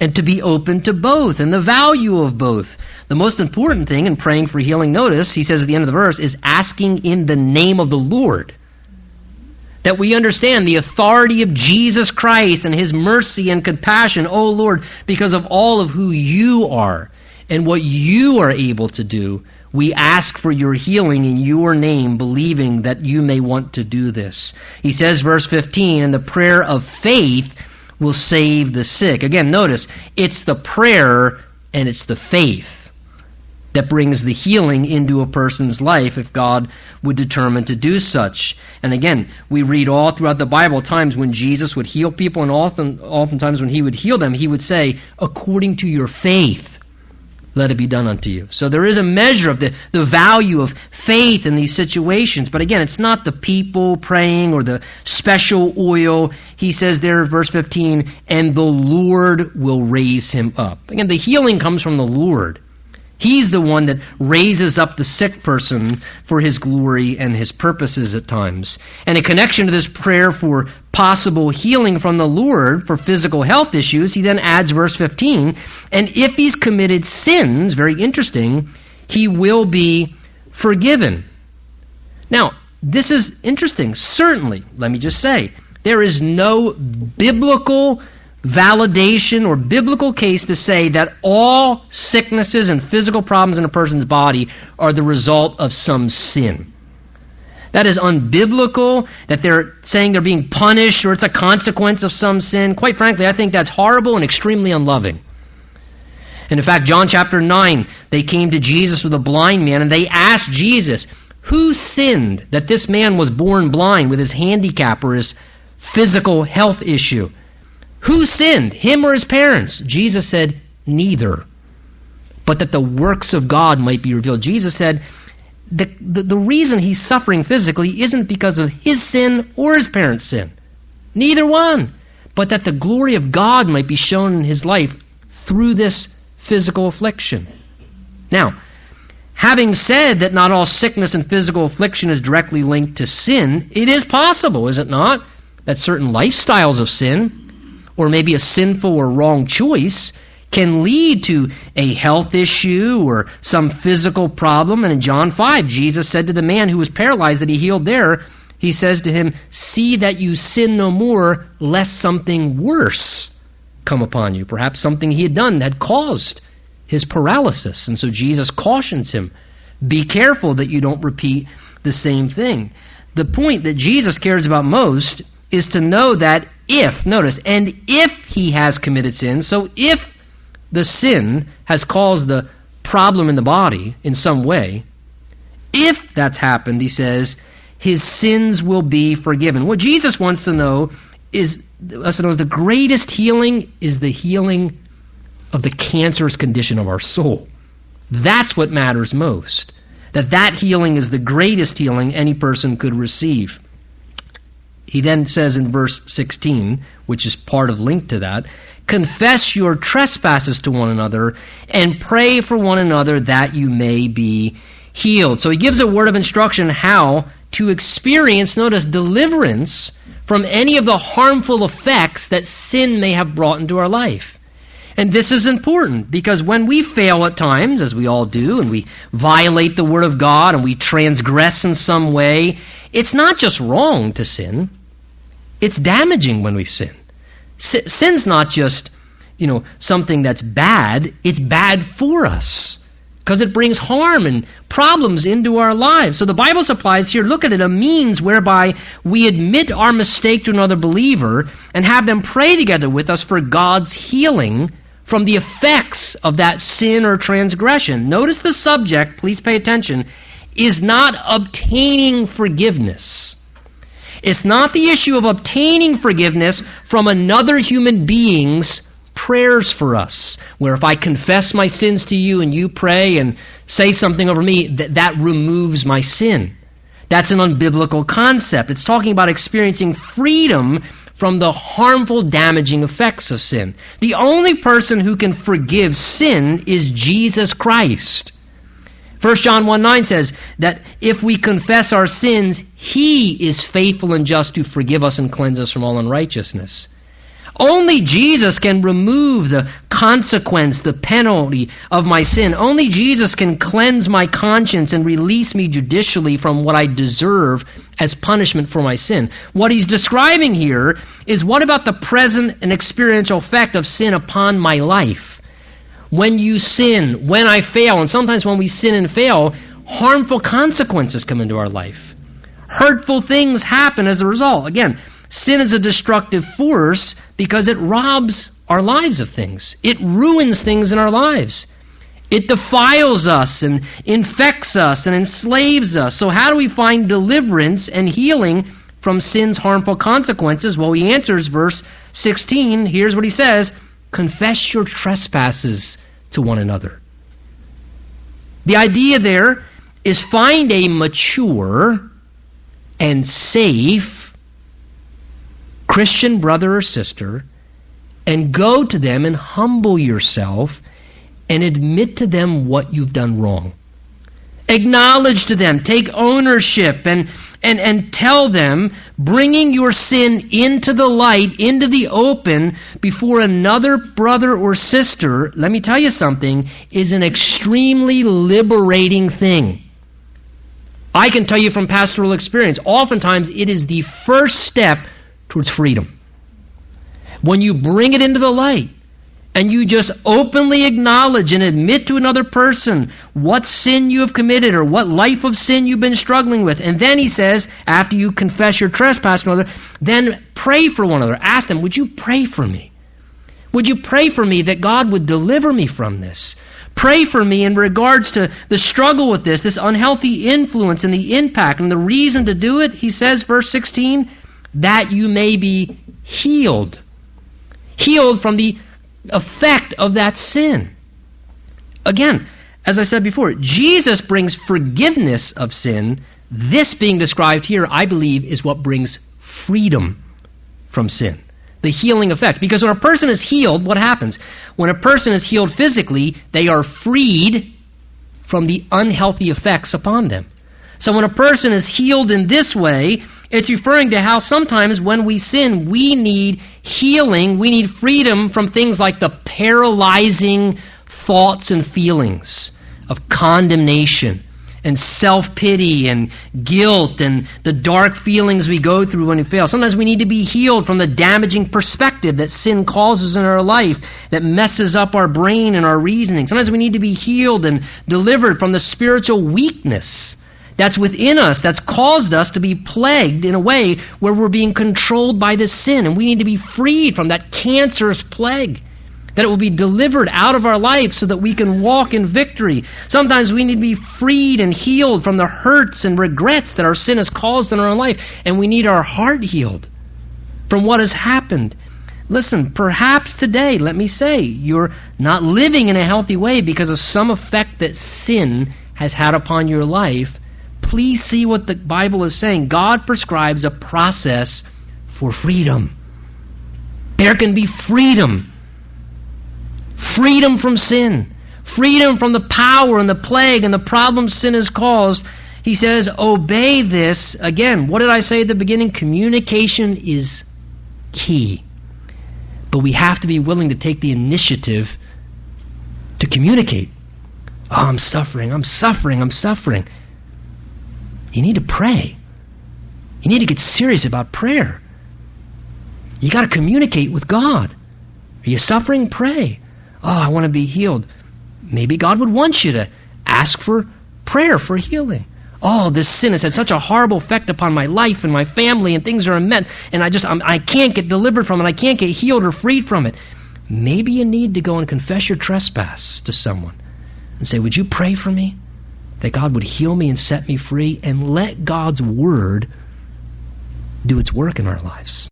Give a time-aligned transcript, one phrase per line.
[0.00, 2.76] And to be open to both and the value of both.
[3.08, 5.86] The most important thing in praying for healing, notice, he says at the end of
[5.86, 8.54] the verse, is asking in the name of the Lord.
[9.84, 14.82] That we understand the authority of Jesus Christ and his mercy and compassion, oh Lord,
[15.06, 17.11] because of all of who you are
[17.48, 19.44] and what you are able to do.
[19.72, 24.10] We ask for your healing in your name, believing that you may want to do
[24.10, 24.52] this.
[24.82, 27.54] He says, verse 15, and the prayer of faith
[27.98, 29.22] will save the sick.
[29.22, 29.86] Again, notice,
[30.16, 31.38] it's the prayer
[31.72, 32.90] and it's the faith
[33.72, 36.68] that brings the healing into a person's life if God
[37.02, 38.58] would determine to do such.
[38.82, 42.50] And again, we read all throughout the Bible times when Jesus would heal people, and
[42.50, 46.71] often, oftentimes when he would heal them, he would say, according to your faith
[47.54, 48.48] let it be done unto you.
[48.50, 52.48] So there is a measure of the, the value of faith in these situations.
[52.48, 56.32] But again, it's not the people praying or the special oil.
[56.56, 60.90] He says there, verse 15, and the Lord will raise him up.
[60.90, 62.60] Again, the healing comes from the Lord.
[63.22, 68.16] He's the one that raises up the sick person for his glory and his purposes
[68.16, 68.80] at times.
[69.06, 73.76] And in connection to this prayer for possible healing from the Lord for physical health
[73.76, 75.54] issues, he then adds verse 15,
[75.92, 78.70] and if he's committed sins, very interesting,
[79.06, 80.16] he will be
[80.50, 81.24] forgiven.
[82.28, 83.94] Now, this is interesting.
[83.94, 85.52] Certainly, let me just say,
[85.84, 88.02] there is no biblical
[88.42, 94.04] validation or biblical case to say that all sicknesses and physical problems in a person's
[94.04, 96.72] body are the result of some sin.
[97.70, 102.40] That is unbiblical, that they're saying they're being punished or it's a consequence of some
[102.40, 102.74] sin.
[102.74, 105.20] Quite frankly, I think that's horrible and extremely unloving.
[106.50, 109.90] And in fact, John chapter 9, they came to Jesus with a blind man and
[109.90, 111.06] they asked Jesus,
[111.42, 115.34] Who sinned that this man was born blind with his handicap or his
[115.78, 117.30] physical health issue?
[118.02, 119.78] Who sinned, him or his parents?
[119.78, 121.44] Jesus said, Neither.
[122.44, 124.40] But that the works of God might be revealed.
[124.40, 125.02] Jesus said,
[125.70, 130.24] the, the, the, reason he's suffering physically isn't because of his sin or his parents'
[130.24, 130.50] sin.
[131.14, 131.94] Neither one.
[132.34, 134.94] But that the glory of God might be shown in his life
[135.30, 137.46] through this physical affliction.
[138.30, 138.58] Now,
[139.32, 143.88] having said that not all sickness and physical affliction is directly linked to sin, it
[143.88, 145.24] is possible, is it not,
[145.64, 147.41] that certain lifestyles of sin
[147.96, 150.12] or maybe a sinful or wrong choice
[150.50, 154.84] can lead to a health issue or some physical problem.
[154.84, 157.86] And in John 5, Jesus said to the man who was paralyzed that he healed
[157.86, 158.22] there,
[158.58, 163.40] he says to him, See that you sin no more, lest something worse
[163.84, 164.44] come upon you.
[164.44, 166.42] Perhaps something he had done had caused
[166.86, 167.88] his paralysis.
[167.88, 169.32] And so Jesus cautions him
[169.86, 171.48] be careful that you don't repeat
[171.82, 172.70] the same thing.
[173.14, 175.22] The point that Jesus cares about most
[175.52, 180.16] is to know that if, notice, and if he has committed sin, so if
[180.72, 182.48] the sin has caused the
[182.82, 184.84] problem in the body in some way,
[185.72, 187.36] if that's happened, he says,
[187.78, 189.66] his sins will be forgiven.
[189.66, 190.90] What Jesus wants to know
[191.32, 194.78] is, us to know, is the greatest healing is the healing
[195.52, 197.48] of the cancerous condition of our soul.
[198.10, 199.72] That's what matters most.
[200.12, 203.58] That that healing is the greatest healing any person could receive.
[204.92, 208.44] He then says in verse 16, which is part of link to that,
[208.86, 211.34] confess your trespasses to one another
[211.70, 214.58] and pray for one another that you may be
[214.92, 215.40] healed.
[215.40, 219.92] So he gives a word of instruction how to experience, notice, deliverance
[220.26, 224.38] from any of the harmful effects that sin may have brought into our life.
[224.98, 228.70] And this is important because when we fail at times, as we all do, and
[228.70, 232.58] we violate the Word of God and we transgress in some way,
[232.92, 234.68] it's not just wrong to sin.
[235.62, 236.90] It's damaging when we sin.
[237.56, 238.90] Sin's not just,
[239.38, 242.84] you know, something that's bad, it's bad for us
[243.20, 246.18] because it brings harm and problems into our lives.
[246.18, 250.44] So the Bible supplies here, look at it, a means whereby we admit our mistake
[250.44, 254.72] to another believer and have them pray together with us for God's healing
[255.04, 258.08] from the effects of that sin or transgression.
[258.08, 260.06] Notice the subject, please pay attention,
[260.56, 263.36] is not obtaining forgiveness.
[264.22, 268.82] It's not the issue of obtaining forgiveness from another human being's
[269.14, 273.36] prayers for us, where if I confess my sins to you and you pray and
[273.66, 276.56] say something over me, that, that removes my sin.
[277.08, 278.70] That's an unbiblical concept.
[278.70, 280.82] It's talking about experiencing freedom
[281.14, 283.74] from the harmful, damaging effects of sin.
[284.00, 288.31] The only person who can forgive sin is Jesus Christ.
[289.22, 294.26] 1 John 1 9 says that if we confess our sins, He is faithful and
[294.26, 296.88] just to forgive us and cleanse us from all unrighteousness.
[297.58, 302.54] Only Jesus can remove the consequence, the penalty of my sin.
[302.54, 307.64] Only Jesus can cleanse my conscience and release me judicially from what I deserve
[308.00, 309.30] as punishment for my sin.
[309.52, 310.96] What he's describing here
[311.26, 315.41] is what about the present and experiential effect of sin upon my life?
[316.12, 319.54] When you sin, when I fail, and sometimes when we sin and fail,
[319.86, 322.14] harmful consequences come into our life.
[322.68, 324.66] Hurtful things happen as a result.
[324.66, 324.98] Again,
[325.30, 330.92] sin is a destructive force because it robs our lives of things, it ruins things
[330.92, 331.66] in our lives.
[332.30, 336.14] It defiles us and infects us and enslaves us.
[336.14, 338.66] So, how do we find deliverance and healing
[339.00, 340.76] from sin's harmful consequences?
[340.76, 341.82] Well, he answers verse
[342.12, 342.84] 16.
[342.84, 343.72] Here's what he says
[344.12, 345.98] Confess your trespasses
[346.30, 347.00] to one another.
[348.64, 349.64] The idea there
[350.04, 352.00] is find a mature
[353.00, 354.36] and safe
[355.88, 357.44] Christian brother or sister
[358.26, 360.80] and go to them and humble yourself
[361.48, 363.72] and admit to them what you've done wrong.
[364.72, 367.28] Acknowledge to them, take ownership, and
[367.62, 373.98] and, and tell them, bringing your sin into the light, into the open, before another
[373.98, 379.82] brother or sister, let me tell you something, is an extremely liberating thing.
[381.14, 384.98] I can tell you from pastoral experience, oftentimes it is the first step
[385.48, 386.18] towards freedom.
[387.42, 388.88] When you bring it into the light,
[389.54, 394.74] and you just openly acknowledge and admit to another person what sin you have committed
[394.74, 396.80] or what life of sin you've been struggling with.
[396.80, 401.22] And then he says, after you confess your trespass to another, then pray for one
[401.22, 401.38] another.
[401.40, 402.92] Ask them, would you pray for me?
[403.72, 406.56] Would you pray for me that God would deliver me from this?
[406.94, 411.36] Pray for me in regards to the struggle with this, this unhealthy influence and the
[411.36, 411.80] impact.
[411.80, 414.30] And the reason to do it, he says, verse 16,
[414.74, 417.00] that you may be healed.
[417.96, 418.76] Healed from the
[419.30, 420.90] effect of that sin.
[422.04, 422.46] Again,
[422.84, 426.22] as I said before, Jesus brings forgiveness of sin.
[426.50, 430.22] This being described here, I believe, is what brings freedom
[430.90, 431.38] from sin.
[431.82, 432.60] The healing effect.
[432.60, 434.38] Because when a person is healed, what happens?
[434.76, 437.72] When a person is healed physically, they are freed
[438.44, 440.46] from the unhealthy effects upon them.
[440.98, 445.24] So when a person is healed in this way, it's referring to how sometimes when
[445.24, 451.86] we sin, we need healing, we need freedom from things like the paralyzing thoughts and
[451.86, 452.72] feelings
[453.08, 454.42] of condemnation
[454.84, 456.32] and self pity and
[456.64, 459.66] guilt and the dark feelings we go through when we fail.
[459.66, 463.62] Sometimes we need to be healed from the damaging perspective that sin causes in our
[463.62, 463.98] life
[464.30, 466.46] that messes up our brain and our reasoning.
[466.46, 470.36] Sometimes we need to be healed and delivered from the spiritual weakness
[470.76, 474.74] that's within us that's caused us to be plagued in a way where we're being
[474.74, 476.06] controlled by this sin.
[476.06, 478.80] And we need to be freed from that cancerous plague.
[479.34, 482.26] That it will be delivered out of our life so that we can walk in
[482.26, 482.84] victory.
[483.08, 486.94] Sometimes we need to be freed and healed from the hurts and regrets that our
[486.94, 488.20] sin has caused in our own life.
[488.44, 489.88] And we need our heart healed
[490.68, 491.74] from what has happened.
[492.28, 496.98] Listen, perhaps today, let me say, you're not living in a healthy way because of
[496.98, 500.38] some effect that sin has had upon your life,
[500.92, 502.68] please see what the Bible is saying.
[502.68, 504.62] God prescribes a process
[505.06, 505.96] for freedom.
[507.16, 508.52] There can be freedom.
[509.96, 511.32] Freedom from sin.
[511.64, 515.24] Freedom from the power and the plague and the problems sin has caused.
[515.64, 517.36] He says, obey this.
[517.40, 518.90] Again, what did I say at the beginning?
[518.90, 520.44] Communication is
[521.10, 521.64] key.
[522.70, 524.98] But we have to be willing to take the initiative
[526.18, 526.90] to communicate.
[527.70, 529.86] Oh, I'm suffering, I'm suffering, I'm suffering.
[531.32, 532.16] You need to pray.
[533.22, 534.80] You need to get serious about prayer.
[536.20, 537.70] You got to communicate with God.
[537.72, 539.08] Are you suffering?
[539.08, 539.60] Pray.
[540.02, 541.06] Oh, I want to be healed.
[541.62, 542.88] Maybe God would want you to
[543.26, 543.86] ask for
[544.24, 545.24] prayer for healing.
[545.62, 548.96] Oh, this sin has had such a horrible effect upon my life and my family,
[548.96, 551.64] and things are immense, and I just I'm, I can not get delivered from it.
[551.64, 553.14] I can't get healed or freed from it.
[553.70, 556.74] Maybe you need to go and confess your trespass to someone
[557.38, 558.56] and say, "Would you pray for me
[559.22, 562.68] that God would heal me and set me free?" And let God's word
[564.04, 565.31] do its work in our lives.